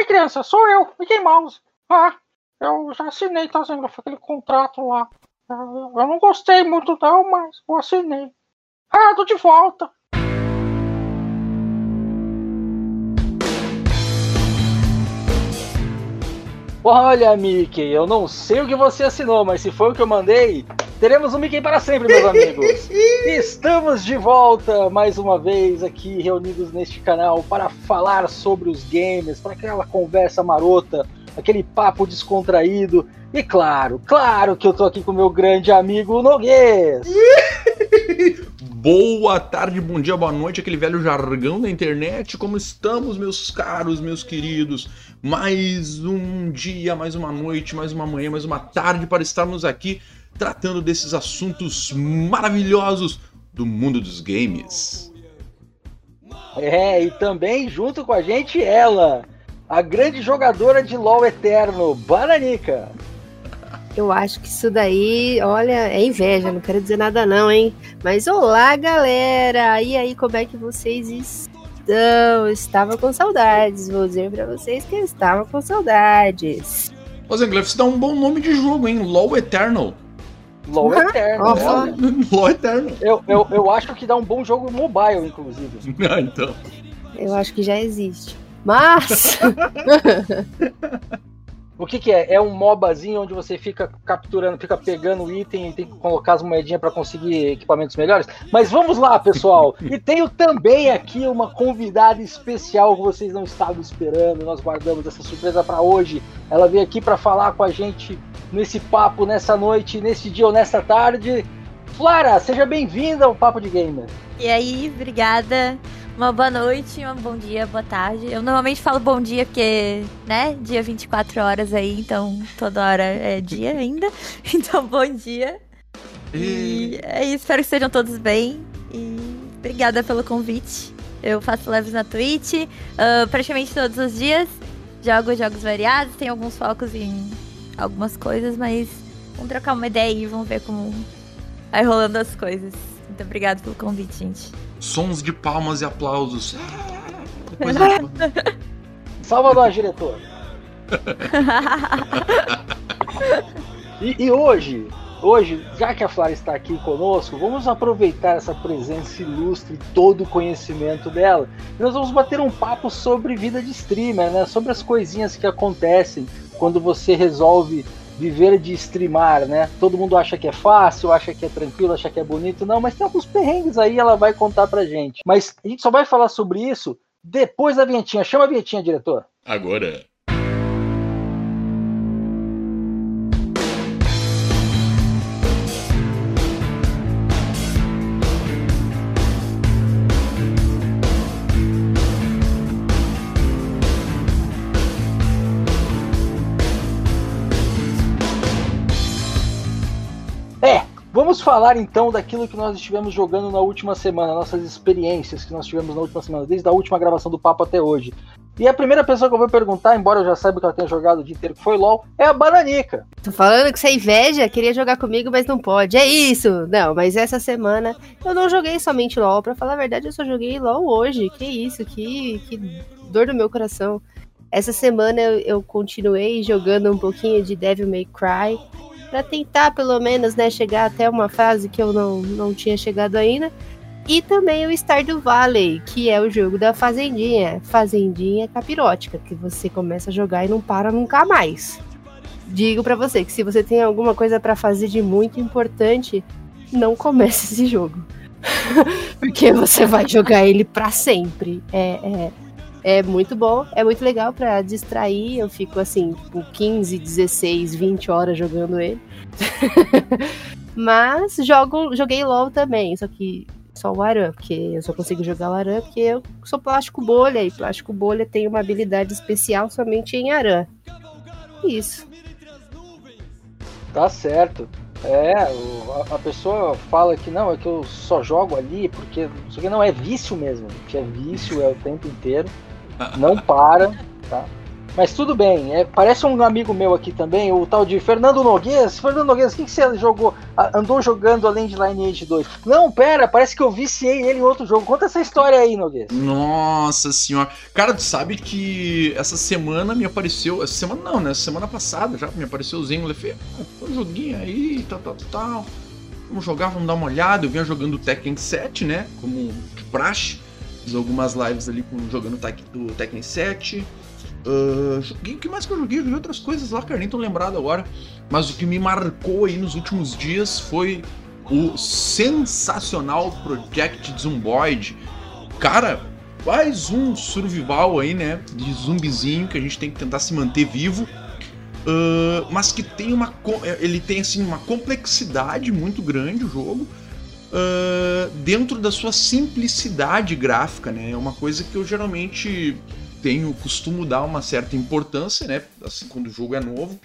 Oi, 0.00 0.06
criança, 0.06 0.42
sou 0.42 0.66
eu, 0.66 0.88
Mickey 0.98 1.20
Mouse. 1.20 1.60
Ah, 1.86 2.16
eu 2.58 2.90
já 2.94 3.08
assinei, 3.08 3.46
tá 3.48 3.60
vendo? 3.60 3.84
Aquele 3.84 4.16
contrato 4.16 4.80
lá. 4.88 5.06
Eu 5.50 6.06
não 6.08 6.18
gostei 6.18 6.64
muito, 6.64 6.96
não, 7.02 7.30
mas 7.30 7.56
eu 7.68 7.76
assinei. 7.76 8.30
Ah, 8.90 9.14
tô 9.14 9.26
de 9.26 9.34
volta. 9.34 9.90
Olha, 16.82 17.36
Mickey, 17.36 17.92
eu 17.92 18.06
não 18.06 18.26
sei 18.26 18.62
o 18.62 18.66
que 18.66 18.74
você 18.74 19.04
assinou, 19.04 19.44
mas 19.44 19.60
se 19.60 19.70
foi 19.70 19.90
o 19.90 19.94
que 19.94 20.00
eu 20.00 20.06
mandei, 20.06 20.64
teremos 21.00 21.32
um 21.32 21.38
Mickey 21.38 21.62
para 21.62 21.80
sempre, 21.80 22.06
meus 22.06 22.26
amigos. 22.26 22.90
Estamos 23.24 24.04
de 24.04 24.18
volta 24.18 24.90
mais 24.90 25.16
uma 25.16 25.38
vez 25.38 25.82
aqui 25.82 26.20
reunidos 26.20 26.70
neste 26.72 27.00
canal 27.00 27.42
para 27.42 27.70
falar 27.70 28.28
sobre 28.28 28.68
os 28.68 28.84
games, 28.84 29.40
para 29.40 29.52
aquela 29.52 29.86
conversa 29.86 30.42
marota, 30.42 31.08
aquele 31.34 31.62
papo 31.62 32.06
descontraído. 32.06 33.08
E 33.32 33.42
claro, 33.42 34.00
claro 34.04 34.54
que 34.54 34.66
eu 34.66 34.74
tô 34.74 34.84
aqui 34.84 35.02
com 35.02 35.12
meu 35.12 35.30
grande 35.30 35.72
amigo 35.72 36.20
Noguês. 36.20 37.08
Boa 38.80 39.38
tarde, 39.38 39.78
bom 39.78 40.00
dia, 40.00 40.16
boa 40.16 40.32
noite, 40.32 40.62
aquele 40.62 40.76
velho 40.78 41.02
jargão 41.02 41.60
da 41.60 41.68
internet. 41.68 42.38
Como 42.38 42.56
estamos, 42.56 43.18
meus 43.18 43.50
caros, 43.50 44.00
meus 44.00 44.22
queridos? 44.22 44.88
Mais 45.20 46.02
um 46.02 46.50
dia, 46.50 46.96
mais 46.96 47.14
uma 47.14 47.30
noite, 47.30 47.76
mais 47.76 47.92
uma 47.92 48.06
manhã, 48.06 48.30
mais 48.30 48.46
uma 48.46 48.58
tarde 48.58 49.06
para 49.06 49.22
estarmos 49.22 49.66
aqui 49.66 50.00
tratando 50.40 50.80
desses 50.80 51.12
assuntos 51.12 51.92
maravilhosos 51.92 53.20
do 53.52 53.66
mundo 53.66 54.00
dos 54.00 54.22
games. 54.22 55.12
É, 56.56 57.04
e 57.04 57.10
também 57.10 57.68
junto 57.68 58.06
com 58.06 58.14
a 58.14 58.22
gente 58.22 58.62
ela, 58.62 59.22
a 59.68 59.82
grande 59.82 60.22
jogadora 60.22 60.82
de 60.82 60.96
LoL 60.96 61.26
Eterno, 61.26 61.94
Bananica. 61.94 62.88
Eu 63.94 64.10
acho 64.10 64.40
que 64.40 64.48
isso 64.48 64.70
daí, 64.70 65.40
olha, 65.42 65.88
é 65.92 66.02
inveja, 66.02 66.50
não 66.50 66.60
quero 66.60 66.80
dizer 66.80 66.96
nada 66.96 67.26
não, 67.26 67.50
hein? 67.50 67.74
Mas 68.02 68.26
olá, 68.26 68.74
galera! 68.76 69.82
E 69.82 69.94
aí, 69.94 70.14
como 70.14 70.38
é 70.38 70.46
que 70.46 70.56
vocês 70.56 71.10
estão? 71.10 72.48
Estava 72.48 72.96
com 72.96 73.12
saudades, 73.12 73.90
vou 73.90 74.06
dizer 74.06 74.30
pra 74.30 74.46
vocês 74.46 74.86
que 74.86 74.94
eu 74.94 75.04
estava 75.04 75.44
com 75.44 75.60
saudades. 75.60 76.90
Ô, 77.28 77.36
Zengler, 77.36 77.62
você 77.62 77.76
dá 77.76 77.84
um 77.84 77.98
bom 77.98 78.14
nome 78.14 78.40
de 78.40 78.54
jogo, 78.54 78.88
hein? 78.88 79.00
LoL 79.00 79.36
Eternal. 79.36 79.92
LoL 80.68 80.94
Eterno, 80.94 81.54
né? 81.54 81.94
LoL 82.30 82.50
Eternal. 82.50 82.96
Eu, 83.00 83.24
eu, 83.26 83.46
eu 83.50 83.70
acho 83.70 83.94
que 83.94 84.06
dá 84.06 84.16
um 84.16 84.24
bom 84.24 84.44
jogo 84.44 84.70
mobile, 84.70 85.26
inclusive. 85.26 85.94
Ah, 86.10 86.20
então. 86.20 86.54
Eu 87.16 87.34
acho 87.34 87.52
que 87.54 87.62
já 87.62 87.78
existe. 87.80 88.36
Mas. 88.64 89.38
O 91.80 91.86
que, 91.86 91.98
que 91.98 92.12
é? 92.12 92.34
É 92.34 92.38
um 92.38 92.50
MOBAzinho 92.50 93.22
onde 93.22 93.32
você 93.32 93.56
fica 93.56 93.90
capturando, 94.04 94.58
fica 94.58 94.76
pegando 94.76 95.32
item 95.32 95.70
e 95.70 95.72
tem 95.72 95.86
que 95.86 95.96
colocar 95.96 96.34
as 96.34 96.42
moedinhas 96.42 96.78
para 96.78 96.90
conseguir 96.90 97.52
equipamentos 97.52 97.96
melhores. 97.96 98.26
Mas 98.52 98.70
vamos 98.70 98.98
lá, 98.98 99.18
pessoal! 99.18 99.74
E 99.80 99.98
tenho 99.98 100.28
também 100.28 100.90
aqui 100.90 101.26
uma 101.26 101.48
convidada 101.54 102.20
especial 102.20 102.94
que 102.94 103.00
vocês 103.00 103.32
não 103.32 103.44
estavam 103.44 103.80
esperando. 103.80 104.44
Nós 104.44 104.60
guardamos 104.60 105.06
essa 105.06 105.22
surpresa 105.22 105.64
para 105.64 105.80
hoje. 105.80 106.22
Ela 106.50 106.68
veio 106.68 106.82
aqui 106.82 107.00
para 107.00 107.16
falar 107.16 107.52
com 107.52 107.62
a 107.62 107.70
gente 107.70 108.18
nesse 108.52 108.78
papo, 108.78 109.24
nessa 109.24 109.56
noite, 109.56 110.02
nesse 110.02 110.28
dia 110.28 110.46
ou 110.46 110.52
nessa 110.52 110.82
tarde. 110.82 111.46
Flara, 111.86 112.38
seja 112.40 112.66
bem-vinda 112.66 113.24
ao 113.24 113.34
Papo 113.34 113.58
de 113.58 113.70
Gamer. 113.70 114.04
E 114.38 114.48
aí, 114.48 114.92
obrigada. 114.94 115.78
Uma 116.20 116.32
boa 116.32 116.50
noite, 116.50 117.00
um 117.06 117.14
bom 117.14 117.34
dia, 117.34 117.66
boa 117.66 117.82
tarde. 117.82 118.30
Eu 118.30 118.42
normalmente 118.42 118.78
falo 118.82 119.00
bom 119.00 119.22
dia 119.22 119.46
porque, 119.46 120.04
né, 120.26 120.54
dia 120.60 120.82
24 120.82 121.40
horas 121.40 121.72
aí, 121.72 121.98
então 121.98 122.38
toda 122.58 122.84
hora 122.86 123.02
é 123.02 123.40
dia 123.40 123.70
ainda. 123.70 124.06
Então, 124.52 124.86
bom 124.86 125.14
dia. 125.14 125.58
E 126.34 127.00
é 127.04 127.24
isso, 127.24 127.36
espero 127.36 127.62
que 127.62 127.64
estejam 127.64 127.88
todos 127.88 128.18
bem. 128.18 128.60
E 128.92 129.16
obrigada 129.56 130.04
pelo 130.04 130.22
convite. 130.22 130.94
Eu 131.22 131.40
faço 131.40 131.74
lives 131.74 131.94
na 131.94 132.04
Twitch 132.04 132.52
uh, 132.52 133.26
praticamente 133.30 133.72
todos 133.72 133.96
os 133.96 134.18
dias. 134.18 134.46
Jogo 135.02 135.34
jogos 135.34 135.62
variados, 135.62 136.14
tem 136.16 136.28
alguns 136.28 136.54
focos 136.54 136.94
em 136.94 137.30
algumas 137.78 138.18
coisas, 138.18 138.58
mas 138.58 138.90
vamos 139.36 139.48
trocar 139.48 139.72
uma 139.72 139.86
ideia 139.86 140.12
e 140.12 140.26
vamos 140.26 140.46
ver 140.46 140.60
como 140.60 140.94
vai 141.72 141.82
rolando 141.82 142.18
as 142.18 142.34
coisas. 142.34 142.74
Muito 143.08 143.22
obrigada 143.22 143.62
pelo 143.62 143.74
convite, 143.74 144.18
gente. 144.18 144.69
Sons 144.80 145.22
de 145.22 145.32
palmas 145.32 145.82
e 145.82 145.84
aplausos. 145.84 146.56
Depois 147.50 147.76
Salva 149.22 149.54
nós, 149.54 149.74
diretor. 149.74 150.18
e, 154.00 154.24
e 154.24 154.30
hoje, 154.30 154.88
hoje, 155.22 155.64
já 155.78 155.94
que 155.94 156.02
a 156.02 156.08
Flávia 156.08 156.34
está 156.34 156.54
aqui 156.54 156.76
conosco, 156.78 157.38
vamos 157.38 157.68
aproveitar 157.68 158.36
essa 158.36 158.54
presença 158.54 159.22
ilustre, 159.22 159.78
todo 159.94 160.24
o 160.24 160.26
conhecimento 160.26 161.10
dela. 161.10 161.48
E 161.78 161.82
nós 161.82 161.94
vamos 161.94 162.10
bater 162.10 162.40
um 162.40 162.50
papo 162.50 162.90
sobre 162.90 163.36
vida 163.36 163.62
de 163.62 163.70
streamer, 163.70 164.30
né? 164.30 164.46
Sobre 164.46 164.72
as 164.72 164.82
coisinhas 164.82 165.36
que 165.36 165.46
acontecem 165.46 166.26
quando 166.58 166.80
você 166.80 167.14
resolve 167.14 167.84
viver 168.20 168.58
de 168.58 168.74
streamar, 168.74 169.46
né? 169.46 169.70
Todo 169.80 169.96
mundo 169.96 170.14
acha 170.14 170.36
que 170.36 170.46
é 170.46 170.52
fácil, 170.52 171.10
acha 171.10 171.32
que 171.32 171.46
é 171.46 171.48
tranquilo, 171.48 171.94
acha 171.94 172.10
que 172.10 172.20
é 172.20 172.24
bonito, 172.24 172.66
não, 172.66 172.78
mas 172.78 172.94
tem 172.94 173.06
alguns 173.06 173.24
perrengues 173.24 173.78
aí, 173.78 173.98
ela 173.98 174.14
vai 174.14 174.34
contar 174.34 174.66
pra 174.66 174.84
gente. 174.84 175.22
Mas 175.24 175.56
a 175.64 175.68
gente 175.68 175.80
só 175.80 175.90
vai 175.90 176.04
falar 176.04 176.28
sobre 176.28 176.60
isso 176.60 176.98
depois 177.24 177.76
da 177.76 177.86
vinhetinha. 177.86 178.22
Chama 178.22 178.44
a 178.44 178.46
vinhetinha, 178.46 178.82
diretor. 178.82 179.24
Agora. 179.44 180.04
Vamos 201.12 201.40
falar 201.40 201.76
então 201.76 202.10
daquilo 202.10 202.48
que 202.48 202.56
nós 202.56 202.76
estivemos 202.76 203.12
jogando 203.12 203.50
na 203.50 203.60
última 203.60 203.94
semana, 203.94 204.34
nossas 204.34 204.62
experiências 204.62 205.44
que 205.44 205.52
nós 205.52 205.66
tivemos 205.66 205.94
na 205.94 206.00
última 206.00 206.22
semana, 206.22 206.46
desde 206.46 206.68
a 206.68 206.72
última 206.72 206.98
gravação 206.98 207.30
do 207.30 207.38
papo 207.38 207.64
até 207.64 207.80
hoje. 207.80 208.12
E 208.58 208.68
a 208.68 208.74
primeira 208.74 209.02
pessoa 209.02 209.28
que 209.28 209.34
eu 209.34 209.38
vou 209.38 209.48
perguntar, 209.48 209.96
embora 209.96 210.20
eu 210.20 210.24
já 210.24 210.36
saiba 210.36 210.60
que 210.60 210.66
ela 210.66 210.74
tenha 210.74 210.86
jogado 210.86 211.20
o 211.20 211.24
dia 211.24 211.34
inteiro, 211.34 211.54
que 211.54 211.62
foi 211.62 211.78
LOL, 211.78 212.04
é 212.18 212.26
a 212.26 212.32
Bananica. 212.32 213.06
Tô 213.22 213.32
falando 213.32 213.72
que 213.72 213.80
você 213.80 213.88
é 213.88 213.94
inveja, 213.94 214.48
queria 214.50 214.74
jogar 214.74 214.98
comigo, 214.98 215.30
mas 215.30 215.46
não 215.46 215.58
pode. 215.58 215.96
É 215.96 216.04
isso! 216.04 216.66
Não, 216.66 216.94
mas 216.94 217.16
essa 217.16 217.40
semana 217.40 217.96
eu 218.22 218.34
não 218.34 218.50
joguei 218.50 218.78
somente 218.78 219.18
LOL. 219.18 219.42
Pra 219.42 219.54
falar 219.54 219.72
a 219.72 219.76
verdade, 219.76 220.08
eu 220.08 220.12
só 220.12 220.26
joguei 220.26 220.58
LOL 220.58 220.86
hoje. 220.86 221.30
Que 221.30 221.44
isso, 221.46 221.82
que, 221.86 222.38
que 222.50 222.82
dor 223.10 223.26
do 223.28 223.34
meu 223.34 223.48
coração. 223.48 224.02
Essa 224.52 224.74
semana 224.74 225.20
eu, 225.22 225.38
eu 225.38 225.62
continuei 225.62 226.42
jogando 226.42 226.92
um 226.92 226.98
pouquinho 226.98 227.42
de 227.42 227.56
Devil 227.56 227.88
May 227.88 228.04
Cry 228.04 228.58
para 229.10 229.22
tentar 229.22 229.72
pelo 229.72 229.98
menos 229.98 230.36
né, 230.36 230.48
chegar 230.48 230.86
até 230.86 231.10
uma 231.10 231.28
fase 231.28 231.68
que 231.68 231.82
eu 231.82 231.92
não, 231.92 232.22
não 232.22 232.54
tinha 232.54 232.76
chegado 232.76 233.16
ainda. 233.16 233.52
E 234.08 234.22
também 234.22 234.66
o 234.66 234.72
Stardew 234.72 235.20
Valley, 235.20 235.82
que 235.84 236.08
é 236.08 236.20
o 236.20 236.30
jogo 236.30 236.58
da 236.58 236.72
Fazendinha. 236.72 237.60
Fazendinha 237.64 238.48
capirótica, 238.48 239.18
que 239.18 239.34
você 239.34 239.68
começa 239.68 240.10
a 240.10 240.12
jogar 240.12 240.44
e 240.44 240.48
não 240.48 240.60
para 240.60 240.90
nunca 240.90 241.24
mais. 241.24 241.80
Digo 242.46 242.82
para 242.82 242.96
você 242.96 243.24
que 243.24 243.32
se 243.32 243.42
você 243.42 243.62
tem 243.62 243.82
alguma 243.82 244.14
coisa 244.14 244.40
para 244.40 244.56
fazer 244.56 244.88
de 244.88 245.02
muito 245.02 245.38
importante, 245.38 246.24
não 246.72 246.96
comece 246.96 247.54
esse 247.54 247.66
jogo. 247.66 248.04
Porque 249.20 249.52
você 249.52 249.86
vai 249.86 250.08
jogar 250.08 250.46
ele 250.46 250.64
para 250.64 250.90
sempre. 250.90 251.62
É, 251.72 252.00
é, 252.02 252.32
é 252.82 253.02
muito 253.02 253.36
bom, 253.36 253.66
é 253.74 253.84
muito 253.84 254.04
legal 254.04 254.32
para 254.32 254.62
distrair. 254.62 255.38
Eu 255.38 255.48
fico 255.48 255.78
assim, 255.78 256.12
tipo, 256.12 256.42
15, 256.52 256.98
16, 256.98 257.74
20 257.74 258.10
horas 258.10 258.38
jogando 258.38 258.80
ele. 258.80 259.00
Mas 260.74 261.36
jogo, 261.36 261.94
joguei 261.94 262.24
LOL 262.24 262.50
também, 262.50 262.96
só 262.96 263.06
que 263.06 263.46
só 263.74 263.92
o 263.92 264.02
Aran, 264.02 264.32
porque 264.32 264.54
eu 264.54 264.82
só 264.82 264.92
consigo 264.92 265.24
jogar 265.24 265.50
o 265.50 265.54
Aran 265.54 265.80
porque 265.80 266.00
eu 266.00 266.22
sou 266.44 266.58
plástico 266.58 267.00
bolha 267.00 267.42
e 267.42 267.50
plástico 267.50 267.92
bolha 267.92 268.26
tem 268.26 268.46
uma 268.46 268.60
habilidade 268.60 269.12
especial 269.12 269.70
somente 269.70 270.16
em 270.16 270.30
Aran. 270.30 270.66
Isso. 271.64 272.06
Tá 273.92 274.08
certo. 274.08 274.68
É, 275.02 275.32
a 276.10 276.18
pessoa 276.18 276.74
fala 276.74 277.16
que 277.16 277.30
não, 277.30 277.50
é 277.50 277.56
que 277.56 277.66
eu 277.66 277.82
só 277.84 278.22
jogo 278.22 278.54
ali 278.54 278.88
porque 278.88 279.30
isso 279.48 279.58
aqui 279.58 279.68
não 279.68 279.82
é 279.82 279.90
vício 279.90 280.36
mesmo, 280.36 280.68
que 280.88 280.98
é 280.98 281.02
vício 281.02 281.62
é 281.62 281.68
o 281.68 281.74
tempo 281.76 282.06
inteiro, 282.06 282.48
não 283.16 283.36
para, 283.36 283.92
tá? 284.28 284.44
Mas 284.96 285.12
tudo 285.12 285.36
bem, 285.36 285.74
é, 285.74 285.84
parece 285.84 286.26
um 286.26 286.42
amigo 286.42 286.74
meu 286.74 286.92
aqui 286.92 287.12
também, 287.12 287.52
o 287.52 287.64
tal 287.64 287.86
de 287.86 288.00
Fernando 288.00 288.42
Noguês. 288.42 288.98
Fernando 288.98 289.26
Noguês, 289.26 289.52
o 289.52 289.56
que, 289.56 289.64
que 289.64 289.70
você 289.70 289.96
jogou? 289.96 290.34
Andou 290.74 291.00
jogando 291.00 291.46
além 291.46 291.68
de 291.68 291.76
Lineage 291.76 292.26
2? 292.26 292.46
Não, 292.66 292.90
pera, 292.90 293.28
parece 293.28 293.54
que 293.54 293.62
eu 293.62 293.70
viciei 293.70 294.22
ele 294.22 294.40
em 294.40 294.42
outro 294.42 294.66
jogo. 294.66 294.84
Conta 294.84 295.06
essa 295.06 295.20
história 295.20 295.58
aí, 295.58 295.76
Noguês. 295.76 296.08
Nossa 296.10 297.12
senhora. 297.12 297.48
Cara, 297.72 297.94
tu 297.94 298.02
sabe 298.02 298.36
que 298.36 299.14
essa 299.16 299.36
semana 299.36 299.94
me 299.94 300.04
apareceu. 300.04 300.62
Essa 300.62 300.74
semana 300.74 301.00
não, 301.02 301.20
né? 301.20 301.34
Semana 301.34 301.68
passada 301.68 302.18
já 302.18 302.28
me 302.28 302.44
apareceu 302.44 302.78
o 302.80 302.84
Zengle. 302.84 303.10
Eu 303.10 303.14
falei, 303.14 303.36
ah, 303.60 303.84
um 303.84 303.94
joguinho 303.94 304.38
aí, 304.38 304.84
tal, 304.88 304.98
tal, 304.98 305.16
tal. 305.30 305.66
Vamos 306.28 306.44
jogar, 306.44 306.68
vamos 306.68 306.86
dar 306.86 306.94
uma 306.94 307.06
olhada. 307.06 307.46
Eu 307.46 307.50
vinha 307.50 307.64
jogando 307.64 307.98
Tekken 307.98 308.36
7, 308.36 308.84
né? 308.84 309.06
Como 309.20 309.52
praxe. 309.92 310.40
Fiz 310.90 310.96
algumas 310.96 311.34
lives 311.34 311.68
ali 311.68 311.82
com, 311.84 311.96
jogando 312.10 312.34
o 312.74 312.86
Tekken 312.94 313.22
7. 313.22 313.86
Ah, 314.44 315.00
joguei, 315.00 315.34
o 315.34 315.38
que 315.38 315.48
mais 315.48 315.64
que 315.64 315.72
eu 315.72 315.78
joguei? 315.78 315.98
Eu 315.98 316.02
joguei 316.02 316.16
outras 316.16 316.40
coisas 316.40 316.72
lá, 316.72 316.82
cara, 316.82 316.98
nem 316.98 317.08
tô 317.08 317.16
lembrado 317.16 317.56
agora. 317.56 317.84
Mas 318.28 318.50
o 318.50 318.54
que 318.54 318.66
me 318.66 318.76
marcou 318.78 319.44
aí 319.44 319.56
nos 319.56 319.76
últimos 319.76 320.16
dias 320.16 320.58
foi 320.58 321.02
o 321.48 321.76
sensacional 321.78 323.30
Project 323.44 324.20
Zomboid. 324.20 324.96
Cara, 325.60 326.00
mais 326.44 326.90
um 326.90 327.14
survival 327.14 328.00
aí, 328.00 328.12
né? 328.12 328.40
De 328.52 328.72
zumbizinho 328.72 329.46
que 329.46 329.56
a 329.56 329.60
gente 329.60 329.78
tem 329.78 329.90
que 329.92 329.98
tentar 329.98 330.18
se 330.18 330.34
manter 330.34 330.64
vivo. 330.64 331.06
Ah, 331.86 332.46
mas 332.50 332.72
que 332.72 332.82
tem 332.82 333.12
uma. 333.12 333.28
co- 333.28 333.60
Ele 333.78 334.00
tem 334.00 334.20
assim 334.20 334.42
uma 334.44 334.58
complexidade 334.58 335.70
muito 335.70 336.02
grande 336.02 336.44
o 336.44 336.48
jogo. 336.50 336.84
Ah, 337.52 338.30
dentro 338.44 338.78
da 338.78 338.90
sua 338.90 339.12
simplicidade 339.12 340.36
gráfica, 340.36 340.92
né? 340.92 341.10
É 341.10 341.16
uma 341.16 341.32
coisa 341.32 341.64
que 341.64 341.74
eu 341.74 341.84
geralmente 341.84 342.76
tenho, 343.22 343.52
costumo 343.54 344.06
dar 344.06 344.22
uma 344.22 344.40
certa 344.40 344.76
importância, 344.76 345.46
né? 345.46 345.62
Assim, 345.84 346.06
quando 346.08 346.28
o 346.28 346.30
jogo 346.30 346.54
é 346.54 346.60
novo. 346.60 346.98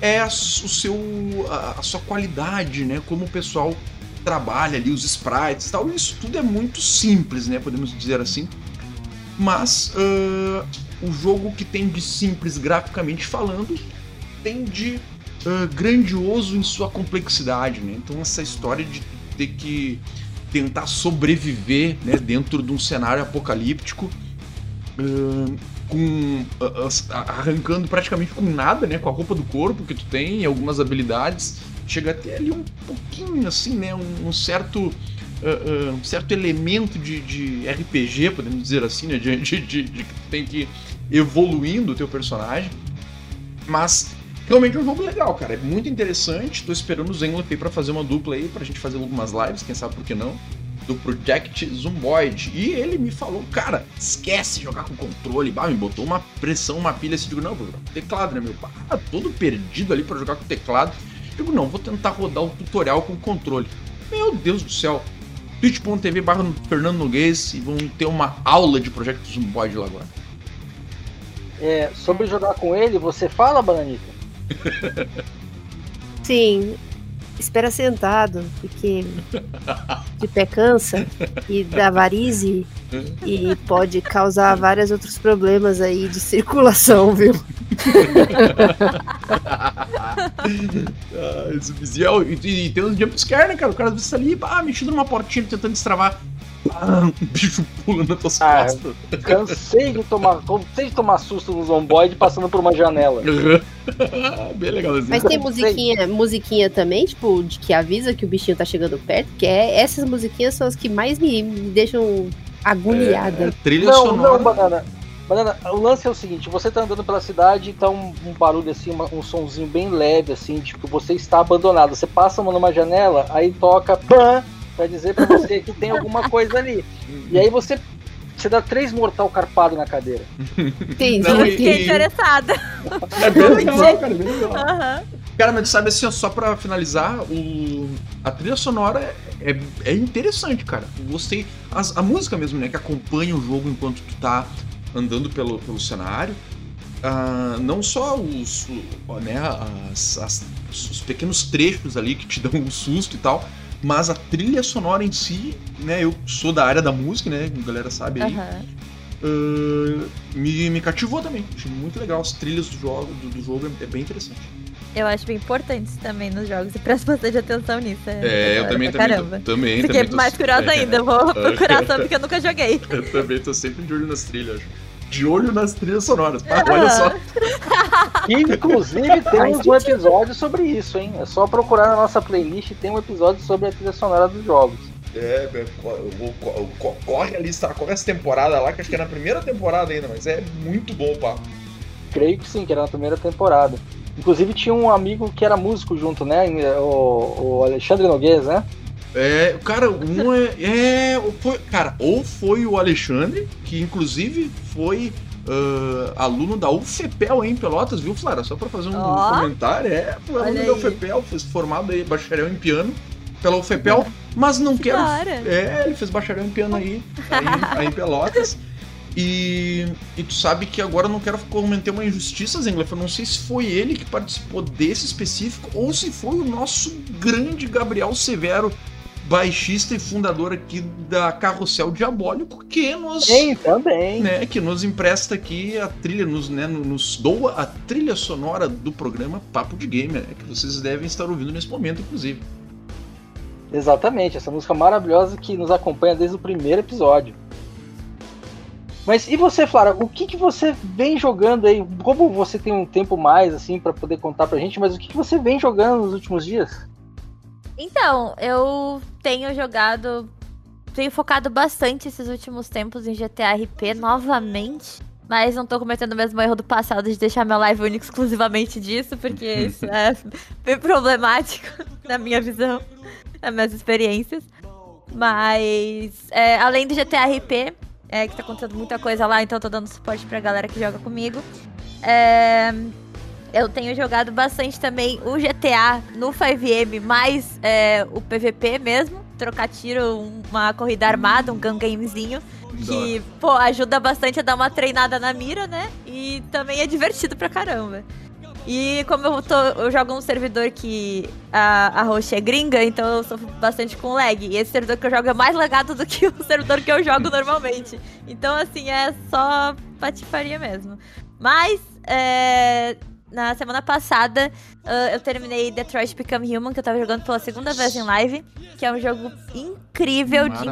É 0.00 0.24
o 0.24 0.30
seu, 0.30 0.96
a, 1.50 1.80
a 1.80 1.82
sua 1.82 2.00
qualidade, 2.00 2.84
né? 2.84 3.02
Como 3.06 3.26
o 3.26 3.30
pessoal 3.30 3.76
trabalha 4.24 4.78
ali, 4.78 4.90
os 4.90 5.04
sprites 5.04 5.66
e 5.66 5.72
tal. 5.72 5.90
Isso 5.90 6.16
tudo 6.20 6.38
é 6.38 6.42
muito 6.42 6.80
simples, 6.80 7.46
né? 7.46 7.58
Podemos 7.58 7.96
dizer 7.96 8.20
assim. 8.20 8.48
Mas 9.38 9.92
ah, 9.96 10.64
o 11.02 11.12
jogo 11.12 11.52
que 11.52 11.64
tem 11.64 11.88
de 11.88 12.00
simples 12.00 12.56
graficamente 12.56 13.26
falando 13.26 13.78
tem 14.42 14.64
de 14.64 14.98
ah, 15.44 15.66
grandioso 15.74 16.56
em 16.56 16.62
sua 16.62 16.88
complexidade, 16.88 17.80
né? 17.80 17.94
Então 17.98 18.20
essa 18.20 18.40
história 18.40 18.84
de 18.84 19.02
ter 19.40 19.54
que 19.56 19.98
tentar 20.52 20.86
sobreviver 20.86 21.96
né, 22.04 22.16
dentro 22.16 22.62
de 22.62 22.72
um 22.72 22.78
cenário 22.78 23.22
apocalíptico 23.22 24.10
ah, 24.98 25.54
com 25.88 26.44
ah, 26.60 27.20
arrancando 27.38 27.88
praticamente 27.88 28.32
com 28.32 28.42
nada, 28.42 28.86
né? 28.86 28.98
Com 28.98 29.08
a 29.08 29.12
roupa 29.12 29.34
do 29.34 29.42
corpo 29.44 29.84
que 29.84 29.94
tu 29.94 30.04
tem 30.04 30.44
algumas 30.44 30.78
habilidades, 30.78 31.60
chega 31.86 32.10
até 32.10 32.36
ali 32.36 32.50
um 32.52 32.64
pouquinho 32.86 33.46
assim, 33.48 33.74
né? 33.76 33.94
Um, 33.94 34.28
um 34.28 34.32
certo 34.32 34.92
ah, 35.42 35.46
ah, 35.46 35.92
um 35.94 36.04
certo 36.04 36.32
elemento 36.32 36.98
de, 36.98 37.20
de 37.20 37.66
RPG, 37.68 38.30
podemos 38.36 38.62
dizer 38.62 38.84
assim, 38.84 39.06
né? 39.06 39.16
De, 39.18 39.36
de, 39.36 39.60
de- 39.60 39.82
de 39.84 40.06
tem 40.30 40.44
que 40.44 40.68
ir 41.10 41.18
evoluindo 41.18 41.92
o 41.92 41.94
teu 41.94 42.06
personagem. 42.06 42.70
Mas 43.66 44.14
realmente 44.50 44.76
é 44.76 44.80
um 44.80 44.84
jogo 44.84 45.02
legal, 45.02 45.32
cara. 45.34 45.54
É 45.54 45.56
muito 45.56 45.88
interessante. 45.88 46.64
Tô 46.64 46.72
esperando 46.72 47.08
o 47.08 47.14
Zenlef 47.14 47.46
aí 47.48 47.56
pra 47.56 47.70
fazer 47.70 47.92
uma 47.92 48.02
dupla 48.02 48.34
aí, 48.34 48.48
pra 48.48 48.64
gente 48.64 48.80
fazer 48.80 48.96
algumas 48.98 49.30
lives, 49.30 49.62
quem 49.62 49.74
sabe 49.74 49.94
por 49.94 50.04
que 50.04 50.14
não. 50.14 50.36
Do 50.88 50.96
Project 50.96 51.72
Zomboid. 51.72 52.50
E 52.52 52.70
ele 52.72 52.98
me 52.98 53.12
falou, 53.12 53.44
cara, 53.52 53.86
esquece 53.96 54.60
jogar 54.60 54.84
com 54.84 54.96
controle. 54.96 55.52
Bah, 55.52 55.68
me 55.68 55.74
botou 55.74 56.04
uma 56.04 56.20
pressão, 56.40 56.78
uma 56.78 56.92
pilha 56.92 57.14
assim. 57.14 57.28
Digo, 57.28 57.40
não, 57.40 57.54
vou 57.54 57.66
jogar 57.66 57.78
com 57.78 57.92
teclado, 57.92 58.34
né, 58.34 58.40
meu? 58.40 58.54
Ah, 58.90 58.98
todo 59.10 59.30
perdido 59.30 59.92
ali 59.92 60.02
pra 60.02 60.18
jogar 60.18 60.34
com 60.34 60.44
teclado. 60.44 60.92
Digo, 61.36 61.52
não, 61.52 61.68
vou 61.68 61.78
tentar 61.78 62.10
rodar 62.10 62.42
o 62.42 62.50
tutorial 62.50 63.02
com 63.02 63.14
controle. 63.16 63.68
Meu 64.10 64.34
Deus 64.34 64.64
do 64.64 64.72
céu. 64.72 65.00
twitch.tv 65.60 66.20
barra 66.22 66.44
Fernando 66.68 66.98
Noguês 66.98 67.54
e 67.54 67.60
vão 67.60 67.76
ter 67.76 68.06
uma 68.06 68.36
aula 68.44 68.80
de 68.80 68.90
Project 68.90 69.32
Zomboid 69.32 69.76
lá 69.76 69.86
agora. 69.86 70.06
É, 71.60 71.90
sobre 71.94 72.26
jogar 72.26 72.54
com 72.54 72.74
ele, 72.74 72.98
você 72.98 73.28
fala, 73.28 73.62
Bananica? 73.62 74.19
Sim, 76.22 76.76
espera 77.38 77.70
sentado, 77.70 78.44
porque 78.60 79.04
de 80.18 80.28
pé 80.28 80.46
cansa 80.46 81.06
e 81.48 81.64
dá 81.64 81.90
varize 81.90 82.66
e 83.24 83.56
pode 83.66 84.00
causar 84.00 84.54
vários 84.56 84.90
outros 84.90 85.16
problemas 85.18 85.80
aí 85.80 86.08
de 86.08 86.20
circulação, 86.20 87.14
viu? 87.14 87.34
ah, 89.46 89.88
e, 92.24 92.46
e, 92.46 92.66
e 92.66 92.70
tem 92.70 92.84
uns 92.84 92.98
jumpscare, 92.98 93.48
né, 93.48 93.56
cara? 93.56 93.72
O 93.72 93.74
cara 93.74 93.94
está 93.94 94.16
ali, 94.16 94.38
ah, 94.42 94.62
mexido 94.62 94.90
numa 94.90 95.04
portinha 95.04 95.44
tentando 95.44 95.72
destravar. 95.72 96.20
Ah, 96.68 97.02
um 97.04 97.26
bicho 97.26 97.64
pula 97.86 98.04
nas 98.04 98.18
tuas 98.20 98.40
Ah, 98.42 98.64
costas. 98.64 98.94
Cansei 99.22 99.92
de 99.92 100.02
tomar, 100.04 100.42
cansei 100.42 100.88
de 100.90 100.94
tomar 100.94 101.18
susto 101.18 101.52
no 101.52 101.64
zomboide 101.64 102.16
passando 102.16 102.48
por 102.48 102.60
uma 102.60 102.74
janela. 102.74 103.22
Bem 104.56 104.70
legalzinho. 104.70 105.06
Mas 105.08 105.22
tem 105.22 105.38
musiquinha, 105.38 106.06
musiquinha 106.06 106.68
também, 106.68 107.06
tipo, 107.06 107.42
de 107.42 107.58
que 107.58 107.72
avisa 107.72 108.12
que 108.12 108.24
o 108.24 108.28
bichinho 108.28 108.56
tá 108.56 108.64
chegando 108.64 108.98
perto, 108.98 109.28
que 109.38 109.46
é, 109.46 109.80
essas 109.80 110.04
musiquinhas 110.08 110.54
são 110.54 110.66
as 110.66 110.76
que 110.76 110.88
mais 110.88 111.18
me, 111.18 111.42
me 111.42 111.70
deixam 111.70 112.28
agoniada. 112.64 113.44
É, 113.48 113.50
trilha 113.62 113.86
Não, 113.90 114.06
sonora. 114.06 114.32
não, 114.38 114.42
banana. 114.44 114.84
Banana, 115.28 115.56
o 115.72 115.76
lance 115.80 116.06
é 116.08 116.10
o 116.10 116.14
seguinte, 116.14 116.48
você 116.50 116.72
tá 116.72 116.82
andando 116.82 117.04
pela 117.04 117.20
cidade 117.20 117.70
e 117.70 117.72
tá 117.72 117.88
um, 117.88 118.12
um 118.26 118.32
barulho 118.32 118.68
assim, 118.70 118.90
uma- 118.90 119.08
um 119.12 119.22
sonzinho 119.22 119.66
bem 119.68 119.88
leve, 119.88 120.32
assim, 120.32 120.58
tipo, 120.58 120.88
você 120.88 121.14
está 121.14 121.38
abandonado. 121.38 121.94
Você 121.94 122.06
passa 122.06 122.42
numa 122.42 122.72
janela, 122.72 123.26
aí 123.30 123.52
toca 123.52 123.96
PAN 123.96 124.42
pra 124.76 124.86
dizer 124.86 125.14
pra 125.14 125.26
você 125.26 125.60
que 125.60 125.72
tem 125.72 125.90
alguma 125.90 126.28
coisa 126.28 126.58
ali. 126.58 126.84
E 127.30 127.38
aí 127.38 127.48
você. 127.50 127.78
Você 128.36 128.48
dá 128.48 128.62
três 128.62 128.90
mortal 128.90 129.28
carpado 129.28 129.76
na 129.76 129.84
cadeira. 129.84 130.24
Entendi. 130.56 131.18
Não, 131.28 131.44
e- 131.44 131.50
Fiquei 131.50 131.84
interessada. 131.84 132.54
É 133.20 133.28
bem 133.30 133.48
legal, 133.54 133.98
cara, 133.98 134.14
bem 134.14 134.26
legal. 134.28 134.56
Aham. 134.56 135.02
Cara, 135.36 135.52
mas 135.52 135.68
sabe 135.68 135.88
assim, 135.90 136.10
só 136.10 136.28
pra 136.30 136.56
finalizar, 136.56 137.18
o... 137.30 137.90
a 138.24 138.30
trilha 138.30 138.56
sonora 138.56 139.14
é, 139.42 139.58
é 139.84 139.92
interessante, 139.94 140.64
cara. 140.64 140.84
Eu 140.98 141.04
Gostei. 141.04 141.46
As- 141.70 141.94
a 141.96 142.00
música 142.02 142.36
mesmo, 142.38 142.58
né, 142.58 142.68
que 142.70 142.76
acompanha 142.76 143.36
o 143.36 143.42
jogo 143.46 143.68
enquanto 143.68 144.00
tu 144.00 144.14
tá 144.20 144.46
andando 144.94 145.28
pelo, 145.28 145.58
pelo 145.58 145.78
cenário. 145.78 146.34
Ah, 147.02 147.56
não 147.60 147.82
só 147.82 148.16
os, 148.16 148.68
né, 149.22 149.38
as- 149.90 150.16
as- 150.18 150.44
os 150.70 151.00
pequenos 151.02 151.42
trechos 151.44 151.94
ali 151.96 152.14
que 152.14 152.26
te 152.26 152.40
dão 152.40 152.58
um 152.60 152.70
susto 152.70 153.16
e 153.16 153.18
tal, 153.18 153.46
mas 153.82 154.10
a 154.10 154.14
trilha 154.14 154.62
sonora 154.62 155.02
em 155.04 155.12
si, 155.12 155.54
né, 155.78 156.02
eu 156.04 156.14
sou 156.26 156.52
da 156.52 156.64
área 156.64 156.82
da 156.82 156.92
música, 156.92 157.30
né, 157.30 157.50
a 157.56 157.66
galera 157.66 157.90
sabe 157.90 158.22
aí, 158.22 158.32
Aham. 158.34 158.62
ah, 159.22 160.08
me, 160.34 160.70
me 160.70 160.80
cativou 160.80 161.20
também. 161.22 161.44
Achei 161.54 161.70
muito 161.70 161.98
legal. 161.98 162.20
As 162.20 162.32
trilhas 162.32 162.68
do 162.68 162.78
jogo, 162.78 163.12
do, 163.22 163.28
do 163.30 163.42
jogo 163.42 163.66
é, 163.80 163.84
é 163.84 163.86
bem 163.86 164.02
interessante. 164.02 164.40
Eu 164.94 165.06
acho 165.06 165.24
bem 165.24 165.36
importante 165.36 165.86
isso 165.88 165.98
também 166.00 166.30
nos 166.30 166.48
jogos 166.48 166.74
e 166.74 166.78
presto 166.80 167.06
bastante 167.06 167.38
atenção 167.38 167.78
nisso. 167.78 168.00
É, 168.06 168.58
eu 168.58 168.62
da 168.62 168.62
hora 168.62 168.72
também, 168.72 168.90
também, 168.90 169.08
Caramba. 169.08 169.40
também, 169.44 169.76
Fiquei 169.82 169.88
também 169.88 170.08
tô- 170.10 170.16
mais 170.16 170.36
curiosa 170.36 170.64
é, 170.64 170.70
ainda, 170.80 171.02
vou 171.02 171.26
procurar 171.32 171.86
só 171.86 171.96
porque 171.98 172.14
eu 172.16 172.18
nunca 172.20 172.40
joguei. 172.40 172.80
Eu 172.90 173.12
também 173.12 173.38
tô 173.38 173.54
sempre 173.54 173.84
de 173.84 173.92
olho 173.94 174.06
nas 174.08 174.24
trilhas. 174.24 174.60
De 175.10 175.26
olho 175.26 175.52
nas 175.52 175.74
trilhas 175.74 176.04
sonoras. 176.04 176.42
Ah, 176.48 176.64
olha 176.70 176.88
só. 176.88 177.12
E, 178.28 178.34
inclusive 178.54 179.20
temos 179.22 179.66
um 179.66 179.74
episódio 179.74 180.34
sobre 180.34 180.62
isso, 180.62 180.98
hein? 180.98 181.12
É 181.20 181.26
só 181.26 181.46
procurar 181.46 181.88
na 181.88 181.96
nossa 181.96 182.22
playlist 182.22 182.72
tem 182.80 182.90
um 182.90 182.98
episódio 182.98 183.42
sobre 183.42 183.68
a 183.68 183.72
trilha 183.72 183.92
sonora 183.92 184.28
dos 184.28 184.44
jogos. 184.44 184.78
É, 185.14 185.48
é, 185.52 185.64
corre 187.04 187.36
ali, 187.36 187.50
corre 187.76 187.92
essa 187.92 188.04
temporada 188.04 188.60
lá, 188.60 188.72
que 188.72 188.80
acho 188.80 188.88
que 188.88 188.94
é 188.94 188.98
na 188.98 189.06
primeira 189.06 189.40
temporada 189.42 189.92
ainda, 189.92 190.06
mas 190.06 190.26
é 190.26 190.42
muito 190.62 190.94
bom 190.94 191.12
o 191.12 191.18
papo. 191.18 191.42
Creio 192.12 192.38
que 192.38 192.48
sim, 192.48 192.64
que 192.64 192.72
era 192.72 192.82
na 192.82 192.88
primeira 192.88 193.16
temporada. 193.16 193.76
Inclusive 194.16 194.54
tinha 194.54 194.74
um 194.74 194.90
amigo 194.90 195.32
que 195.32 195.44
era 195.44 195.56
músico 195.56 195.96
junto, 195.96 196.24
né? 196.24 196.46
O, 196.78 197.58
o 197.58 197.64
Alexandre 197.64 198.06
Noguês, 198.06 198.44
né? 198.44 198.64
É, 199.14 199.58
cara, 199.64 199.90
um 199.90 200.32
é. 200.32 200.54
é 200.62 201.22
foi, 201.40 201.58
cara, 201.70 201.96
ou 201.98 202.22
foi 202.24 202.64
o 202.64 202.78
Alexandre, 202.78 203.48
que 203.64 203.80
inclusive 203.80 204.50
foi 204.72 205.12
ah, 205.48 206.24
aluno 206.24 206.56
da 206.56 206.70
UFPEL 206.70 207.44
em 207.44 207.56
Pelotas, 207.56 208.00
viu, 208.00 208.14
Flara? 208.14 208.44
Só 208.44 208.56
pra 208.56 208.68
fazer 208.68 208.88
um 208.88 208.96
Ó. 208.96 209.40
comentário. 209.40 209.92
É, 209.92 210.16
foi 210.24 210.42
aluno 210.42 210.66
da. 210.66 210.72
UFPEL, 210.74 211.22
fez 211.22 211.42
formado 211.42 211.92
aí, 211.92 212.04
bacharel 212.04 212.48
em 212.48 212.54
piano 212.54 212.94
pela 213.42 213.56
UFPEL, 213.56 214.06
mas 214.36 214.58
não 214.58 214.76
Que 214.76 214.84
quero. 214.84 215.02
hora. 215.02 215.30
É, 215.30 215.84
ele 215.86 215.96
fez 215.96 216.10
bacharel 216.10 216.44
em 216.44 216.50
piano 216.50 216.76
aí, 216.76 217.02
aí, 217.30 217.78
aí 217.78 217.86
em 217.86 217.90
Pelotas. 217.92 218.56
E, 219.16 219.88
e 220.16 220.22
tu 220.22 220.32
sabe 220.32 220.66
que 220.66 220.80
agora 220.80 221.06
eu 221.06 221.10
não 221.10 221.18
quero 221.18 221.36
cometer 221.50 221.90
uma 221.90 222.04
injustiça, 222.04 222.62
Zengler. 222.62 222.86
Eu 222.88 222.96
não 222.96 223.08
sei 223.08 223.26
se 223.26 223.40
foi 223.40 223.66
ele 223.66 223.94
que 223.94 224.04
participou 224.04 224.62
desse 224.62 225.04
específico 225.04 225.68
ou 225.74 225.92
se 225.92 226.12
foi 226.12 226.36
o 226.36 226.44
nosso 226.44 226.94
grande 227.18 227.66
Gabriel 227.66 228.14
Severo 228.14 228.72
baixista 229.30 229.94
e 229.94 229.98
fundador 230.00 230.52
aqui 230.52 230.80
da 231.08 231.30
Carrossel 231.30 231.92
Diabólico, 231.92 232.64
que 232.64 232.96
nos, 232.96 233.28
também. 233.62 234.20
né, 234.20 234.44
que 234.44 234.60
nos 234.60 234.82
empresta 234.82 235.36
aqui 235.36 235.78
a 235.78 235.86
trilha, 235.86 236.26
nos, 236.26 236.48
né, 236.48 236.66
nos 236.66 237.16
doa 237.16 237.52
a 237.52 237.64
trilha 237.64 238.16
sonora 238.16 238.68
do 238.68 238.90
programa 238.90 239.40
Papo 239.52 239.76
de 239.76 239.86
Gamer, 239.86 240.22
né, 240.22 240.34
que 240.36 240.44
vocês 240.46 240.80
devem 240.80 241.06
estar 241.06 241.26
ouvindo 241.26 241.52
nesse 241.52 241.68
momento, 241.68 242.00
inclusive. 242.00 242.42
Exatamente, 243.72 244.36
essa 244.36 244.50
música 244.50 244.74
maravilhosa 244.74 245.36
que 245.36 245.56
nos 245.56 245.70
acompanha 245.70 246.16
desde 246.16 246.34
o 246.34 246.38
primeiro 246.40 246.80
episódio. 246.80 247.32
Mas 249.06 249.28
e 249.28 249.36
você, 249.36 249.64
Flara, 249.64 249.94
o 249.94 250.08
que, 250.08 250.26
que 250.26 250.36
você 250.36 250.74
vem 250.82 251.16
jogando 251.16 251.68
aí? 251.68 251.86
Como 252.02 252.30
você 252.30 252.58
tem 252.58 252.72
um 252.72 252.84
tempo 252.84 253.16
mais, 253.16 253.54
assim, 253.54 253.78
pra 253.78 253.92
poder 253.92 254.18
contar 254.18 254.48
pra 254.48 254.58
gente, 254.58 254.80
mas 254.80 254.96
o 254.96 254.98
que, 254.98 255.06
que 255.06 255.16
você 255.16 255.38
vem 255.38 255.60
jogando 255.60 256.02
nos 256.02 256.14
últimos 256.14 256.44
dias? 256.44 256.90
Então, 257.82 258.34
eu 258.38 259.00
tenho 259.22 259.54
jogado. 259.54 260.28
Tenho 260.94 261.10
focado 261.10 261.48
bastante 261.48 262.08
esses 262.08 262.28
últimos 262.28 262.68
tempos 262.68 263.06
em 263.06 263.14
GTA 263.14 263.54
RP 263.54 263.94
novamente. 263.96 265.00
Mas 265.26 265.54
não 265.54 265.64
tô 265.64 265.78
cometendo 265.78 266.12
o 266.12 266.16
mesmo 266.16 266.42
erro 266.42 266.56
do 266.56 266.62
passado 266.62 267.08
de 267.08 267.16
deixar 267.16 267.46
meu 267.46 267.56
live 267.56 267.82
único 267.82 268.04
exclusivamente 268.04 268.78
disso, 268.78 269.16
porque 269.16 269.46
isso 269.64 269.86
é 269.86 270.14
bem 270.62 270.76
problemático 270.76 271.68
na 272.06 272.18
minha 272.18 272.40
visão, 272.40 272.82
nas 273.40 273.54
minhas 273.54 273.72
experiências. 273.72 274.44
Mas, 275.14 276.26
é, 276.32 276.58
além 276.58 276.86
do 276.86 276.94
GTA 276.94 277.24
RP, 277.24 277.72
é, 278.10 278.28
que 278.28 278.36
tá 278.36 278.42
acontecendo 278.42 278.74
muita 278.74 278.98
coisa 278.98 279.26
lá, 279.26 279.42
então 279.42 279.56
eu 279.56 279.60
tô 279.60 279.70
dando 279.70 279.86
suporte 279.86 280.26
pra 280.26 280.38
galera 280.38 280.68
que 280.68 280.78
joga 280.78 280.98
comigo. 280.98 281.40
É, 282.02 282.74
eu 283.52 283.68
tenho 283.68 283.94
jogado 283.94 284.32
bastante 284.32 284.78
também 284.78 285.20
o 285.24 285.36
GTA 285.36 286.02
no 286.16 286.32
5M, 286.32 287.00
mais 287.00 287.58
é, 287.62 288.06
o 288.12 288.20
PVP 288.20 288.78
mesmo. 288.78 289.20
Trocar 289.38 289.68
tiro, 289.68 290.30
uma 290.50 290.72
corrida 290.74 291.06
armada, 291.06 291.52
um 291.52 291.58
gun 291.58 291.78
gamezinho. 291.78 292.42
Que, 292.84 293.20
pô, 293.40 293.50
ajuda 293.50 293.98
bastante 293.98 294.38
a 294.40 294.42
dar 294.42 294.54
uma 294.54 294.70
treinada 294.70 295.18
na 295.18 295.32
mira, 295.32 295.66
né? 295.66 295.90
E 296.06 296.42
também 296.52 296.80
é 296.80 296.86
divertido 296.86 297.36
pra 297.36 297.48
caramba. 297.48 298.04
E 298.66 299.04
como 299.08 299.26
eu, 299.26 299.42
tô, 299.42 299.54
eu 299.54 299.90
jogo 299.90 300.14
num 300.14 300.20
servidor 300.20 300.70
que 300.70 301.28
a, 301.52 302.00
a 302.00 302.02
host 302.02 302.34
é 302.34 302.40
gringa, 302.40 302.82
então 302.84 303.06
eu 303.16 303.24
sofro 303.24 303.46
bastante 303.58 303.96
com 303.96 304.12
lag. 304.12 304.46
E 304.46 304.56
esse 304.56 304.70
servidor 304.70 304.96
que 304.96 305.06
eu 305.06 305.10
jogo 305.10 305.28
é 305.28 305.34
mais 305.34 305.56
lagado 305.56 305.94
do 305.94 306.04
que 306.04 306.26
o 306.28 306.44
servidor 306.44 306.80
que 306.80 306.92
eu 306.92 307.02
jogo 307.02 307.28
normalmente. 307.30 307.98
Então, 308.28 308.54
assim, 308.54 308.90
é 308.90 309.14
só 309.30 309.74
patifaria 309.98 310.58
mesmo. 310.58 310.98
Mas, 311.38 311.80
é, 312.06 312.96
na 313.30 313.54
semana 313.54 313.80
passada, 313.80 314.50
uh, 314.84 315.12
eu 315.12 315.20
terminei 315.20 315.70
Detroit 315.70 316.14
Become 316.14 316.56
Human, 316.56 316.72
que 316.72 316.80
eu 316.80 316.84
tava 316.84 316.98
jogando 316.98 317.24
pela 317.24 317.38
segunda 317.38 317.72
vez 317.72 317.94
em 317.94 318.02
live, 318.02 318.44
que 318.76 318.84
é 318.84 318.92
um 318.92 319.00
jogo 319.00 319.32
incrível 319.54 320.48
de 320.48 320.66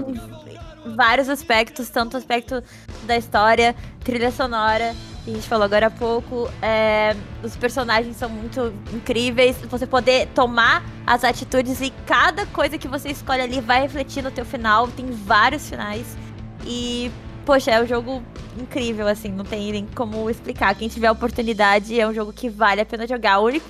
vários 0.97 1.29
aspectos, 1.29 1.89
tanto 1.89 2.17
aspecto 2.17 2.63
da 3.05 3.17
história, 3.17 3.75
trilha 4.03 4.31
sonora, 4.31 4.95
que 5.25 5.31
a 5.31 5.35
gente 5.35 5.49
falou 5.49 5.65
agora 5.65 5.89
há 5.89 5.91
pouco, 5.91 6.51
é, 6.63 7.15
os 7.43 7.57
personagens 7.57 8.17
são 8.17 8.29
muito 8.29 8.73
incríveis, 8.93 9.57
você 9.69 9.87
poder 9.87 10.29
tomar 10.29 10.83
as 11.07 11.25
atitudes 11.25 11.81
e 11.81 11.91
cada 12.07 12.47
coisa 12.47 12.79
que 12.79 12.89
você 12.89 13.11
escolhe 13.11 13.43
ali 13.43 13.61
vai 13.61 13.83
refletir 13.83 14.23
no 14.23 14.31
teu 14.31 14.45
final, 14.45 14.89
tem 14.89 15.11
vários 15.11 15.69
finais, 15.69 16.17
e 16.65 17.11
poxa, 17.49 17.71
é 17.71 17.83
um 17.83 17.87
jogo 17.87 18.23
incrível, 18.61 19.09
assim, 19.09 19.31
não 19.31 19.43
tem 19.43 19.73
nem 19.73 19.87
como 19.95 20.29
explicar. 20.29 20.75
Quem 20.75 20.87
tiver 20.87 21.11
oportunidade, 21.11 21.99
é 21.99 22.07
um 22.07 22.13
jogo 22.13 22.31
que 22.31 22.47
vale 22.47 22.83
a 22.83 22.85
pena 22.85 23.07
jogar. 23.07 23.39
O 23.39 23.47
único 23.47 23.67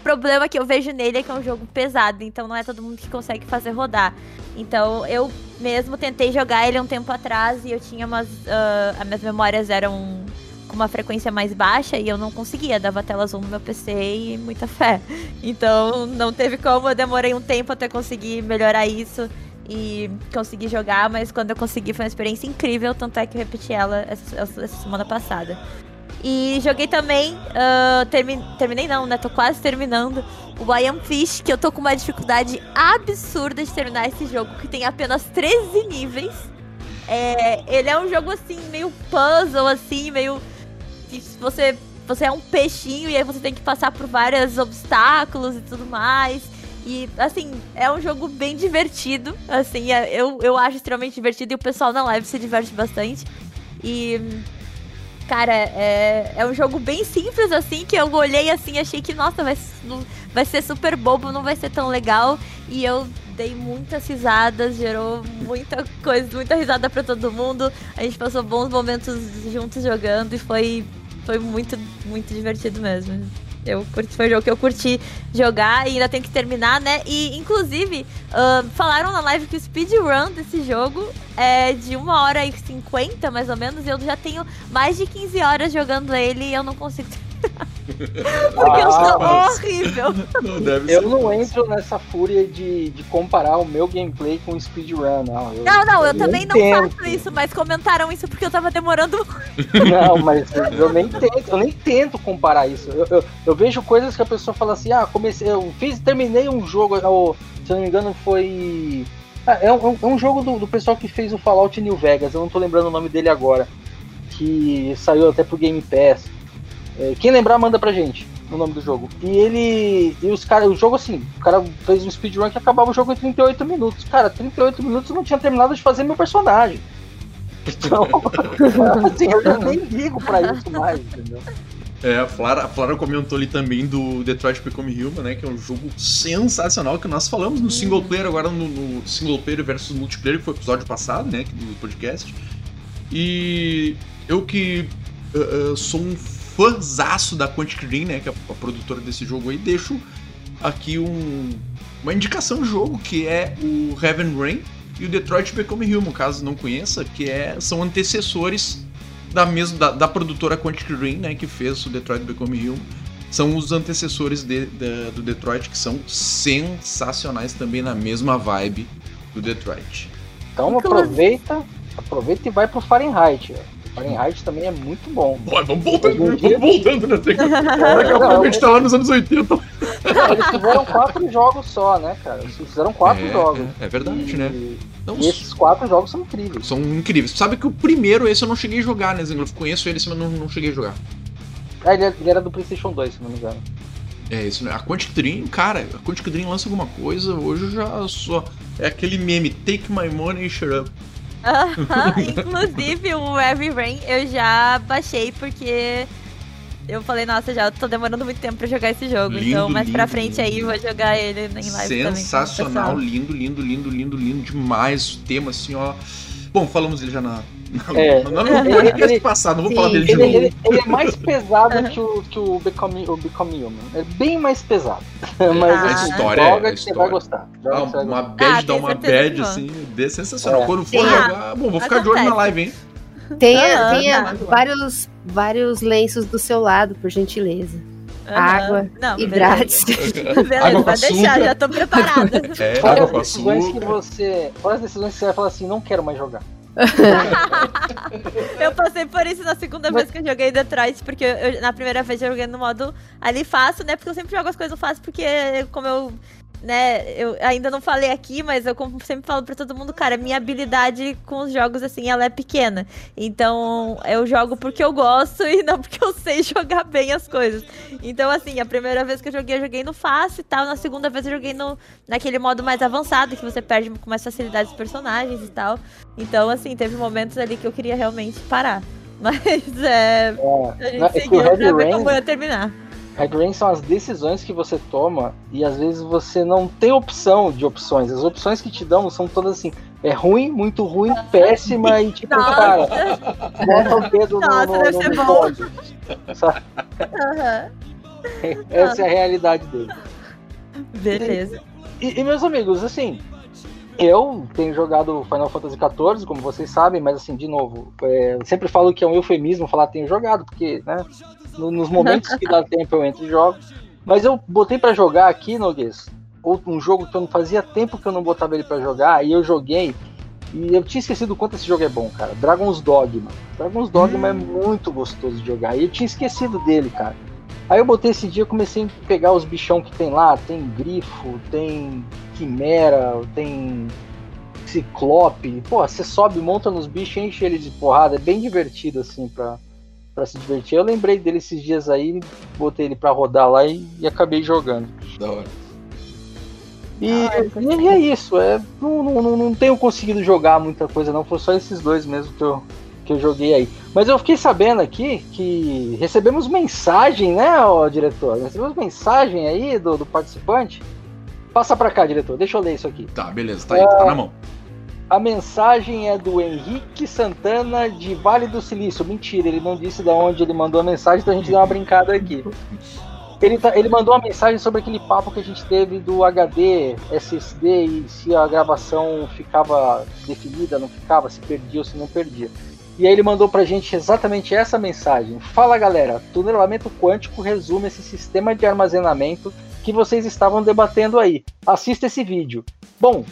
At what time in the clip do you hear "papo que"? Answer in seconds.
375.00-375.40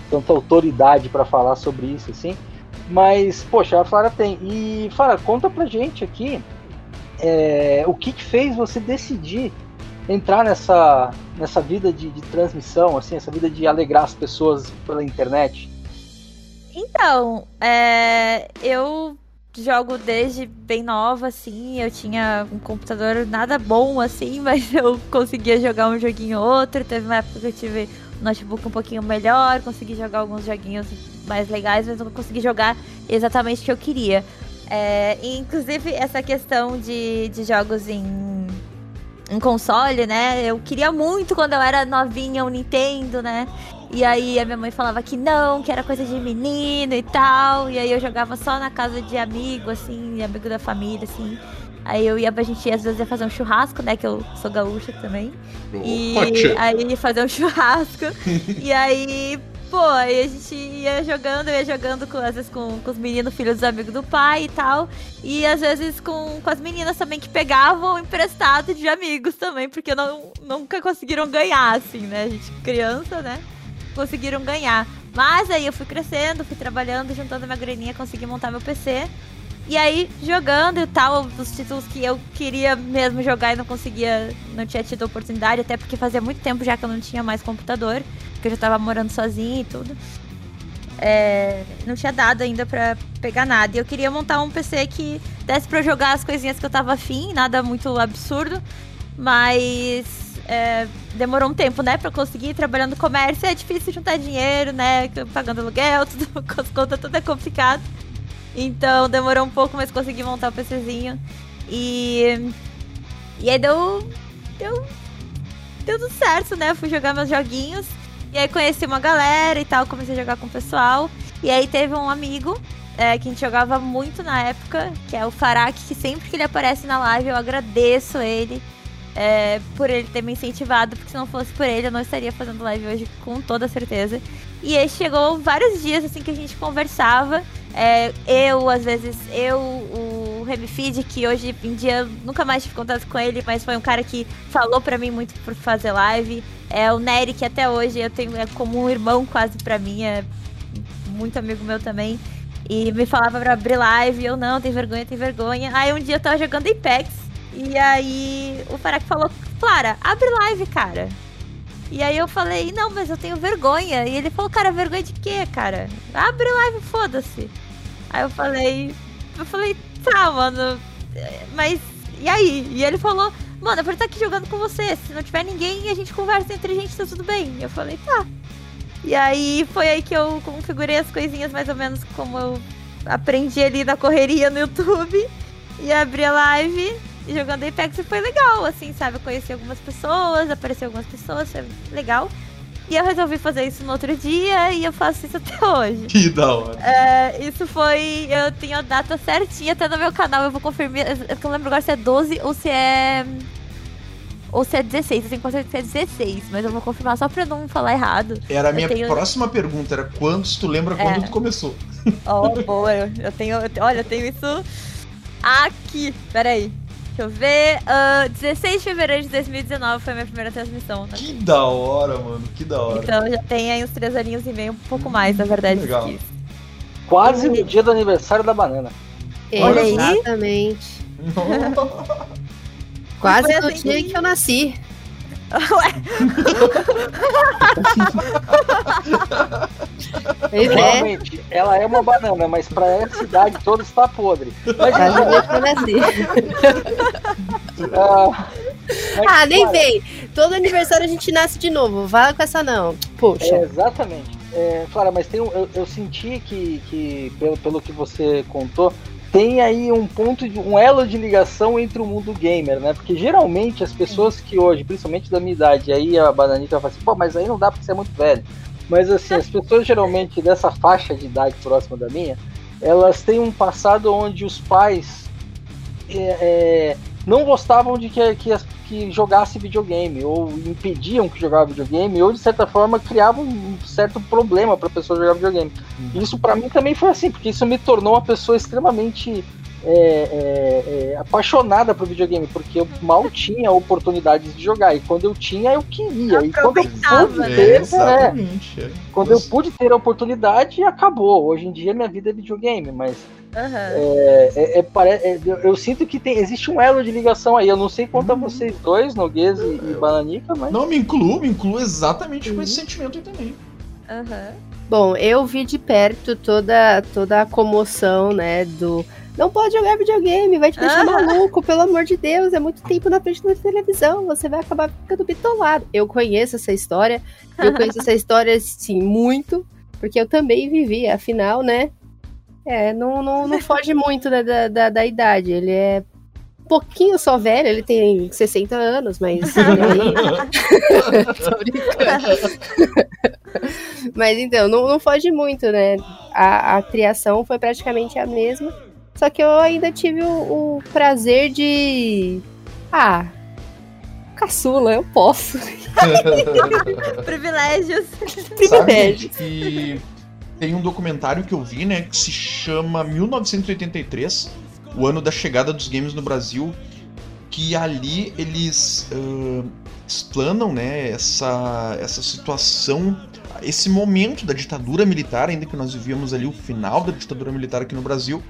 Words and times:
tanta 0.10 0.34
autoridade 0.34 1.08
para 1.08 1.24
falar 1.24 1.56
sobre 1.56 1.86
isso, 1.86 2.10
assim. 2.10 2.36
Mas, 2.90 3.44
poxa, 3.44 3.80
a 3.80 3.86
Flara 3.86 4.10
tem. 4.10 4.40
E, 4.42 4.90
Flara, 4.92 5.20
conta 5.20 5.52
pra 5.52 5.68
gente 5.68 6.04
aqui 6.04 6.42
é, 7.20 7.84
o 7.86 7.94
que, 7.94 8.12
que 8.12 8.24
fez 8.24 8.56
você 8.56 8.80
decidir 8.80 9.54
entrar 10.08 10.44
nessa, 10.44 11.12
nessa 11.38 11.62
vida 11.62 11.92
de, 11.92 12.10
de 12.10 12.22
transmissão, 12.22 12.98
assim, 12.98 13.16
essa 13.16 13.32
vida 13.32 13.50
de 13.50 13.68
alegrar 13.68 14.04
as 14.04 14.14
pessoas 14.14 14.72
pela 14.86 15.04
internet. 15.04 15.70
Então, 16.74 17.48
é, 17.60 18.50
eu 18.62 19.18
jogo 19.58 19.98
desde 19.98 20.46
bem 20.46 20.84
nova, 20.84 21.28
assim. 21.28 21.82
Eu 21.82 21.90
tinha 21.90 22.48
um 22.52 22.60
computador 22.60 23.26
nada 23.26 23.58
bom, 23.58 24.00
assim, 24.00 24.40
mas 24.42 24.74
eu 24.74 25.00
conseguia 25.12 25.60
jogar 25.60 25.90
um 25.90 26.00
joguinho 26.00 26.40
ou 26.40 26.46
outro. 26.46 26.86
Teve 26.86 27.06
uma 27.06 27.18
época 27.18 27.40
que 27.40 27.48
eu 27.48 27.54
tive 27.54 27.90
um 28.22 28.24
notebook 28.24 28.68
um 28.68 28.72
pouquinho 28.72 29.04
melhor, 29.04 29.62
consegui 29.62 29.96
jogar 29.96 30.20
alguns 30.20 30.46
joguinhos 30.46 30.88
mais 31.26 31.50
legais, 31.50 31.88
mas 31.88 32.00
não 32.00 32.10
consegui 32.10 32.42
jogar 32.42 32.78
exatamente 33.10 33.62
o 33.62 33.66
que 33.66 33.72
eu 33.72 33.78
queria. 33.78 34.24
É, 34.70 35.18
inclusive, 35.24 35.94
essa 35.94 36.22
questão 36.22 36.78
de, 36.78 37.30
de 37.30 37.44
jogos 37.44 37.88
em, 37.88 38.04
em 39.30 39.40
console, 39.40 40.06
né? 40.06 40.44
Eu 40.46 40.60
queria 40.64 40.92
muito 40.92 41.36
quando 41.36 41.54
eu 41.54 41.62
era 41.62 41.86
novinha 41.86 42.46
o 42.46 42.50
Nintendo, 42.50 43.22
né? 43.22 43.48
E 43.92 44.04
aí 44.04 44.40
a 44.40 44.46
minha 44.46 44.58
mãe 44.58 44.72
falava 44.72 45.02
que 45.02 45.16
não, 45.16 45.62
que 45.64 45.72
era 45.72 45.84
coisa 45.84 46.04
de 46.04 46.14
menino 46.16 46.94
e 46.94 47.04
tal. 47.04 47.70
E 47.70 47.78
aí 47.80 47.92
eu 47.92 48.00
jogava 48.00 48.36
só 48.36 48.60
na 48.60 48.70
casa 48.70 49.02
de 49.02 49.18
amigo, 49.18 49.70
assim, 49.70 50.22
amigo 50.22 50.50
da 50.50 50.60
família, 50.60 51.04
assim. 51.04 51.38
Aí 51.86 52.06
eu 52.06 52.20
ia 52.20 52.32
pra 52.32 52.44
gente 52.44 52.70
às 52.70 52.84
vezes 52.84 53.00
ia 53.00 53.06
fazer 53.06 53.26
um 53.26 53.30
churrasco, 53.30 53.82
né? 53.82 53.96
Que 53.96 54.06
eu 54.06 54.22
sou 54.42 54.52
gaúcha 54.52 54.92
também. 55.02 55.32
E 55.74 56.14
Poxa. 56.14 56.56
aí 56.58 56.86
ia 56.86 56.98
fazer 56.98 57.24
um 57.24 57.28
churrasco. 57.30 58.06
e 58.62 58.74
aí, 58.74 59.40
pô, 59.70 59.80
aí 59.80 60.22
a 60.22 60.28
gente 60.28 60.56
ia 60.56 61.04
jogando, 61.04 61.50
ia 61.50 61.64
jogando 61.64 62.08
com, 62.08 62.18
às 62.18 62.36
vezes 62.36 62.50
com, 62.50 62.80
com 62.80 62.92
os 62.92 62.98
meninos, 62.98 63.34
filhos 63.34 63.56
dos 63.56 63.64
amigos 63.64 63.94
do 63.94 64.04
pai 64.04 64.46
e 64.46 64.50
tal. 64.50 64.90
E 65.24 65.46
às 65.46 65.60
vezes 65.60 66.00
com, 66.00 66.42
com 66.42 66.50
as 66.50 66.60
meninas 66.60 66.98
também 66.98 67.20
que 67.20 67.30
pegavam 67.30 68.00
emprestado 68.00 68.74
de 68.74 68.88
amigos 68.88 69.36
também, 69.36 69.70
porque 69.70 69.94
não, 69.94 70.32
nunca 70.42 70.82
conseguiram 70.82 71.28
ganhar, 71.30 71.76
assim, 71.76 72.00
né? 72.00 72.24
A 72.24 72.30
gente 72.30 72.52
criança, 72.64 73.22
né? 73.22 73.42
Conseguiram 73.94 74.42
ganhar. 74.42 74.88
Mas 75.16 75.50
aí 75.50 75.66
eu 75.66 75.74
fui 75.74 75.86
crescendo, 75.86 76.46
fui 76.46 76.56
trabalhando, 76.56 77.16
juntando 77.16 77.46
minha 77.46 77.58
graninha, 77.58 77.94
consegui 77.94 78.26
montar 78.26 78.52
meu 78.52 78.62
PC. 78.62 79.08
E 79.70 79.76
aí, 79.76 80.10
jogando 80.24 80.80
e 80.80 80.88
tal, 80.88 81.28
os 81.38 81.52
títulos 81.52 81.86
que 81.88 82.04
eu 82.04 82.18
queria 82.36 82.74
mesmo 82.76 83.22
jogar 83.22 83.54
e 83.54 83.58
não 83.58 83.66
conseguia, 83.66 84.34
não 84.56 84.66
tinha 84.66 84.82
tido 84.82 85.04
oportunidade, 85.04 85.60
até 85.60 85.76
porque 85.76 85.98
fazia 85.98 86.22
muito 86.22 86.40
tempo 86.40 86.64
já 86.64 86.78
que 86.78 86.86
eu 86.86 86.90
não 86.90 87.02
tinha 87.02 87.22
mais 87.22 87.42
computador, 87.42 88.02
porque 88.34 88.48
eu 88.48 88.52
já 88.52 88.58
tava 88.58 88.80
morando 88.80 89.12
sozinha 89.12 89.62
e 89.62 89.66
tudo. 89.66 89.96
É, 91.00 91.64
não 91.86 91.96
tinha 91.96 92.14
dado 92.14 92.42
ainda 92.44 92.66
pra 92.66 92.98
pegar 93.20 93.46
nada. 93.46 93.76
E 93.76 93.80
eu 93.80 93.86
queria 93.86 94.10
montar 94.10 94.42
um 94.42 94.50
PC 94.50 94.88
que 94.88 95.22
desse 95.46 95.68
pra 95.68 95.82
jogar 95.82 96.14
as 96.14 96.24
coisinhas 96.24 96.58
que 96.58 96.66
eu 96.66 96.70
tava 96.70 96.94
afim, 96.94 97.34
nada 97.34 97.62
muito 97.62 98.00
absurdo, 98.00 98.64
mas 99.18 100.06
é, 100.48 100.88
demorou 101.16 101.50
um 101.50 101.54
tempo, 101.54 101.84
né, 101.84 101.98
pra 101.98 102.10
conseguir. 102.10 102.54
Trabalhando 102.54 102.92
no 102.92 102.96
comércio 102.96 103.46
é 103.46 103.54
difícil 103.54 103.92
juntar 103.92 104.18
dinheiro, 104.18 104.72
né, 104.72 105.10
pagando 105.34 105.60
aluguel, 105.60 106.06
tudo, 106.08 106.46
as 106.58 106.70
contas, 106.70 107.00
tudo 107.00 107.16
é 107.16 107.22
complicado. 107.22 107.82
Então 108.58 109.10
demorou 109.10 109.46
um 109.46 109.50
pouco, 109.50 109.78
mas 109.78 109.92
consegui 109.92 110.24
montar 110.24 110.50
o 110.50 110.54
PCzinho. 110.54 111.20
E. 111.70 112.52
E 113.40 113.50
aí 113.50 113.60
deu. 113.60 114.10
Deu. 114.58 114.86
Deu 115.86 116.00
tudo 116.00 116.12
certo, 116.14 116.56
né? 116.58 116.76
Fui 116.76 116.90
jogar 116.90 117.14
meus 117.14 117.30
joguinhos. 117.30 117.86
E 118.34 118.38
aí 118.38 118.48
conheci 118.50 118.86
uma 118.86 119.00
galera 119.00 119.60
e 119.60 119.66
tal, 119.66 119.88
comecei 119.88 120.16
a 120.16 120.18
jogar 120.18 120.38
com 120.38 120.48
o 120.48 120.50
pessoal. 120.50 121.10
E 121.44 121.50
aí 121.52 121.68
teve 121.68 121.94
um 121.96 122.10
amigo 122.10 122.60
é, 122.98 123.18
que 123.18 123.28
a 123.30 123.32
gente 123.32 123.42
jogava 123.42 123.80
muito 123.80 124.24
na 124.24 124.44
época, 124.50 124.94
que 125.08 125.16
é 125.16 125.26
o 125.26 125.32
Farak, 125.32 125.80
que 125.86 125.96
sempre 125.96 126.30
que 126.30 126.36
ele 126.36 126.44
aparece 126.44 126.88
na 126.88 127.00
live 127.00 127.30
eu 127.30 127.36
agradeço 127.38 128.18
ele. 128.20 128.62
é, 129.16 129.60
por 129.76 129.90
ele 129.90 130.08
ter 130.10 130.22
me 130.22 130.34
incentivado, 130.34 130.96
porque 130.96 131.10
se 131.12 131.18
não 131.18 131.26
fosse 131.28 131.52
por 131.54 131.66
ele 131.66 131.88
eu 131.88 131.92
não 131.92 132.02
estaria 132.02 132.32
fazendo 132.32 132.64
live 132.64 132.86
hoje 132.88 133.08
com 133.22 133.42
toda 133.42 133.68
certeza. 133.68 134.22
E 134.62 134.78
aí 134.78 134.88
chegou 134.90 135.40
vários 135.40 135.82
dias 135.82 136.06
assim 136.06 136.22
que 136.22 136.32
a 136.32 136.36
gente 136.36 136.56
conversava. 136.58 137.44
É, 137.80 138.12
eu, 138.26 138.68
às 138.72 138.84
vezes, 138.84 139.16
eu, 139.32 139.60
o 139.60 140.44
Remy 140.48 140.68
que 141.08 141.28
hoje 141.28 141.56
em 141.64 141.76
dia 141.76 142.10
nunca 142.26 142.44
mais 142.44 142.64
tive 142.64 142.74
contato 142.74 143.06
com 143.06 143.20
ele, 143.20 143.44
mas 143.46 143.64
foi 143.64 143.78
um 143.78 143.82
cara 143.82 144.04
que 144.04 144.26
falou 144.50 144.82
pra 144.82 144.98
mim 144.98 145.12
muito 145.12 145.40
por 145.42 145.54
fazer 145.54 145.92
live. 145.92 146.44
É 146.72 146.92
o 146.92 146.98
Nery, 146.98 147.34
que 147.34 147.46
até 147.46 147.70
hoje 147.70 148.00
eu 148.00 148.10
tenho 148.10 148.36
é 148.36 148.48
como 148.48 148.84
um 148.84 148.90
irmão 148.90 149.28
quase 149.28 149.60
pra 149.60 149.78
mim, 149.78 150.02
é 150.02 150.26
muito 151.10 151.38
amigo 151.38 151.64
meu 151.64 151.80
também. 151.80 152.20
E 152.68 152.92
me 152.94 153.06
falava 153.06 153.40
pra 153.40 153.54
abrir 153.54 153.78
live, 153.78 154.26
eu 154.26 154.36
não, 154.36 154.60
tem 154.60 154.72
vergonha, 154.72 155.06
tem 155.06 155.18
vergonha. 155.18 155.70
Aí 155.76 155.94
um 155.94 156.00
dia 156.00 156.16
eu 156.16 156.20
tava 156.20 156.38
jogando 156.40 156.68
Apex, 156.68 157.10
e 157.54 157.78
aí 157.78 158.66
o 158.72 158.78
Farak 158.80 159.06
falou, 159.06 159.30
Clara, 159.60 159.98
abre 160.02 160.28
live, 160.28 160.66
cara. 160.66 161.08
E 161.92 162.02
aí 162.02 162.18
eu 162.18 162.28
falei, 162.28 162.72
não, 162.72 162.90
mas 162.90 163.08
eu 163.08 163.18
tenho 163.18 163.38
vergonha. 163.38 164.08
E 164.08 164.16
ele 164.16 164.32
falou, 164.32 164.50
cara, 164.50 164.72
vergonha 164.72 165.04
de 165.04 165.14
quê, 165.14 165.48
cara? 165.54 165.88
Abre 166.12 166.50
live, 166.50 166.82
foda-se. 166.82 167.48
Aí 168.10 168.22
eu 168.22 168.30
falei, 168.30 168.94
eu 169.38 169.46
falei, 169.46 169.76
tá, 170.04 170.32
mano, 170.32 170.80
mas 171.56 171.80
e 172.20 172.28
aí? 172.28 172.68
E 172.72 172.84
ele 172.84 172.98
falou, 172.98 173.32
mano, 173.62 173.80
eu 173.80 173.84
vou 173.84 173.94
estar 173.94 174.06
aqui 174.06 174.20
jogando 174.20 174.48
com 174.50 174.58
você. 174.58 174.96
Se 174.96 175.14
não 175.14 175.22
tiver 175.22 175.44
ninguém, 175.44 175.90
a 175.90 175.94
gente 175.94 176.14
conversa 176.14 176.54
entre 176.54 176.74
a 176.74 176.76
gente, 176.76 176.96
tá 176.96 177.06
tudo 177.06 177.24
bem. 177.24 177.58
Eu 177.62 177.70
falei, 177.70 177.98
tá. 178.06 178.26
E 179.04 179.14
aí 179.14 179.68
foi 179.72 179.88
aí 179.88 180.02
que 180.02 180.16
eu 180.16 180.42
configurei 180.44 180.98
as 180.98 181.10
coisinhas 181.12 181.52
mais 181.52 181.70
ou 181.70 181.76
menos 181.76 182.02
como 182.16 182.38
eu 182.38 182.60
aprendi 183.06 183.64
ali 183.64 183.84
na 183.84 183.96
correria 183.96 184.50
no 184.50 184.60
YouTube. 184.60 185.28
E 185.80 185.92
abri 185.92 186.26
a 186.26 186.32
live 186.32 186.98
jogando 187.28 187.64
Apex 187.64 188.00
e 188.00 188.04
foi 188.04 188.20
legal, 188.20 188.66
assim, 188.66 188.94
sabe? 188.94 189.18
Eu 189.18 189.20
conheci 189.20 189.54
algumas 189.54 189.78
pessoas, 189.80 190.50
apareceu 190.50 190.88
algumas 190.88 191.06
pessoas, 191.06 191.52
foi 191.52 191.64
legal. 191.92 192.30
E 192.90 192.96
eu 192.96 193.04
resolvi 193.04 193.38
fazer 193.38 193.66
isso 193.66 193.84
no 193.84 193.92
outro 193.92 194.16
dia 194.16 194.72
e 194.72 194.86
eu 194.86 194.94
faço 194.94 195.26
isso 195.26 195.38
até 195.38 195.66
hoje. 195.66 196.06
Que 196.08 196.30
da 196.30 196.56
hora. 196.56 196.80
É, 196.80 197.46
isso 197.46 197.68
foi. 197.68 198.28
Eu 198.30 198.52
tenho 198.54 198.78
a 198.78 198.82
data 198.82 199.18
certinha 199.18 199.74
até 199.74 199.90
no 199.90 199.98
meu 199.98 200.12
canal, 200.12 200.44
eu 200.44 200.52
vou 200.52 200.62
confirmar. 200.62 201.00
Eu 201.00 201.38
não 201.44 201.52
lembro 201.52 201.68
agora 201.68 201.82
se 201.82 201.92
é 201.92 201.96
12 201.98 202.40
ou 202.44 202.54
se 202.54 202.70
é. 202.70 203.26
ou 204.52 204.64
se 204.64 204.78
é 204.78 204.84
16. 204.84 205.24
Eu 205.26 205.30
tenho 205.30 205.42
certeza 205.42 205.70
que 205.70 205.78
é 205.78 205.82
16, 205.82 206.44
mas 206.50 206.64
eu 206.64 206.72
vou 206.72 206.82
confirmar 206.82 207.18
só 207.18 207.28
pra 207.28 207.46
não 207.46 207.68
falar 207.68 207.94
errado. 207.94 208.40
Era 208.50 208.70
a 208.70 208.74
minha 208.74 208.88
tenho... 208.88 209.08
próxima 209.08 209.50
pergunta, 209.50 209.94
era 209.94 210.04
quantos 210.18 210.56
tu 210.56 210.68
lembra 210.68 210.96
quando 210.96 211.24
é. 211.24 211.26
tu 211.26 211.32
começou? 211.32 211.76
Oh, 212.26 212.50
boa, 212.62 212.94
eu 212.94 213.32
tenho, 213.34 213.58
eu, 213.58 213.84
olha, 213.84 214.00
eu 214.00 214.04
tenho 214.06 214.28
isso 214.28 214.64
aqui, 215.44 216.14
peraí. 216.32 216.72
Deixa 217.18 217.24
eu 217.24 217.30
ver. 217.30 217.80
Uh, 217.80 218.30
16 218.30 218.76
de 218.76 218.84
fevereiro 218.84 219.24
de 219.24 219.30
2019 219.30 220.04
foi 220.04 220.14
a 220.14 220.16
minha 220.18 220.26
primeira 220.28 220.52
transmissão. 220.52 221.08
Né? 221.08 221.14
Que 221.16 221.34
da 221.34 221.64
hora, 221.64 222.16
mano. 222.20 222.44
Que 222.56 222.64
da 222.64 222.80
hora. 222.80 223.00
Então 223.00 223.28
já 223.28 223.42
tem 223.42 223.72
aí 223.72 223.84
uns 223.84 223.90
três 223.90 224.16
aninhos 224.16 224.46
e 224.46 224.54
meio, 224.54 224.74
um 224.74 224.88
pouco 224.88 225.10
mais, 225.10 225.36
na 225.36 225.46
verdade. 225.46 225.82
Legal. 225.82 226.08
Quase 227.08 227.50
no 227.50 227.64
dia 227.64 227.82
do 227.82 227.90
aniversário 227.90 228.44
da 228.44 228.54
banana. 228.54 228.92
Olha 229.52 229.82
aí. 229.82 229.96
Exatamente. 229.96 230.88
Quase 233.20 233.60
no 233.62 233.68
assim 233.68 233.90
dia 233.90 234.04
que 234.04 234.16
eu 234.16 234.22
nasci. 234.22 234.80
Ué? 235.52 235.94
Realmente, 240.52 241.42
é. 241.50 241.58
ela 241.58 241.78
é 241.78 241.86
uma 241.86 242.02
banana, 242.04 242.48
mas 242.48 242.68
pra 242.68 242.86
essa 242.88 243.24
idade 243.24 243.58
toda 243.64 243.84
está 243.84 244.08
podre. 244.08 244.52
Mas 244.66 245.16
no 245.16 245.26
dia 245.30 245.42
que 245.42 245.56
eu 245.56 245.62
nasci. 245.62 245.96
ah, 247.94 248.48
ah 249.28 249.46
nem 249.46 249.66
cara, 249.66 249.78
vem. 249.78 250.04
Todo 250.34 250.54
aniversário 250.54 251.06
a 251.06 251.08
gente 251.08 251.32
nasce 251.32 251.58
de 251.60 251.70
novo. 251.70 252.08
Vai 252.08 252.34
com 252.34 252.44
essa 252.44 252.64
não. 252.64 252.96
Poxa. 253.18 253.56
É, 253.56 253.64
exatamente. 253.64 254.38
É, 254.54 254.86
Clara, 254.92 255.12
mas 255.12 255.28
tem 255.28 255.40
um, 255.42 255.52
eu, 255.52 255.70
eu 255.74 255.86
senti 255.86 256.42
que, 256.46 256.82
que 256.90 257.32
pelo, 257.38 257.58
pelo 257.58 257.82
que 257.82 257.92
você 257.92 258.44
contou, 258.50 258.94
tem 259.32 259.62
aí 259.62 259.92
um 259.92 260.08
ponto, 260.08 260.48
de, 260.48 260.60
um 260.60 260.78
elo 260.78 261.06
de 261.06 261.18
ligação 261.18 261.80
entre 261.80 262.02
o 262.02 262.06
mundo 262.06 262.34
gamer, 262.34 262.80
né? 262.80 262.94
Porque 262.94 263.16
geralmente 263.16 263.84
as 263.84 263.92
pessoas 263.92 264.40
que 264.40 264.58
hoje, 264.58 264.84
principalmente 264.84 265.30
da 265.30 265.40
minha 265.40 265.54
idade, 265.54 265.92
aí 265.92 266.18
a 266.18 266.32
bananica 266.32 266.80
fala 266.80 266.94
assim, 266.94 267.04
pô, 267.04 267.16
mas 267.16 267.36
aí 267.36 267.48
não 267.48 267.58
dá 267.58 267.72
porque 267.72 267.86
você 267.86 267.92
é 267.92 267.96
muito 267.96 268.12
velho. 268.14 268.44
Mas 268.90 269.10
assim, 269.10 269.34
as 269.34 269.50
pessoas 269.50 269.86
geralmente 269.86 270.42
dessa 270.42 270.72
faixa 270.72 271.14
de 271.14 271.26
idade 271.26 271.56
próxima 271.62 271.98
da 271.98 272.08
minha, 272.08 272.38
elas 272.82 273.22
têm 273.22 273.40
um 273.40 273.52
passado 273.52 274.14
onde 274.14 274.46
os 274.46 274.60
pais 274.60 275.28
é, 276.10 276.16
é, 276.16 276.98
não 277.28 277.44
gostavam 277.44 277.98
de 277.98 278.08
que, 278.08 278.36
que, 278.36 278.58
que 278.88 279.12
jogasse 279.12 279.60
videogame, 279.60 280.24
ou 280.24 280.50
impediam 280.50 281.28
que 281.28 281.38
jogava 281.38 281.66
videogame, 281.66 282.24
ou 282.24 282.32
de 282.32 282.40
certa 282.40 282.66
forma 282.66 283.02
criavam 283.02 283.44
um 283.44 283.78
certo 283.86 284.18
problema 284.22 284.78
para 284.78 284.88
a 284.88 284.92
pessoa 284.92 285.20
jogar 285.20 285.34
videogame. 285.34 285.72
Uhum. 286.00 286.22
Isso 286.22 286.40
para 286.40 286.56
mim 286.56 286.70
também 286.70 286.96
foi 286.96 287.10
assim, 287.10 287.30
porque 287.30 287.50
isso 287.50 287.66
me 287.66 287.78
tornou 287.78 288.14
uma 288.14 288.22
pessoa 288.22 288.56
extremamente 288.56 289.44
é, 289.90 289.94
é, 289.94 291.12
é, 291.14 291.18
apaixonada 291.18 291.96
por 291.96 292.06
videogame, 292.06 292.46
porque 292.48 292.82
eu 292.82 292.88
mal 293.02 293.30
tinha 293.32 293.72
oportunidades 293.72 294.54
de 294.54 294.62
jogar. 294.62 294.94
E 294.94 295.00
quando 295.00 295.24
eu 295.24 295.34
tinha, 295.34 295.72
eu 295.72 295.82
queria. 295.82 296.44
E 296.46 296.52
quando 296.52 296.78
eu 296.78 296.84
pude 296.84 297.56
ter, 297.56 297.82
é, 297.96 298.84
é. 298.84 298.92
quando 299.14 299.32
eu 299.32 299.40
pude 299.40 299.72
ter 299.72 299.90
a 299.90 299.96
oportunidade, 299.96 300.84
acabou. 300.84 301.46
Hoje 301.46 301.68
em 301.68 301.72
dia 301.72 301.94
minha 301.94 302.10
vida 302.10 302.32
é 302.32 302.34
videogame, 302.34 302.92
mas 302.92 303.16
uhum. 303.56 304.84
eu, 305.46 305.58
eu, 305.64 305.76
sinto 305.78 306.06
que 306.06 306.20
tem, 306.20 306.38
existe 306.38 306.70
um 306.70 306.82
elo 306.82 307.02
de 307.02 307.10
ligação 307.10 307.56
aí. 307.56 307.70
Eu 307.70 307.78
não 307.78 307.88
sei 307.88 308.08
quanto 308.08 308.34
uhum. 308.34 308.36
a 308.36 308.50
vocês 308.50 308.76
dois, 308.84 309.16
Noguês 309.16 309.58
e, 309.58 309.64
e 309.64 309.98
Bananica, 309.98 310.54
mas. 310.54 310.70
Não, 310.70 310.86
me 310.86 310.98
incluo, 310.98 311.40
me 311.40 311.48
incluo 311.48 311.80
exatamente 311.80 312.50
uhum. 312.50 312.58
com 312.58 312.62
esse 312.62 312.74
sentimento 312.74 313.20
aí 313.20 313.24
também. 313.24 313.56
Bom, 314.90 315.16
eu 315.16 315.46
vi 315.46 315.66
de 315.66 315.78
perto 315.78 316.36
toda, 316.36 317.02
toda 317.14 317.42
a 317.42 317.46
comoção, 317.46 318.32
né, 318.32 318.64
do 318.64 319.06
não 319.38 319.52
pode 319.52 319.74
jogar 319.74 319.98
videogame, 319.98 320.58
vai 320.58 320.72
te 320.72 320.80
deixar 320.80 321.02
ah. 321.02 321.06
maluco, 321.06 321.62
pelo 321.62 321.82
amor 321.82 322.04
de 322.04 322.18
Deus, 322.18 322.54
é 322.54 322.60
muito 322.60 322.82
tempo 322.82 323.10
na 323.10 323.22
frente 323.22 323.44
da 323.44 323.56
televisão, 323.56 324.26
você 324.26 324.50
vai 324.50 324.62
acabar 324.62 324.90
ficando 324.90 325.24
bitolado. 325.24 325.88
Eu 325.94 326.08
conheço 326.08 326.56
essa 326.56 326.74
história, 326.74 327.22
eu 327.58 327.74
conheço 327.74 328.00
essa 328.00 328.14
história, 328.16 328.60
sim, 328.60 329.02
muito, 329.02 329.66
porque 330.00 330.20
eu 330.20 330.28
também 330.28 330.70
vivi, 330.70 331.08
afinal, 331.08 331.62
né? 331.62 331.92
É, 332.66 332.92
não, 332.94 333.22
não, 333.22 333.48
não 333.48 333.62
foge 333.62 333.94
muito 333.94 334.30
da, 334.30 334.68
da, 334.68 334.90
da 334.90 335.06
idade, 335.06 335.52
ele 335.52 335.72
é 335.72 336.04
um 336.60 336.68
pouquinho 336.68 337.18
só 337.18 337.38
velho, 337.38 337.70
ele 337.70 337.84
tem 337.84 338.30
60 338.30 338.76
anos, 338.76 339.20
mas. 339.20 339.54
Tô 341.44 341.58
brincando. 341.60 342.60
mas 344.14 344.38
então, 344.38 344.68
não, 344.68 344.86
não 344.86 345.00
foge 345.00 345.32
muito, 345.32 345.72
né? 345.72 345.96
A, 346.34 346.78
a 346.78 346.82
criação 346.82 347.46
foi 347.46 347.58
praticamente 347.58 348.20
a 348.20 348.26
mesma. 348.26 348.88
Só 349.18 349.30
que 349.30 349.42
eu 349.42 349.50
ainda 349.60 349.92
tive 349.92 350.22
o, 350.22 350.78
o 350.78 350.84
prazer 350.94 351.52
de. 351.52 352.40
Ah, 352.92 353.26
caçula, 354.36 354.94
eu 354.94 355.04
posso. 355.04 355.58
Privilégios. 357.26 358.06
Privilégios. 358.56 359.36
que 359.36 360.00
tem 360.60 360.76
um 360.76 360.82
documentário 360.82 361.44
que 361.44 361.54
eu 361.54 361.64
vi, 361.64 361.84
né, 361.84 362.04
que 362.04 362.16
se 362.16 362.32
chama 362.32 363.04
1983, 363.04 364.50
o 364.96 365.08
ano 365.08 365.22
da 365.22 365.32
chegada 365.32 365.74
dos 365.74 365.88
games 365.88 366.14
no 366.14 366.22
Brasil, 366.22 366.74
que 367.50 367.76
ali 367.76 368.34
eles 368.38 369.08
uh, 369.12 369.66
explanam, 370.08 370.72
né, 370.72 371.10
essa, 371.10 371.98
essa 372.00 372.22
situação, 372.22 373.20
esse 373.64 373.90
momento 373.90 374.46
da 374.46 374.54
ditadura 374.54 375.06
militar, 375.06 375.50
ainda 375.50 375.66
que 375.66 375.76
nós 375.76 375.94
vivíamos 375.94 376.34
ali 376.34 376.46
o 376.46 376.52
final 376.52 377.04
da 377.04 377.12
ditadura 377.12 377.52
militar 377.52 377.82
aqui 377.82 377.96
no 377.96 378.02
Brasil, 378.02 378.44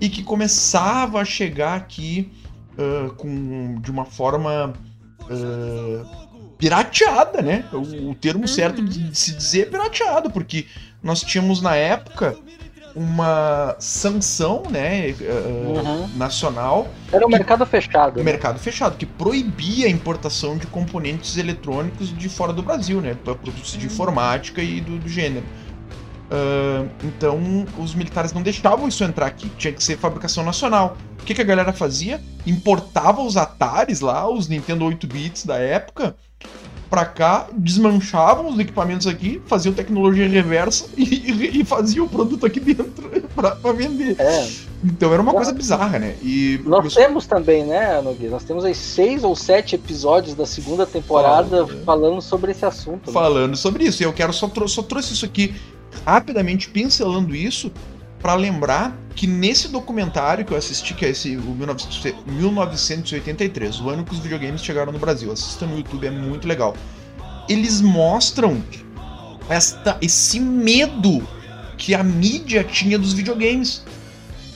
e 0.00 0.08
que 0.08 0.22
começava 0.22 1.20
a 1.20 1.24
chegar 1.24 1.76
aqui 1.76 2.32
uh, 2.78 3.12
com, 3.14 3.80
de 3.80 3.90
uma 3.90 4.04
forma 4.04 4.72
uh, 5.22 6.06
pirateada, 6.56 7.42
né? 7.42 7.64
O, 7.72 8.10
o 8.10 8.14
termo 8.14 8.42
uhum. 8.42 8.48
certo 8.48 8.82
de 8.82 9.16
se 9.16 9.32
dizer 9.32 9.62
é 9.62 9.70
pirateado, 9.70 10.30
porque 10.30 10.66
nós 11.02 11.20
tínhamos 11.20 11.60
na 11.60 11.74
época 11.74 12.36
uma 12.94 13.76
sanção, 13.78 14.64
né, 14.68 15.14
uh, 15.20 15.68
uhum. 15.68 16.08
nacional. 16.16 16.88
Era 17.12 17.24
um 17.24 17.30
mercado 17.30 17.64
fechado. 17.64 18.14
Um 18.14 18.24
né? 18.24 18.32
mercado 18.32 18.58
fechado, 18.58 18.96
que 18.96 19.06
proibia 19.06 19.86
a 19.86 19.90
importação 19.90 20.56
de 20.56 20.66
componentes 20.66 21.36
eletrônicos 21.36 22.16
de 22.16 22.28
fora 22.28 22.52
do 22.52 22.62
Brasil, 22.62 23.00
né, 23.00 23.14
produtos 23.14 23.72
de 23.72 23.86
informática 23.86 24.62
e 24.62 24.80
do, 24.80 24.98
do 24.98 25.08
gênero. 25.08 25.46
Uh, 26.30 26.88
então, 27.02 27.66
os 27.76 27.92
militares 27.92 28.32
não 28.32 28.40
deixavam 28.40 28.86
isso 28.86 29.02
entrar 29.02 29.26
aqui, 29.26 29.50
tinha 29.58 29.72
que 29.72 29.82
ser 29.82 29.98
fabricação 29.98 30.44
nacional. 30.44 30.96
O 31.20 31.24
que, 31.24 31.34
que 31.34 31.40
a 31.40 31.44
galera 31.44 31.72
fazia? 31.72 32.20
Importava 32.46 33.20
os 33.20 33.36
Ataris 33.36 34.00
lá, 34.00 34.30
os 34.30 34.46
Nintendo 34.46 34.84
8 34.84 35.06
bits 35.08 35.44
da 35.44 35.58
época, 35.58 36.14
pra 36.88 37.04
cá, 37.04 37.48
desmanchavam 37.52 38.48
os 38.48 38.58
equipamentos 38.60 39.08
aqui, 39.08 39.42
faziam 39.46 39.74
tecnologia 39.74 40.28
reversa 40.28 40.86
e, 40.96 41.02
e, 41.02 41.60
e 41.60 41.64
faziam 41.64 42.06
o 42.06 42.08
produto 42.08 42.46
aqui 42.46 42.60
dentro 42.60 43.10
pra, 43.34 43.56
pra 43.56 43.72
vender. 43.72 44.14
É. 44.20 44.48
Então 44.84 45.12
era 45.12 45.20
uma 45.20 45.34
coisa 45.34 45.52
bizarra, 45.52 45.98
né? 45.98 46.16
E 46.22 46.60
nós 46.64 46.94
temos 46.94 47.26
também, 47.26 47.66
né, 47.66 48.00
Nogui? 48.00 48.28
Nós 48.28 48.44
temos 48.44 48.64
aí 48.64 48.74
seis 48.74 49.22
ou 49.24 49.36
sete 49.36 49.74
episódios 49.74 50.34
da 50.34 50.46
segunda 50.46 50.86
temporada 50.86 51.66
Fala, 51.66 51.82
falando 51.84 52.22
sobre 52.22 52.52
esse 52.52 52.64
assunto. 52.64 53.08
Né? 53.08 53.12
Falando 53.12 53.50
né? 53.50 53.56
sobre 53.56 53.84
isso. 53.84 54.02
E 54.02 54.06
eu 54.06 54.12
quero 54.12 54.32
só, 54.32 54.50
só 54.66 54.82
trouxe 54.82 55.12
isso 55.12 55.26
aqui 55.26 55.54
rapidamente 56.04 56.68
pincelando 56.68 57.34
isso 57.34 57.72
para 58.20 58.34
lembrar 58.34 58.96
que 59.14 59.26
nesse 59.26 59.68
documentário 59.68 60.44
que 60.44 60.52
eu 60.52 60.56
assisti, 60.56 60.94
que 60.94 61.04
é 61.04 61.10
esse 61.10 61.36
o 61.36 61.56
1983, 62.26 63.80
o 63.80 63.88
ano 63.88 64.04
que 64.04 64.12
os 64.12 64.18
videogames 64.18 64.62
chegaram 64.62 64.92
no 64.92 64.98
Brasil, 64.98 65.32
assista 65.32 65.66
no 65.66 65.76
YouTube, 65.76 66.06
é 66.06 66.10
muito 66.10 66.46
legal. 66.46 66.76
Eles 67.48 67.80
mostram 67.80 68.62
esta, 69.48 69.98
esse 70.00 70.38
medo 70.38 71.26
que 71.76 71.94
a 71.94 72.02
mídia 72.02 72.62
tinha 72.62 72.98
dos 72.98 73.12
videogames. 73.12 73.82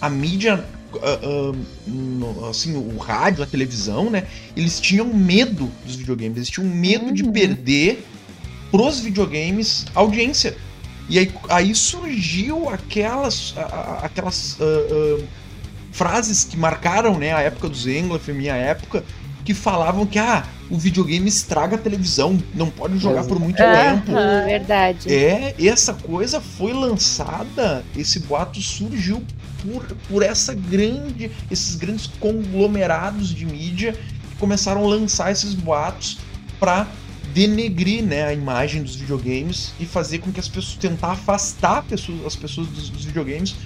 A 0.01 0.11
mídia, 0.11 0.63
uh, 0.93 1.51
uh, 1.51 1.57
no, 1.87 2.49
assim, 2.49 2.77
o 2.77 2.99
rádio, 2.99 3.43
a 3.43 3.47
televisão, 3.47 4.11
né? 4.11 4.27
Eles 4.57 4.79
tinham 4.79 5.07
medo 5.07 5.71
dos 5.85 5.97
videogames, 5.97 6.37
eles 6.37 6.51
tinham 6.51 6.69
medo 6.69 7.07
uhum. 7.07 7.13
de 7.13 7.25
perder 7.25 8.07
pros 8.71 9.01
videogames 9.01 9.87
audiência. 9.95 10.57
E 11.09 11.19
aí, 11.19 11.33
aí 11.51 11.75
surgiu 11.75 12.69
aquelas, 12.69 13.55
aquelas 14.03 14.59
uh, 14.59 15.21
uh, 15.21 15.25
frases 15.93 16.45
que 16.45 16.57
marcaram 16.57 17.19
né, 17.19 17.33
a 17.33 17.41
época 17.41 17.69
do 17.69 17.77
Zengler, 17.77 18.21
minha 18.29 18.55
época, 18.55 19.05
que 19.45 19.53
falavam 19.53 20.07
que 20.07 20.19
ah, 20.19 20.45
o 20.71 20.79
videogame 20.79 21.29
estraga 21.29 21.77
a 21.77 21.79
televisão, 21.79 22.39
não 22.55 22.71
pode 22.71 22.99
jogar 22.99 23.25
por 23.25 23.39
muito 23.39 23.57
tempo. 23.57 24.17
É 24.17 24.45
verdade. 24.47 25.13
É, 25.13 25.55
essa 25.59 25.93
coisa 25.93 26.41
foi 26.41 26.73
lançada, 26.73 27.85
esse 27.95 28.21
boato 28.21 28.61
surgiu 28.61 29.23
por, 29.63 29.87
por 30.09 30.23
essa 30.23 30.55
grande, 30.55 31.31
esses 31.51 31.77
grandes 31.77 32.07
conglomerados 32.19 33.29
de 33.29 33.45
mídia 33.45 33.93
que 33.93 34.37
começaram 34.39 34.85
a 34.85 34.89
lançar 34.89 35.31
esses 35.31 35.53
boatos 35.53 36.19
para 36.59 36.87
denegrir 37.35 38.03
né, 38.03 38.25
a 38.25 38.33
imagem 38.33 38.81
dos 38.83 38.95
videogames 38.95 39.75
e 39.81 39.85
fazer 39.85 40.19
com 40.19 40.31
que 40.31 40.39
as 40.39 40.49
pessoas 40.49 40.77
tentar 40.77 41.13
afastar 41.13 41.83
pessoas, 41.83 42.25
as 42.25 42.37
pessoas 42.37 42.69
dos, 42.69 42.89
dos 42.89 43.05
videogames 43.05 43.57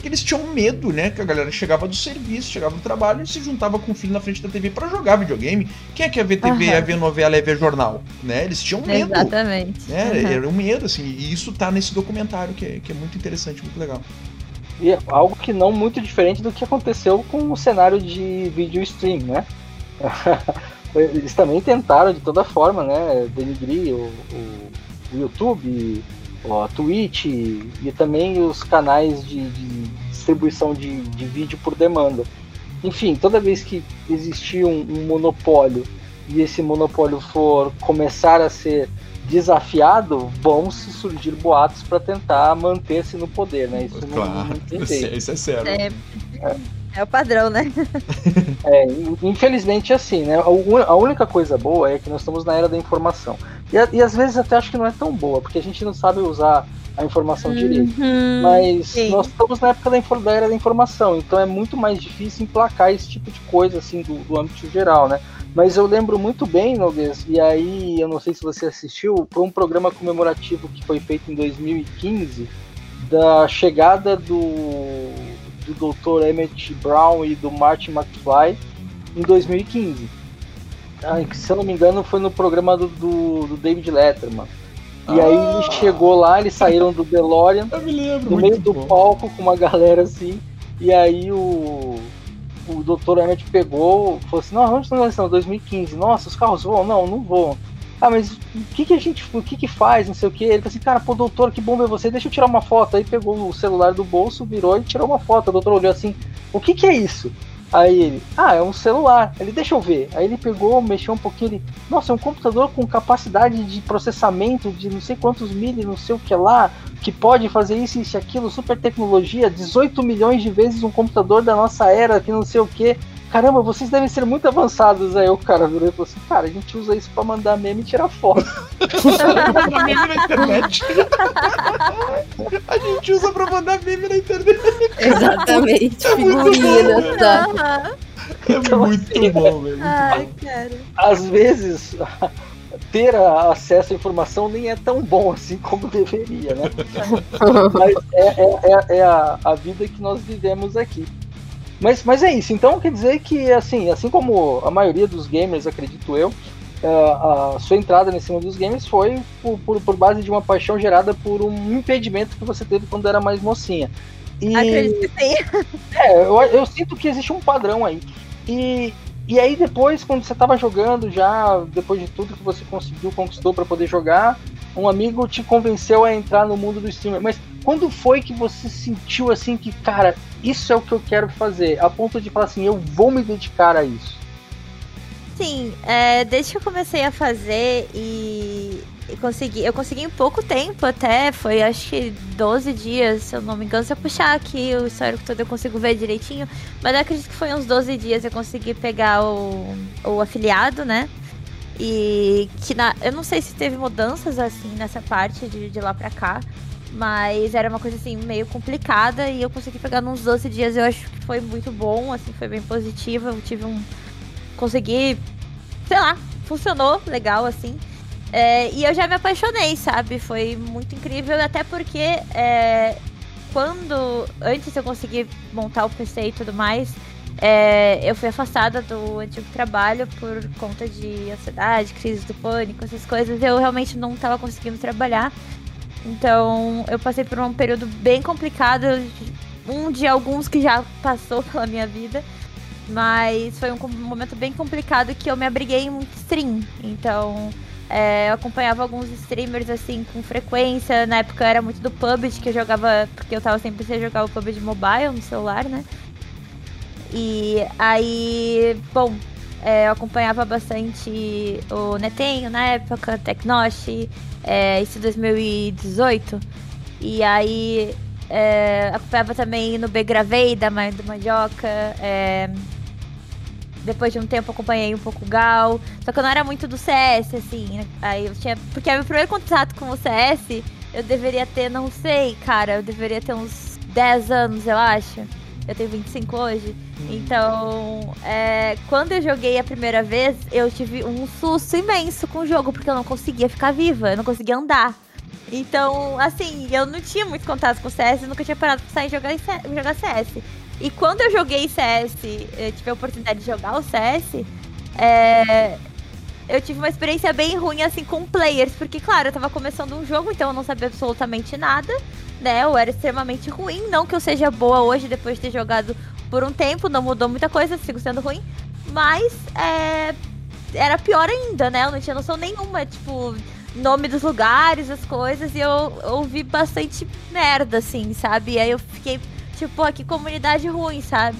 que 0.00 0.08
eles 0.08 0.22
tinham 0.22 0.46
medo, 0.54 0.90
né? 0.90 1.10
Que 1.10 1.20
a 1.20 1.24
galera 1.26 1.52
chegava 1.52 1.86
do 1.86 1.94
serviço, 1.94 2.50
chegava 2.50 2.74
do 2.74 2.80
trabalho 2.80 3.22
e 3.22 3.26
se 3.26 3.38
juntava 3.42 3.78
com 3.78 3.92
o 3.92 3.94
filho 3.94 4.14
na 4.14 4.20
frente 4.20 4.40
da 4.40 4.48
TV 4.48 4.70
para 4.70 4.88
jogar 4.88 5.16
videogame. 5.16 5.68
Quem 5.94 6.06
é 6.06 6.08
que 6.08 6.18
ia 6.18 6.24
ver 6.24 6.38
TV, 6.38 6.64
Aham. 6.64 6.72
ia 6.72 6.80
ver 6.80 6.96
novela, 6.96 7.36
ia 7.36 7.42
ver 7.42 7.58
jornal? 7.58 8.02
Né? 8.22 8.46
Eles 8.46 8.62
tinham 8.62 8.80
medo. 8.80 9.12
Exatamente. 9.12 9.90
Né? 9.90 10.10
Uhum. 10.10 10.32
Era 10.32 10.48
um 10.48 10.52
medo, 10.52 10.86
assim, 10.86 11.04
e 11.04 11.30
isso 11.30 11.52
tá 11.52 11.70
nesse 11.70 11.92
documentário 11.92 12.54
que 12.54 12.64
é, 12.64 12.80
que 12.82 12.92
é 12.92 12.94
muito 12.94 13.18
interessante, 13.18 13.62
muito 13.62 13.78
legal. 13.78 14.00
E 14.80 14.90
é 14.90 14.98
algo 15.06 15.36
que 15.36 15.52
não 15.52 15.70
muito 15.70 16.00
diferente 16.00 16.40
do 16.40 16.50
que 16.50 16.64
aconteceu 16.64 17.22
com 17.30 17.52
o 17.52 17.56
cenário 17.56 18.00
de 18.00 18.50
vídeo 18.56 18.82
stream, 18.82 19.18
né? 19.18 19.44
Eles 20.94 21.34
também 21.34 21.60
tentaram 21.60 22.12
de 22.12 22.20
toda 22.20 22.42
forma, 22.42 22.82
né, 22.82 23.28
denigrir 23.34 23.94
o, 23.94 24.10
o, 24.32 24.70
o 25.14 25.20
YouTube, 25.20 26.02
a 26.44 26.68
Twitch 26.68 27.26
e 27.26 27.92
também 27.96 28.40
os 28.42 28.62
canais 28.62 29.24
de, 29.24 29.48
de 29.50 29.88
distribuição 30.08 30.74
de, 30.74 31.02
de 31.02 31.24
vídeo 31.26 31.58
por 31.62 31.74
demanda. 31.74 32.24
Enfim, 32.82 33.14
toda 33.14 33.38
vez 33.38 33.62
que 33.62 33.82
existir 34.08 34.64
um, 34.64 34.80
um 34.80 35.06
monopólio 35.06 35.84
e 36.28 36.40
esse 36.40 36.62
monopólio 36.62 37.20
for 37.20 37.72
começar 37.80 38.40
a 38.40 38.48
ser 38.48 38.88
desafiado, 39.28 40.30
vão 40.40 40.70
se 40.70 40.90
surgir 40.92 41.32
boatos 41.32 41.82
para 41.82 42.00
tentar 42.00 42.54
manter-se 42.56 43.16
no 43.16 43.28
poder, 43.28 43.68
né? 43.68 43.84
Isso 43.84 44.04
não, 44.08 44.44
não 44.44 44.56
tem 44.56 44.84
jeito. 44.84 45.16
isso 45.16 45.30
é 45.30 45.36
sério. 45.36 45.68
É, 45.68 45.90
é 46.40 46.56
o 46.98 47.06
padrão, 47.06 47.48
né? 47.50 47.70
É, 48.64 48.86
infelizmente 49.22 49.92
é 49.92 49.96
assim, 49.96 50.24
né? 50.24 50.36
A 50.36 50.94
única 50.94 51.26
coisa 51.26 51.56
boa 51.56 51.90
é 51.90 51.98
que 51.98 52.10
nós 52.10 52.20
estamos 52.20 52.44
na 52.44 52.54
era 52.54 52.68
da 52.68 52.76
informação. 52.76 53.38
E, 53.72 53.96
e 53.96 54.02
às 54.02 54.14
vezes 54.14 54.36
até 54.36 54.56
acho 54.56 54.70
que 54.70 54.78
não 54.78 54.86
é 54.86 54.92
tão 54.92 55.12
boa, 55.12 55.40
porque 55.40 55.58
a 55.58 55.62
gente 55.62 55.84
não 55.84 55.94
sabe 55.94 56.20
usar 56.20 56.66
a 56.96 57.04
informação 57.04 57.54
direito. 57.54 58.00
Uhum. 58.00 58.42
Mas 58.42 58.88
sim. 58.88 59.10
nós 59.10 59.26
estamos 59.26 59.60
na 59.60 59.68
época 59.68 59.90
da, 59.90 60.18
da 60.18 60.32
era 60.32 60.48
da 60.48 60.54
informação, 60.54 61.16
então 61.16 61.38
é 61.38 61.46
muito 61.46 61.76
mais 61.76 61.98
difícil 61.98 62.44
emplacar 62.44 62.92
esse 62.92 63.08
tipo 63.08 63.30
de 63.30 63.40
coisa, 63.40 63.78
assim, 63.78 64.02
do, 64.02 64.14
do 64.24 64.38
âmbito 64.38 64.68
geral, 64.70 65.08
né? 65.08 65.20
Mas 65.54 65.76
eu 65.76 65.86
lembro 65.86 66.18
muito 66.18 66.46
bem, 66.46 66.76
Noguês, 66.76 67.24
e 67.28 67.40
aí 67.40 68.00
eu 68.00 68.08
não 68.08 68.20
sei 68.20 68.34
se 68.34 68.42
você 68.42 68.66
assistiu, 68.66 69.26
foi 69.30 69.42
um 69.42 69.50
programa 69.50 69.90
comemorativo 69.90 70.68
que 70.68 70.84
foi 70.84 71.00
feito 71.00 71.30
em 71.30 71.34
2015 71.34 72.48
da 73.10 73.48
chegada 73.48 74.16
do, 74.16 75.10
do 75.72 75.92
Dr. 75.92 76.26
Emmett 76.26 76.74
Brown 76.74 77.24
e 77.24 77.34
do 77.34 77.50
Martin 77.50 77.92
McFly 77.92 78.56
em 79.16 79.22
2015. 79.22 80.08
Ah, 81.02 81.22
que, 81.24 81.36
se 81.36 81.50
eu 81.50 81.56
não 81.56 81.64
me 81.64 81.72
engano, 81.72 82.02
foi 82.02 82.20
no 82.20 82.30
programa 82.30 82.76
do, 82.76 82.86
do, 82.88 83.46
do 83.46 83.56
David 83.56 83.90
Letterman. 83.90 84.46
E 85.08 85.20
aí 85.20 85.34
ele 85.34 85.72
chegou 85.72 86.14
lá, 86.14 86.40
eles 86.40 86.54
saíram 86.54 86.92
do 86.92 87.02
DeLorean, 87.02 87.68
lembro, 87.84 88.30
no 88.30 88.36
meio 88.36 88.58
do 88.58 88.72
bom. 88.72 88.86
palco 88.86 89.30
com 89.30 89.42
uma 89.42 89.56
galera 89.56 90.02
assim, 90.02 90.38
e 90.80 90.92
aí 90.92 91.32
o, 91.32 91.98
o 92.68 92.84
Dr. 92.84 93.18
Emmett 93.18 93.44
pegou, 93.50 94.20
falou 94.28 94.40
assim, 94.40 94.54
não, 94.54 94.74
onde 94.74 94.90
nós 94.90 95.10
estamos? 95.10 95.30
2015, 95.32 95.96
nossa, 95.96 96.28
os 96.28 96.36
carros 96.36 96.62
voam? 96.62 96.86
Não, 96.86 97.06
não 97.06 97.22
voam. 97.22 97.56
Ah, 98.00 98.10
mas 98.10 98.32
o 98.32 98.64
que 98.74 98.84
que 98.86 98.94
a 98.94 98.98
gente, 98.98 99.24
o 99.32 99.42
que 99.42 99.56
que 99.56 99.68
faz, 99.68 100.08
não 100.08 100.14
sei 100.14 100.28
o 100.28 100.32
que? 100.32 100.44
Ele 100.44 100.58
falou 100.58 100.68
assim, 100.68 100.78
cara, 100.78 101.00
pô, 101.00 101.14
doutor, 101.14 101.52
que 101.52 101.60
bom 101.60 101.76
ver 101.76 101.86
você, 101.86 102.10
deixa 102.10 102.28
eu 102.28 102.32
tirar 102.32 102.46
uma 102.46 102.62
foto. 102.62 102.96
Aí 102.96 103.04
pegou 103.04 103.48
o 103.48 103.52
celular 103.52 103.92
do 103.92 104.02
bolso, 104.02 104.44
virou 104.44 104.78
e 104.78 104.82
tirou 104.82 105.06
uma 105.06 105.18
foto. 105.18 105.48
O 105.48 105.52
doutor 105.52 105.74
olhou 105.74 105.90
assim, 105.90 106.14
o 106.52 106.58
que 106.58 106.72
que 106.72 106.86
é 106.86 106.94
isso? 106.94 107.30
Aí 107.72 108.02
ele, 108.02 108.22
ah, 108.36 108.54
é 108.54 108.62
um 108.62 108.72
celular. 108.72 109.32
Ele, 109.38 109.52
deixa 109.52 109.74
eu 109.74 109.80
ver. 109.80 110.08
Aí 110.14 110.24
ele 110.24 110.36
pegou, 110.36 110.82
mexeu 110.82 111.14
um 111.14 111.18
pouquinho, 111.18 111.52
ele, 111.52 111.62
nossa, 111.88 112.10
é 112.10 112.14
um 112.14 112.18
computador 112.18 112.70
com 112.70 112.84
capacidade 112.86 113.62
de 113.64 113.80
processamento 113.82 114.72
de 114.72 114.90
não 114.90 115.00
sei 115.00 115.14
quantos 115.14 115.52
milhas, 115.52 115.84
não 115.84 115.96
sei 115.96 116.16
o 116.16 116.18
que 116.18 116.34
lá, 116.34 116.70
que 117.00 117.12
pode 117.12 117.48
fazer 117.48 117.76
isso, 117.76 118.00
isso 118.00 118.16
e 118.16 118.18
aquilo, 118.18 118.50
super 118.50 118.76
tecnologia, 118.76 119.48
18 119.48 120.02
milhões 120.02 120.42
de 120.42 120.50
vezes 120.50 120.82
um 120.82 120.90
computador 120.90 121.42
da 121.42 121.54
nossa 121.54 121.90
era, 121.90 122.20
que 122.20 122.32
não 122.32 122.44
sei 122.44 122.60
o 122.60 122.66
que. 122.66 122.96
Caramba, 123.30 123.62
vocês 123.62 123.88
devem 123.90 124.08
ser 124.08 124.24
muito 124.24 124.48
avançados. 124.48 125.14
Aí 125.16 125.28
o 125.28 125.36
cara 125.36 125.66
virou 125.68 125.88
e 125.88 125.92
falou 125.92 126.04
assim, 126.10 126.20
cara, 126.28 126.46
a 126.46 126.50
gente 126.50 126.76
usa 126.76 126.96
isso 126.96 127.08
pra 127.14 127.22
mandar 127.22 127.56
meme 127.56 127.82
e 127.82 127.84
tirar 127.84 128.08
foto. 128.08 128.44
Mandar 129.04 129.68
meme 129.70 129.94
na 129.94 130.14
internet. 130.24 130.82
a 132.68 132.78
gente 132.78 133.12
usa 133.12 133.32
pra 133.32 133.46
mandar 133.50 133.80
meme 133.82 134.08
na 134.08 134.16
internet. 134.16 134.60
Exatamente. 134.98 136.08
Figurinha, 136.08 137.16
tá? 137.18 137.46
Aham. 137.46 137.90
É 138.48 138.52
Então, 138.52 138.78
muito 138.80 139.10
assim, 139.16 139.30
bom, 139.30 139.60
velho. 139.60 139.78
Ai, 139.82 140.28
cara. 140.42 140.70
Às 140.96 141.24
vezes, 141.26 141.96
ter 142.90 143.14
acesso 143.14 143.92
à 143.92 143.96
informação 143.96 144.48
nem 144.48 144.70
é 144.70 144.76
tão 144.76 145.02
bom 145.02 145.32
assim 145.32 145.56
como 145.58 145.86
deveria, 145.88 146.54
né? 146.54 146.70
Mas 147.72 147.94
é, 148.12 148.26
é- 148.28 148.60
é- 148.64 148.96
é 148.98 149.02
a, 149.02 149.38
a 149.44 149.54
vida 149.54 149.86
que 149.86 150.00
nós 150.00 150.20
vivemos 150.22 150.76
aqui. 150.76 151.06
Mas, 151.80 152.04
mas 152.04 152.22
é 152.22 152.30
isso, 152.30 152.52
então 152.52 152.78
quer 152.78 152.92
dizer 152.92 153.20
que, 153.20 153.50
assim, 153.50 153.90
assim 153.90 154.10
como 154.10 154.60
a 154.64 154.70
maioria 154.70 155.06
dos 155.06 155.26
gamers, 155.26 155.66
acredito 155.66 156.16
eu, 156.16 156.32
a, 156.82 157.54
a 157.56 157.60
sua 157.60 157.76
entrada 157.76 158.10
nesse 158.10 158.30
mundo 158.32 158.44
dos 158.44 158.56
games 158.56 158.86
foi 158.86 159.18
por, 159.42 159.58
por, 159.60 159.80
por 159.80 159.96
base 159.96 160.22
de 160.22 160.30
uma 160.30 160.42
paixão 160.42 160.78
gerada 160.78 161.14
por 161.14 161.42
um 161.42 161.78
impedimento 161.78 162.36
que 162.36 162.44
você 162.44 162.64
teve 162.64 162.86
quando 162.86 163.08
era 163.08 163.20
mais 163.20 163.40
mocinha. 163.40 163.90
E, 164.40 164.56
Acredito 164.56 165.00
que 165.00 165.08
sim. 165.08 165.34
é, 165.96 166.24
eu, 166.24 166.40
eu 166.42 166.66
sinto 166.66 166.96
que 166.96 167.08
existe 167.08 167.32
um 167.32 167.40
padrão 167.40 167.84
aí. 167.84 168.00
E, 168.48 168.94
e 169.28 169.38
aí 169.38 169.54
depois, 169.54 170.02
quando 170.02 170.24
você 170.24 170.34
tava 170.34 170.56
jogando 170.56 171.10
já, 171.10 171.58
depois 171.72 172.00
de 172.00 172.08
tudo 172.08 172.34
que 172.34 172.42
você 172.42 172.64
conseguiu, 172.64 173.12
conquistou 173.12 173.52
para 173.52 173.66
poder 173.66 173.86
jogar, 173.86 174.38
um 174.74 174.88
amigo 174.88 175.28
te 175.28 175.42
convenceu 175.42 176.04
a 176.04 176.14
entrar 176.14 176.46
no 176.46 176.56
mundo 176.56 176.80
do 176.80 176.88
streamer. 176.88 177.20
Mas 177.20 177.38
quando 177.62 177.90
foi 177.90 178.22
que 178.22 178.32
você 178.32 178.68
sentiu 178.68 179.30
assim 179.30 179.56
que, 179.56 179.70
cara, 179.70 180.16
isso 180.42 180.72
é 180.72 180.76
o 180.76 180.80
que 180.80 180.92
eu 180.92 181.00
quero 181.00 181.28
fazer? 181.28 181.78
A 181.80 181.90
ponto 181.90 182.20
de 182.20 182.30
falar 182.30 182.46
assim, 182.46 182.64
eu 182.64 182.78
vou 182.78 183.10
me 183.10 183.22
dedicar 183.22 183.76
a 183.76 183.84
isso. 183.84 184.18
Sim, 185.36 185.72
é, 185.84 186.24
desde 186.24 186.52
que 186.52 186.58
eu 186.58 186.62
comecei 186.62 187.02
a 187.02 187.10
fazer 187.10 187.88
e, 187.94 188.82
e 189.08 189.16
consegui, 189.16 189.64
eu 189.64 189.72
consegui 189.72 190.02
em 190.02 190.10
pouco 190.10 190.42
tempo 190.42 190.84
até, 190.84 191.32
foi 191.32 191.62
acho 191.62 191.88
que 191.88 192.10
12 192.36 192.72
dias, 192.74 193.22
se 193.22 193.36
eu 193.36 193.40
não 193.40 193.56
me 193.56 193.64
engano, 193.64 193.82
se 193.82 193.90
eu 193.90 193.96
puxar 193.96 194.34
aqui 194.34 194.74
o 194.76 194.86
histórico 194.86 195.24
todo 195.24 195.40
eu 195.40 195.46
consigo 195.46 195.78
ver 195.78 195.94
direitinho, 195.94 196.46
mas 196.82 196.92
eu 196.92 197.00
acredito 197.00 197.26
que 197.26 197.34
foi 197.34 197.54
uns 197.54 197.64
12 197.64 197.96
dias 197.96 198.22
eu 198.22 198.30
consegui 198.30 198.74
pegar 198.74 199.24
o, 199.24 199.74
o 200.04 200.20
afiliado, 200.20 200.84
né? 200.84 201.08
E 201.78 202.50
que 202.66 202.74
na, 202.74 202.94
eu 203.00 203.10
não 203.10 203.22
sei 203.22 203.40
se 203.40 203.54
teve 203.54 203.78
mudanças 203.78 204.38
assim 204.38 204.68
nessa 204.76 205.00
parte 205.00 205.46
de, 205.46 205.70
de 205.70 205.80
lá 205.80 205.94
pra 205.94 206.10
cá, 206.10 206.40
mas 206.92 207.54
era 207.54 207.68
uma 207.68 207.78
coisa 207.78 207.96
assim 207.96 208.16
meio 208.16 208.46
complicada 208.46 209.28
e 209.28 209.42
eu 209.42 209.50
consegui 209.50 209.78
pegar 209.78 210.00
nos 210.00 210.22
12 210.22 210.48
dias, 210.48 210.76
eu 210.76 210.84
acho 210.84 211.08
que 211.08 211.24
foi 211.24 211.40
muito 211.40 211.70
bom, 211.70 212.12
assim, 212.12 212.32
foi 212.32 212.48
bem 212.48 212.62
positivo, 212.62 213.28
eu 213.28 213.40
tive 213.40 213.64
um 213.64 213.80
consegui, 214.56 215.18
sei 215.88 215.98
lá, 215.98 216.16
funcionou 216.44 217.00
legal 217.06 217.46
assim. 217.46 217.78
É, 218.32 218.70
e 218.70 218.84
eu 218.84 218.94
já 218.94 219.08
me 219.08 219.14
apaixonei, 219.14 219.74
sabe? 219.76 220.18
Foi 220.18 220.56
muito 220.56 220.94
incrível, 220.94 221.40
até 221.40 221.64
porque 221.64 221.98
é, 221.98 222.96
quando 223.52 224.26
antes 224.40 224.74
eu 224.76 224.82
consegui 224.82 225.26
montar 225.52 225.84
o 225.84 225.90
PC 225.90 226.28
e 226.28 226.32
tudo 226.32 226.52
mais, 226.52 226.94
é, 227.38 228.00
eu 228.02 228.14
fui 228.14 228.28
afastada 228.28 228.82
do 228.82 229.18
antigo 229.18 229.46
trabalho 229.52 230.06
por 230.18 230.46
conta 230.58 230.86
de 230.86 231.30
ansiedade, 231.30 231.94
crise 231.94 232.24
do 232.26 232.34
pânico, 232.34 232.84
essas 232.84 233.04
coisas. 233.06 233.42
Eu 233.42 233.58
realmente 233.58 233.96
não 233.96 234.14
estava 234.14 234.38
conseguindo 234.38 234.78
trabalhar. 234.78 235.32
Então 236.04 236.84
eu 236.88 236.98
passei 236.98 237.24
por 237.24 237.38
um 237.38 237.52
período 237.52 237.86
bem 237.86 238.22
complicado, 238.22 238.86
um 239.68 239.90
de 239.90 240.06
alguns 240.06 240.48
que 240.48 240.60
já 240.60 240.84
passou 241.02 241.42
pela 241.50 241.66
minha 241.66 241.86
vida. 241.86 242.22
Mas 242.88 243.58
foi 243.58 243.70
um 243.70 243.78
momento 243.88 244.34
bem 244.34 244.52
complicado 244.52 245.14
que 245.14 245.30
eu 245.30 245.36
me 245.36 245.46
abriguei 245.46 245.82
em 245.82 245.90
muito 245.90 246.12
stream. 246.16 246.60
Então, 246.82 247.50
é, 247.88 248.30
eu 248.30 248.34
acompanhava 248.34 248.82
alguns 248.82 249.08
streamers 249.10 249.70
assim 249.70 250.04
com 250.12 250.22
frequência. 250.22 251.06
Na 251.06 251.18
época 251.18 251.44
eu 251.44 251.48
era 251.48 251.62
muito 251.62 251.80
do 251.80 251.90
PUBG, 251.90 252.40
que 252.40 252.48
eu 252.48 252.52
jogava. 252.52 253.08
Porque 253.14 253.34
eu 253.34 253.40
tava 253.40 253.58
sempre 253.58 253.84
sem 253.84 254.00
jogar 254.00 254.24
o 254.24 254.28
PUBG 254.28 254.60
Mobile 254.60 255.10
no 255.14 255.22
celular, 255.22 255.64
né? 255.64 255.84
E 257.12 257.58
aí, 257.78 258.80
bom, 258.92 259.12
é, 259.62 259.88
eu 259.88 259.92
acompanhava 259.92 260.44
bastante 260.44 261.60
o 261.70 261.98
Netenho 261.98 262.50
na 262.50 262.66
época, 262.66 263.18
Tecnoshi, 263.18 264.08
é, 264.42 264.82
isso 264.82 264.98
em 264.98 265.02
2018. 265.02 266.40
E 267.00 267.22
aí 267.22 267.94
é, 268.28 268.90
acompanhava 268.94 269.34
também 269.34 269.78
no 269.78 269.88
B 269.88 270.04
Gravei, 270.04 270.54
da 270.56 270.70
Mãe 270.70 270.90
do 270.90 271.04
Mandioca. 271.04 271.66
é, 271.66 272.50
depois 273.82 274.12
de 274.12 274.18
um 274.18 274.26
tempo 274.26 274.50
acompanhei 274.50 274.94
um 274.94 274.98
pouco 274.98 275.24
o 275.24 275.28
Gal. 275.28 275.80
Só 276.04 276.12
que 276.12 276.18
eu 276.18 276.22
não 276.22 276.30
era 276.30 276.44
muito 276.44 276.68
do 276.68 276.76
CS, 276.76 277.34
assim. 277.34 277.78
né? 277.78 277.86
Aí 278.02 278.26
eu 278.26 278.34
tinha. 278.34 278.56
Porque 278.72 278.90
meu 278.92 279.04
primeiro 279.04 279.28
contato 279.28 279.74
com 279.74 279.90
o 279.90 279.96
CS, 279.96 280.62
eu 280.92 281.02
deveria 281.02 281.46
ter, 281.46 281.68
não 281.68 281.90
sei, 281.90 282.36
cara, 282.44 282.74
eu 282.74 282.82
deveria 282.82 283.20
ter 283.20 283.34
uns 283.34 283.78
10 283.88 284.30
anos, 284.30 284.66
eu 284.66 284.76
acho. 284.76 285.22
Eu 285.70 285.74
tenho 285.76 285.88
25 285.88 286.36
hoje. 286.36 286.74
Então, 287.08 288.12
é, 288.24 288.76
quando 288.88 289.12
eu 289.12 289.22
joguei 289.22 289.56
a 289.56 289.62
primeira 289.62 290.02
vez, 290.02 290.36
eu 290.50 290.68
tive 290.68 291.04
um 291.04 291.28
susto 291.38 291.76
imenso 291.76 292.26
com 292.26 292.40
o 292.40 292.46
jogo, 292.46 292.72
porque 292.72 292.90
eu 292.90 292.94
não 292.96 293.04
conseguia 293.04 293.48
ficar 293.48 293.70
viva, 293.70 294.10
eu 294.10 294.16
não 294.16 294.24
conseguia 294.24 294.56
andar. 294.56 294.92
Então, 295.52 296.18
assim, 296.18 296.68
eu 296.72 296.84
não 296.84 297.00
tinha 297.00 297.24
muito 297.24 297.46
contato 297.46 297.80
com 297.80 297.86
o 297.86 297.90
CS, 297.90 298.22
nunca 298.22 298.44
tinha 298.44 298.56
parado 298.56 298.82
pra 298.82 298.92
sair 298.92 299.08
jogar, 299.08 299.30
jogar 299.72 299.94
CS. 299.94 300.42
E 300.80 300.90
quando 300.90 301.20
eu 301.20 301.30
joguei 301.30 301.68
CS, 301.68 302.16
eu 302.58 302.72
tive 302.72 302.90
a 302.90 302.94
oportunidade 302.94 303.38
de 303.38 303.46
jogar 303.46 303.78
o 303.78 303.82
CS, 303.82 304.44
é, 304.98 305.78
eu 306.48 306.60
tive 306.60 306.80
uma 306.80 306.88
experiência 306.88 307.32
bem 307.32 307.56
ruim, 307.56 307.82
assim, 307.82 308.02
com 308.02 308.24
players. 308.24 308.72
Porque, 308.72 308.98
claro, 308.98 309.28
eu 309.28 309.32
tava 309.32 309.48
começando 309.48 309.94
um 309.94 310.04
jogo, 310.04 310.32
então 310.32 310.48
eu 310.48 310.52
não 310.52 310.64
sabia 310.64 310.88
absolutamente 310.88 311.56
nada, 311.56 311.96
né? 312.40 312.64
Eu 312.64 312.76
era 312.76 312.90
extremamente 312.90 313.50
ruim. 313.50 313.88
Não 313.88 314.06
que 314.06 314.14
eu 314.14 314.20
seja 314.20 314.50
boa 314.50 314.82
hoje, 314.82 315.08
depois 315.08 315.36
de 315.36 315.42
ter 315.42 315.50
jogado 315.50 315.96
por 316.30 316.44
um 316.44 316.52
tempo, 316.52 316.88
não 316.88 317.02
mudou 317.02 317.28
muita 317.28 317.48
coisa, 317.48 317.78
sigo 317.78 317.98
sendo 317.98 318.20
ruim. 318.20 318.42
Mas, 318.92 319.32
é, 319.54 320.14
era 320.74 320.98
pior 320.98 321.28
ainda, 321.28 321.70
né? 321.70 321.86
Eu 321.86 321.92
não 321.92 322.00
tinha 322.00 322.14
noção 322.14 322.36
nenhuma, 322.36 322.86
tipo 322.86 323.34
nome 323.74 324.08
dos 324.08 324.22
lugares, 324.22 324.90
as 324.90 325.04
coisas, 325.04 325.54
e 325.54 325.60
eu 325.60 325.92
ouvi 326.04 326.42
bastante 326.42 327.06
merda, 327.30 327.78
assim, 327.78 328.12
sabe? 328.12 328.52
E 328.52 328.58
aí 328.58 328.70
eu 328.70 328.78
fiquei, 328.78 329.20
tipo, 329.56 329.92
que 329.92 330.04
comunidade 330.04 330.66
ruim, 330.66 331.00
sabe? 331.00 331.38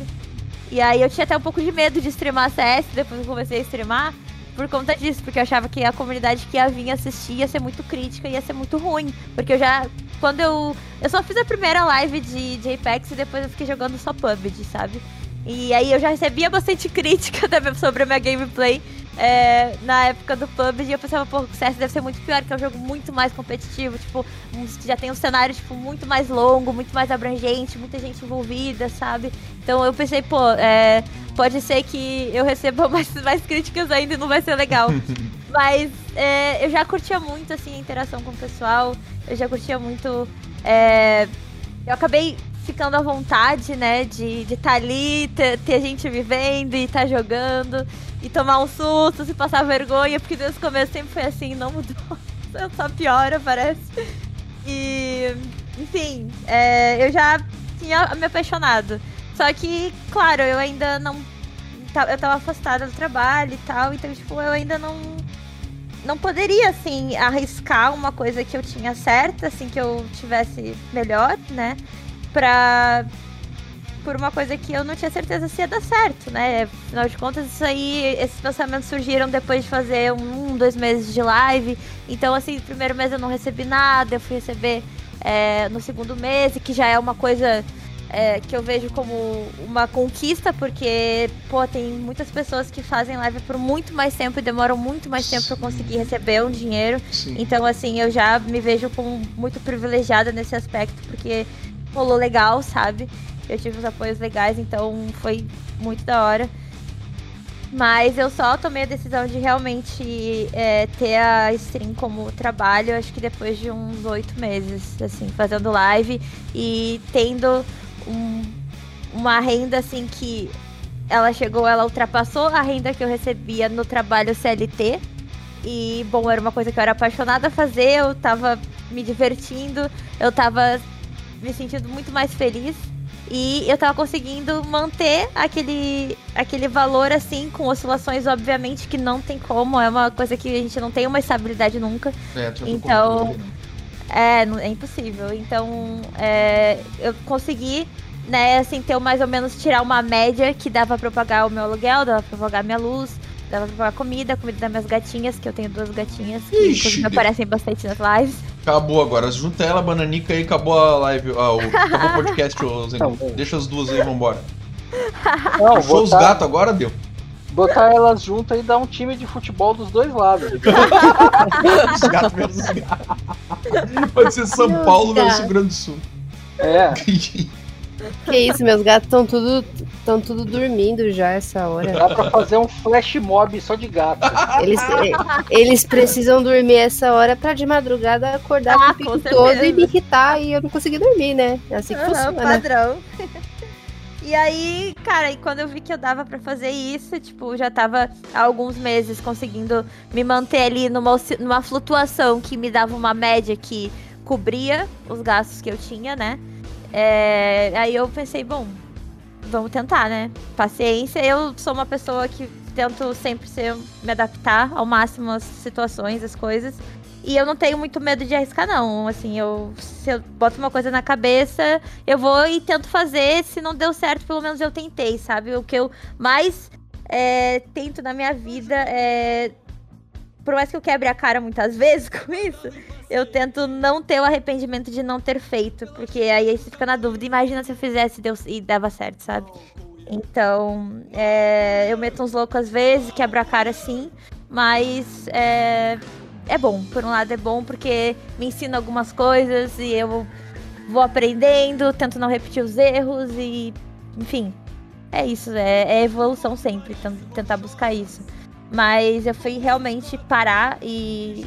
E 0.70 0.80
aí 0.80 1.03
eu 1.03 1.11
tinha 1.11 1.24
até 1.24 1.36
um 1.36 1.40
pouco 1.40 1.61
de 1.61 1.72
medo 1.72 2.01
de 2.01 2.09
streamar 2.09 2.51
CS, 2.51 2.86
depois 2.94 3.20
eu 3.20 3.26
comecei 3.26 3.59
a 3.59 3.62
streamar, 3.62 4.14
por 4.61 4.68
conta 4.68 4.94
disso, 4.94 5.22
porque 5.22 5.38
eu 5.38 5.42
achava 5.42 5.68
que 5.68 5.82
a 5.82 5.92
comunidade 5.92 6.46
que 6.51 6.57
ia 6.59 6.68
vir 6.68 6.90
assistir 6.90 7.34
ia 7.34 7.48
ser 7.48 7.61
muito 7.61 7.82
crítica, 7.82 8.28
ia 8.28 8.42
ser 8.42 8.53
muito 8.53 8.76
ruim. 8.76 9.12
Porque 9.34 9.55
eu 9.55 9.59
já. 9.59 9.86
Quando 10.21 10.41
eu. 10.41 10.77
Eu 11.01 11.09
só 11.09 11.23
fiz 11.23 11.37
a 11.37 11.45
primeira 11.45 11.83
live 11.85 12.21
de, 12.21 12.59
de 12.59 12.75
Apex 12.75 13.11
e 13.11 13.14
depois 13.14 13.45
eu 13.45 13.51
fiquei 13.51 13.66
jogando 13.66 13.99
só 13.99 14.12
PUBG, 14.12 14.64
sabe? 14.64 15.01
E 15.47 15.73
aí 15.73 15.91
eu 15.91 15.99
já 15.99 16.11
recebia 16.11 16.51
bastante 16.51 16.87
crítica 16.91 17.49
sobre 17.75 18.03
a 18.03 18.07
minha 18.07 18.18
gameplay 18.18 18.83
é, 19.21 19.77
na 19.83 20.07
época 20.07 20.35
do 20.35 20.49
PUBG, 20.49 20.93
eu 20.93 20.99
pensava, 20.99 21.27
pô, 21.27 21.41
o 21.41 21.49
CS 21.55 21.77
deve 21.77 21.93
ser 21.93 22.01
muito 22.01 22.18
pior, 22.23 22.43
que 22.43 22.53
é 22.53 22.57
um 22.57 22.59
jogo 22.59 22.79
muito 22.79 23.12
mais 23.12 23.31
competitivo, 23.33 23.99
tipo, 23.99 24.25
já 24.87 24.97
tem 24.97 25.11
um 25.11 25.14
cenário, 25.14 25.55
tipo, 25.55 25.75
muito 25.75 26.07
mais 26.07 26.31
longo, 26.31 26.73
muito 26.73 26.93
mais 26.95 27.11
abrangente, 27.11 27.77
muita 27.77 27.99
gente 27.99 28.25
envolvida, 28.25 28.89
sabe? 28.89 29.31
Então 29.62 29.85
eu 29.85 29.93
pensei, 29.93 30.23
pô, 30.23 30.51
é, 30.53 31.05
pode 31.37 31.61
ser 31.61 31.83
que 31.83 32.31
eu 32.33 32.45
receba 32.47 32.89
mais, 32.89 33.12
mais 33.23 33.43
críticas 33.45 33.91
ainda 33.91 34.14
e 34.14 34.16
não 34.16 34.27
vai 34.27 34.41
ser 34.41 34.55
legal. 34.55 34.89
Mas 35.51 35.91
é, 36.14 36.64
eu 36.64 36.71
já 36.71 36.83
curtia 36.85 37.21
muito, 37.21 37.53
assim, 37.53 37.75
a 37.75 37.79
interação 37.79 38.23
com 38.23 38.31
o 38.31 38.37
pessoal, 38.37 38.95
eu 39.31 39.37
já 39.37 39.49
curtia 39.49 39.78
muito... 39.78 40.28
É, 40.64 41.26
eu 41.87 41.95
acabei 41.95 42.37
ficando 42.64 42.97
à 42.97 43.03
vontade, 43.03 43.74
né, 43.74 44.05
de 44.05 44.43
estar 44.43 44.57
tá 44.70 44.72
ali, 44.74 45.28
ter, 45.35 45.59
ter 45.59 45.81
gente 45.81 46.09
vivendo 46.09 46.74
e 46.74 46.85
estar 46.85 47.01
tá 47.01 47.07
jogando 47.07 47.87
e 48.22 48.28
tomar 48.28 48.59
um 48.59 48.66
susto, 48.66 49.24
se 49.24 49.35
passar 49.35 49.64
vergonha, 49.64 50.20
porque 50.20 50.37
desde 50.37 50.59
o 50.59 50.61
começo 50.61 50.93
sempre 50.93 51.09
foi 51.09 51.22
assim, 51.22 51.55
não 51.55 51.72
mudou. 51.72 51.97
Só 52.76 52.89
piora, 52.89 53.41
parece. 53.41 53.81
E, 54.66 55.35
enfim, 55.78 56.31
é, 56.47 57.07
eu 57.07 57.12
já 57.12 57.41
tinha 57.78 58.14
me 58.14 58.26
apaixonado. 58.26 59.01
Só 59.35 59.51
que, 59.53 59.93
claro, 60.11 60.43
eu 60.43 60.59
ainda 60.59 60.99
não. 60.99 61.16
Eu 62.09 62.18
tava 62.18 62.35
afastada 62.35 62.87
do 62.87 62.93
trabalho 62.93 63.55
e 63.55 63.66
tal, 63.66 63.95
então, 63.95 64.12
tipo, 64.14 64.35
eu 64.35 64.53
ainda 64.53 64.78
não. 64.78 64.95
Não 66.05 66.16
poderia, 66.16 66.70
assim, 66.70 67.16
arriscar 67.16 67.94
uma 67.94 68.11
coisa 68.11 68.42
que 68.44 68.57
eu 68.57 68.62
tinha 68.62 68.94
certa, 68.94 69.48
assim, 69.48 69.68
que 69.68 69.78
eu 69.78 70.05
tivesse 70.14 70.74
melhor, 70.92 71.36
né? 71.51 71.76
Pra 72.32 73.05
por 74.03 74.16
uma 74.16 74.30
coisa 74.30 74.57
que 74.57 74.72
eu 74.72 74.82
não 74.82 74.96
tinha 74.96 75.11
certeza 75.11 75.46
se 75.46 75.61
ia 75.61 75.68
dar 75.68 75.82
certo, 75.82 76.30
né? 76.30 76.62
Afinal 76.62 77.09
de 77.09 77.18
contas, 77.18 77.46
isso 77.46 77.64
aí, 77.64 78.16
esses 78.18 78.40
pensamentos 78.40 78.88
surgiram 78.88 79.28
depois 79.28 79.62
de 79.64 79.68
fazer 79.68 80.12
um, 80.12 80.57
dois 80.57 80.74
meses 80.74 81.12
de 81.12 81.22
live. 81.22 81.76
Então, 82.09 82.34
assim, 82.34 82.57
no 82.57 82.62
primeiro 82.62 82.94
mês 82.94 83.12
eu 83.12 83.18
não 83.18 83.28
recebi 83.28 83.64
nada, 83.64 84.14
eu 84.14 84.20
fui 84.20 84.36
receber 84.36 84.82
é, 85.20 85.68
no 85.68 85.80
segundo 85.80 86.16
mês, 86.16 86.55
que 86.64 86.72
já 86.72 86.86
é 86.86 86.98
uma 86.98 87.14
coisa 87.14 87.64
é, 88.13 88.41
que 88.41 88.55
eu 88.55 88.63
vejo 88.63 88.91
como 88.91 89.47
uma 89.65 89.87
conquista, 89.87 90.53
porque, 90.53 91.31
pô, 91.49 91.67
tem 91.67 91.93
muitas 91.93 92.29
pessoas 92.29 92.71
que 92.71 92.83
fazem 92.83 93.17
live 93.17 93.41
por 93.41 93.57
muito 93.57 93.95
mais 93.95 94.15
tempo 94.15 94.39
e 94.39 94.43
demoram 94.43 94.77
muito 94.77 95.09
mais 95.09 95.29
tempo 95.31 95.47
para 95.47 95.57
conseguir 95.57 95.97
receber 95.97 96.45
um 96.45 96.51
dinheiro. 96.51 97.01
Sim. 97.13 97.37
Então, 97.39 97.65
assim, 97.65 98.01
eu 98.01 98.11
já 98.11 98.39
me 98.41 98.61
vejo 98.61 98.91
como 98.91 99.23
muito 99.37 99.61
privilegiada 99.61 100.33
nesse 100.33 100.57
aspecto, 100.57 101.01
porque 101.07 101.47
rolou 101.95 102.17
legal, 102.17 102.63
sabe? 102.63 103.09
Eu 103.49 103.59
tive 103.59 103.79
os 103.79 103.85
apoios 103.85 104.19
legais, 104.19 104.59
então 104.59 105.07
foi 105.21 105.47
muito 105.81 106.05
da 106.05 106.25
hora. 106.25 106.51
Mas 107.73 108.19
eu 108.19 108.29
só 108.29 108.57
tomei 108.57 108.83
a 108.83 108.87
decisão 108.87 109.27
de 109.29 109.39
realmente 109.39 110.49
é, 110.53 110.89
ter 110.99 111.17
a 111.17 111.55
stream 111.55 111.95
como 111.95 112.33
trabalho, 112.33 112.97
acho 112.97 113.13
que 113.13 113.21
depois 113.21 113.59
de 113.59 113.71
uns 113.71 114.05
oito 114.05 114.39
meses, 114.41 115.01
assim, 115.01 115.29
fazendo 115.29 115.71
live 115.71 116.21
e 116.53 117.01
tendo 117.13 117.65
um, 118.07 118.42
uma 119.12 119.40
renda, 119.40 119.78
assim, 119.78 120.07
que 120.07 120.51
ela 121.09 121.32
chegou, 121.32 121.66
ela 121.66 121.84
ultrapassou 121.84 122.46
a 122.46 122.62
renda 122.62 122.94
que 122.94 123.03
eu 123.03 123.09
recebia 123.09 123.68
no 123.68 123.84
trabalho 123.84 124.34
CLT. 124.34 125.01
E, 125.64 126.07
bom, 126.11 126.30
era 126.30 126.40
uma 126.40 126.53
coisa 126.53 126.72
que 126.72 126.78
eu 126.78 126.82
era 126.82 126.92
apaixonada 126.92 127.48
a 127.48 127.51
fazer, 127.51 127.98
eu 127.98 128.14
tava 128.14 128.59
me 128.90 129.03
divertindo, 129.03 129.90
eu 130.18 130.32
tava 130.32 130.80
me 131.42 131.53
sentindo 131.53 131.88
muito 131.88 132.11
mais 132.12 132.32
feliz. 132.32 132.76
E 133.32 133.64
eu 133.70 133.78
tava 133.78 133.94
conseguindo 133.94 134.64
manter 134.64 135.28
aquele, 135.36 136.18
aquele 136.34 136.66
valor 136.66 137.12
assim, 137.12 137.48
com 137.48 137.68
oscilações, 137.68 138.26
obviamente, 138.26 138.88
que 138.88 138.98
não 138.98 139.20
tem 139.20 139.38
como. 139.38 139.80
É 139.80 139.88
uma 139.88 140.11
coisa 140.11 140.36
que 140.36 140.48
a 140.48 140.59
gente 140.61 140.80
não 140.80 140.90
tem 140.90 141.07
uma 141.07 141.20
estabilidade 141.20 141.78
nunca. 141.78 142.12
É, 142.34 142.53
então. 142.66 143.28
Controle, 143.28 143.60
é, 144.15 144.43
é 144.43 144.69
impossível. 144.69 145.33
Então, 145.33 146.01
é, 146.19 146.79
eu 146.99 147.15
consegui, 147.25 147.87
né, 148.29 148.59
assim, 148.59 148.83
ter 148.83 148.99
mais 148.99 149.21
ou 149.21 149.27
menos 149.27 149.61
tirar 149.61 149.83
uma 149.83 150.03
média 150.03 150.53
que 150.53 150.69
dava 150.69 150.99
pra 150.99 151.11
pagar 151.11 151.47
o 151.47 151.51
meu 151.51 151.65
aluguel, 151.65 152.05
dava 152.05 152.23
pra 152.23 152.39
pagar 152.39 152.65
minha 152.65 152.79
luz, 152.79 153.19
dava 153.51 153.67
pra 153.67 153.77
pagar 153.77 153.93
comida, 153.93 154.37
comida 154.37 154.59
das 154.59 154.71
minhas 154.71 154.87
gatinhas, 154.87 155.39
que 155.39 155.49
eu 155.49 155.53
tenho 155.53 155.69
duas 155.69 155.91
gatinhas, 155.91 156.43
que 156.51 156.57
Ixi, 156.57 157.05
aparecem 157.05 157.47
bastante 157.47 157.87
nas 157.87 157.99
lives. 157.99 158.37
Acabou 158.63 159.01
agora. 159.01 159.31
Junta 159.31 159.65
ela, 159.65 159.81
bananica 159.81 160.33
aí, 160.33 160.43
acabou 160.43 160.79
a 160.79 160.99
live. 160.99 161.33
Ah, 161.37 161.53
o, 161.53 161.61
acabou 161.61 162.11
o 162.11 162.25
podcast, 162.25 162.65
ô 162.65 162.89
Tá 162.89 163.07
Deixa 163.35 163.57
as 163.57 163.67
duas 163.67 163.89
aí, 163.89 164.03
vambora. 164.03 164.39
Não, 165.59 165.77
Achou 165.77 166.03
os 166.03 166.11
gatos 166.11 166.43
agora, 166.43 166.73
deu. 166.73 166.91
Botar 167.53 167.92
elas 167.92 168.22
juntas 168.22 168.61
e 168.61 168.62
dar 168.62 168.78
um 168.78 168.86
time 168.86 169.16
de 169.16 169.26
futebol 169.26 169.74
dos 169.74 169.90
dois 169.90 170.12
lados. 170.12 170.53
os 170.53 172.09
gatos 172.09 172.32
versus 172.32 172.66
gatos. 172.66 174.12
Pode 174.12 174.34
ser 174.34 174.46
São 174.46 174.84
Paulo 174.84 175.14
versus 175.14 175.40
Rio 175.40 175.48
Grande 175.48 175.68
do 175.68 175.74
Sul. 175.74 175.98
É. 176.59 176.92
Que 178.24 178.36
isso, 178.36 178.64
meus 178.64 178.82
gatos 178.82 179.07
estão 179.07 179.26
tudo 179.26 179.64
estão 179.98 180.20
tudo 180.20 180.44
dormindo 180.44 181.11
já 181.12 181.30
essa 181.30 181.68
hora. 181.68 181.92
Dá 181.92 182.14
pra 182.14 182.30
fazer 182.30 182.57
um 182.57 182.66
flash 182.66 183.16
mob 183.16 183.61
só 183.61 183.74
de 183.74 183.86
gato. 183.86 184.20
Eles, 184.62 184.80
eles 185.51 185.84
precisam 185.84 186.42
dormir 186.42 186.76
essa 186.76 187.12
hora 187.12 187.36
pra 187.36 187.53
de 187.53 187.66
madrugada 187.66 188.34
acordar 188.34 188.76
ah, 188.76 188.78
com 188.78 188.92
o 188.92 188.94
pico 188.94 189.18
todo 189.18 189.64
e 189.64 189.72
me 189.72 189.82
irritar 189.82 190.40
e 190.40 190.53
eu 190.53 190.62
não 190.62 190.70
conseguir 190.70 190.98
dormir, 190.98 191.34
né? 191.34 191.61
É 191.70 191.76
assim 191.76 191.94
que 191.94 192.01
uhum, 192.01 192.07
funciona. 192.07 192.42
padrão. 192.42 192.96
E 194.23 194.35
aí, 194.35 194.95
cara, 195.03 195.33
e 195.33 195.37
quando 195.37 195.61
eu 195.61 195.68
vi 195.68 195.81
que 195.81 195.93
eu 195.93 195.97
dava 195.97 196.25
para 196.25 196.39
fazer 196.39 196.71
isso, 196.71 197.18
tipo, 197.18 197.57
já 197.57 197.71
tava 197.71 198.11
há 198.35 198.43
alguns 198.43 198.77
meses 198.77 199.21
conseguindo 199.21 199.85
me 200.12 200.23
manter 200.23 200.62
ali 200.62 200.91
numa, 200.91 201.18
numa 201.39 201.62
flutuação 201.62 202.41
que 202.41 202.57
me 202.57 202.71
dava 202.71 202.95
uma 202.95 203.14
média 203.14 203.57
que 203.57 203.91
cobria 204.25 204.87
os 205.09 205.23
gastos 205.23 205.62
que 205.62 205.71
eu 205.71 205.77
tinha, 205.77 206.14
né? 206.14 206.39
É, 206.93 207.73
aí 207.77 207.95
eu 207.95 208.09
pensei, 208.09 208.45
bom, 208.45 208.66
vamos 209.43 209.71
tentar, 209.71 210.09
né? 210.11 210.31
Paciência. 210.55 211.25
Eu 211.25 211.55
sou 211.57 211.73
uma 211.73 211.87
pessoa 211.87 212.29
que 212.29 212.47
tento 212.75 213.14
sempre 213.14 213.49
ser, 213.49 213.75
me 214.03 214.12
adaptar 214.12 214.71
ao 214.75 214.85
máximo 214.85 215.31
às 215.31 215.43
situações, 215.43 216.23
às 216.23 216.35
coisas. 216.35 216.75
E 217.23 217.37
eu 217.37 217.45
não 217.45 217.55
tenho 217.55 217.77
muito 217.77 218.01
medo 218.01 218.25
de 218.25 218.35
arriscar, 218.35 218.66
não. 218.66 219.07
Assim, 219.07 219.39
eu, 219.39 219.73
se 219.77 220.11
eu 220.11 220.21
boto 220.21 220.59
uma 220.59 220.71
coisa 220.71 220.91
na 220.91 221.03
cabeça, 221.03 221.81
eu 222.07 222.18
vou 222.18 222.47
e 222.47 222.61
tento 222.61 222.89
fazer. 222.89 223.45
Se 223.45 223.61
não 223.61 223.75
deu 223.75 223.93
certo, 223.93 224.27
pelo 224.27 224.41
menos 224.41 224.61
eu 224.61 224.71
tentei, 224.71 225.18
sabe? 225.18 225.55
O 225.55 225.62
que 225.62 225.77
eu 225.77 225.91
mais 226.18 226.71
é, 227.09 227.61
tento 227.75 228.01
na 228.01 228.14
minha 228.14 228.33
vida 228.33 228.75
é. 228.75 229.51
Por 230.45 230.55
mais 230.55 230.71
que 230.71 230.77
eu 230.77 230.81
quebre 230.81 231.07
a 231.09 231.14
cara 231.14 231.41
muitas 231.41 231.77
vezes 231.79 232.09
com 232.09 232.33
isso, 232.33 232.68
eu 233.11 233.27
tento 233.27 233.66
não 233.66 234.03
ter 234.03 234.21
o 234.21 234.25
arrependimento 234.25 234.91
de 234.91 235.03
não 235.03 235.21
ter 235.21 235.39
feito, 235.39 235.87
porque 235.89 236.21
aí 236.21 236.57
você 236.57 236.71
fica 236.71 236.87
na 236.87 236.97
dúvida. 236.97 237.27
Imagina 237.27 237.62
se 237.62 237.73
eu 237.73 237.77
fizesse 237.77 238.23
Deus, 238.23 238.45
e 238.47 238.61
dava 238.61 238.89
certo, 238.89 239.21
sabe? 239.21 239.51
Então, 240.11 241.05
é, 241.12 241.89
eu 241.91 241.99
meto 241.99 242.23
uns 242.23 242.33
loucos 242.33 242.57
às 242.57 242.68
vezes, 242.68 243.12
quebro 243.12 243.39
a 243.39 243.45
cara 243.45 243.73
sim, 243.73 244.11
mas 244.49 245.29
é, 245.29 245.99
é 246.51 246.59
bom. 246.59 246.82
Por 246.92 247.05
um 247.05 247.11
lado 247.11 247.32
é 247.32 247.36
bom 247.36 247.62
porque 247.62 248.16
me 248.38 248.46
ensina 248.46 248.76
algumas 248.76 249.12
coisas 249.12 249.78
e 249.78 249.92
eu 249.92 250.26
vou 250.88 251.03
aprendendo, 251.03 251.92
tento 251.92 252.18
não 252.18 252.28
repetir 252.28 252.62
os 252.62 252.76
erros 252.76 253.30
e, 253.38 253.72
enfim, 254.18 254.53
é 255.12 255.24
isso, 255.24 255.53
é, 255.53 255.82
é 255.82 256.05
evolução 256.05 256.57
sempre, 256.57 256.96
tentar 257.34 257.57
buscar 257.57 257.94
isso. 257.94 258.20
Mas 258.72 259.26
eu 259.26 259.34
fui 259.34 259.59
realmente 259.59 260.18
parar 260.28 260.78
e 260.82 261.46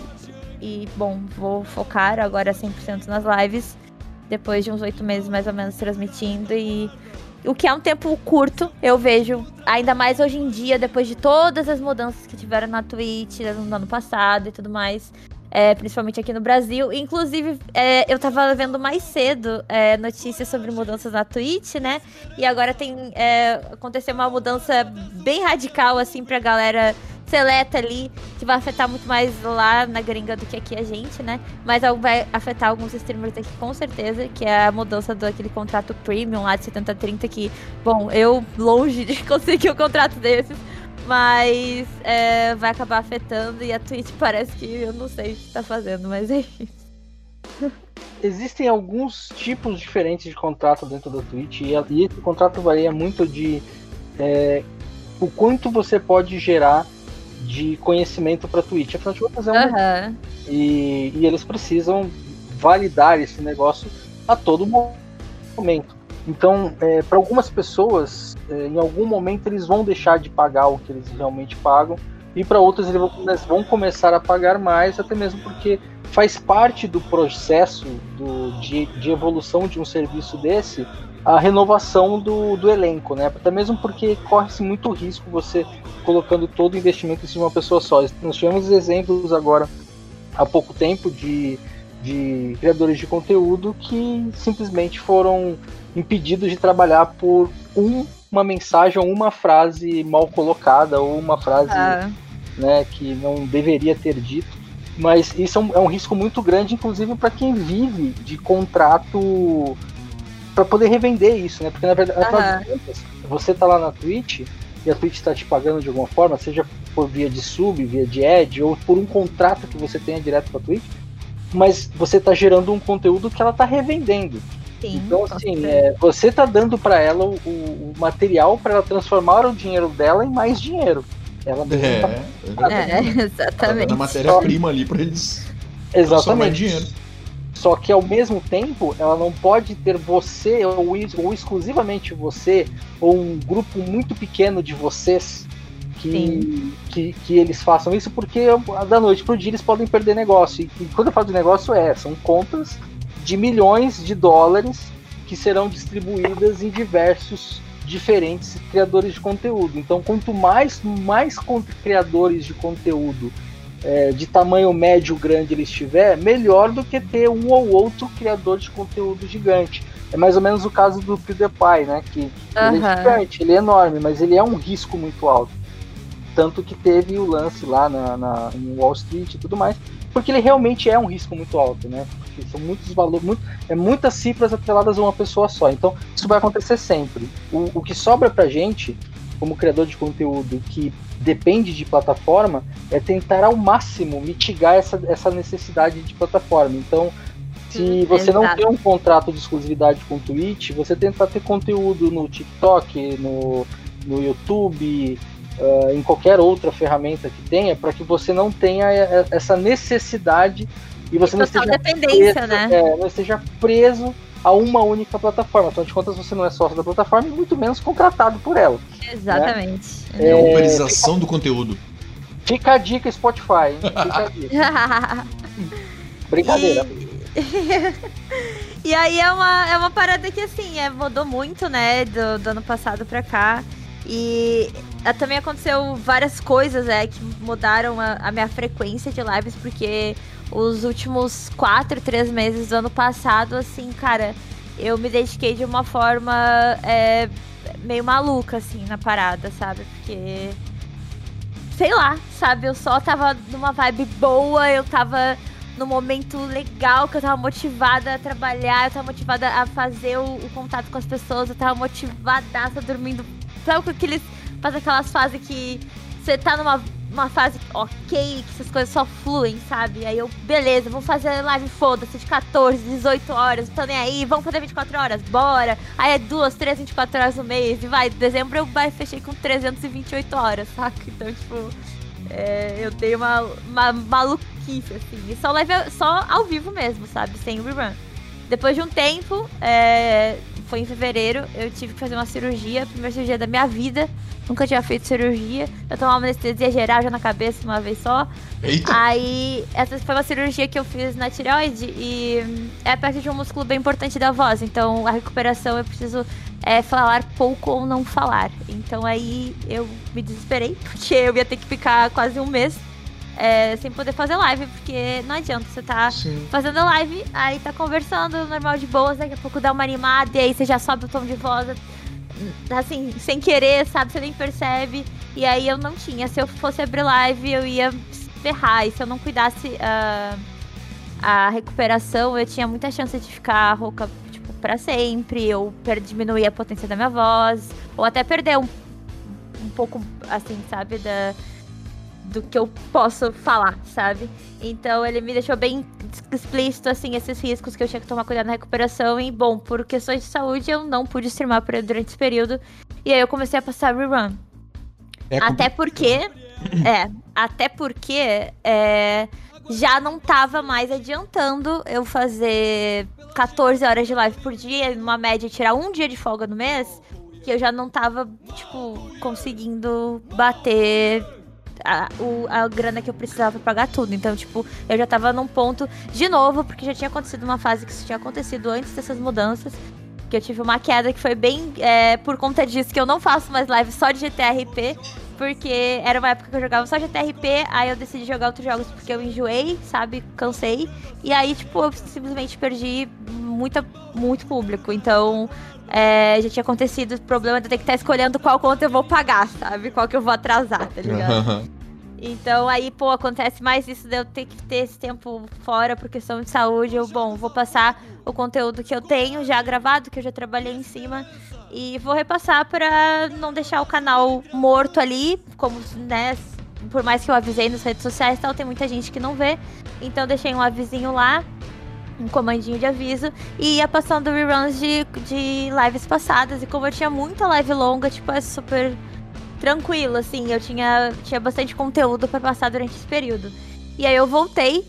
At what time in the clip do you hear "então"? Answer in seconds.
66.27-66.73, 125.05-125.25, 159.79-160.01, 185.71-185.95, 196.75-197.11, 281.05-281.31, 304.61-305.07, 308.67-309.05, 344.61-345.05, 374.13-374.35, 394.93-395.49, 402.25-402.69, 420.01-420.25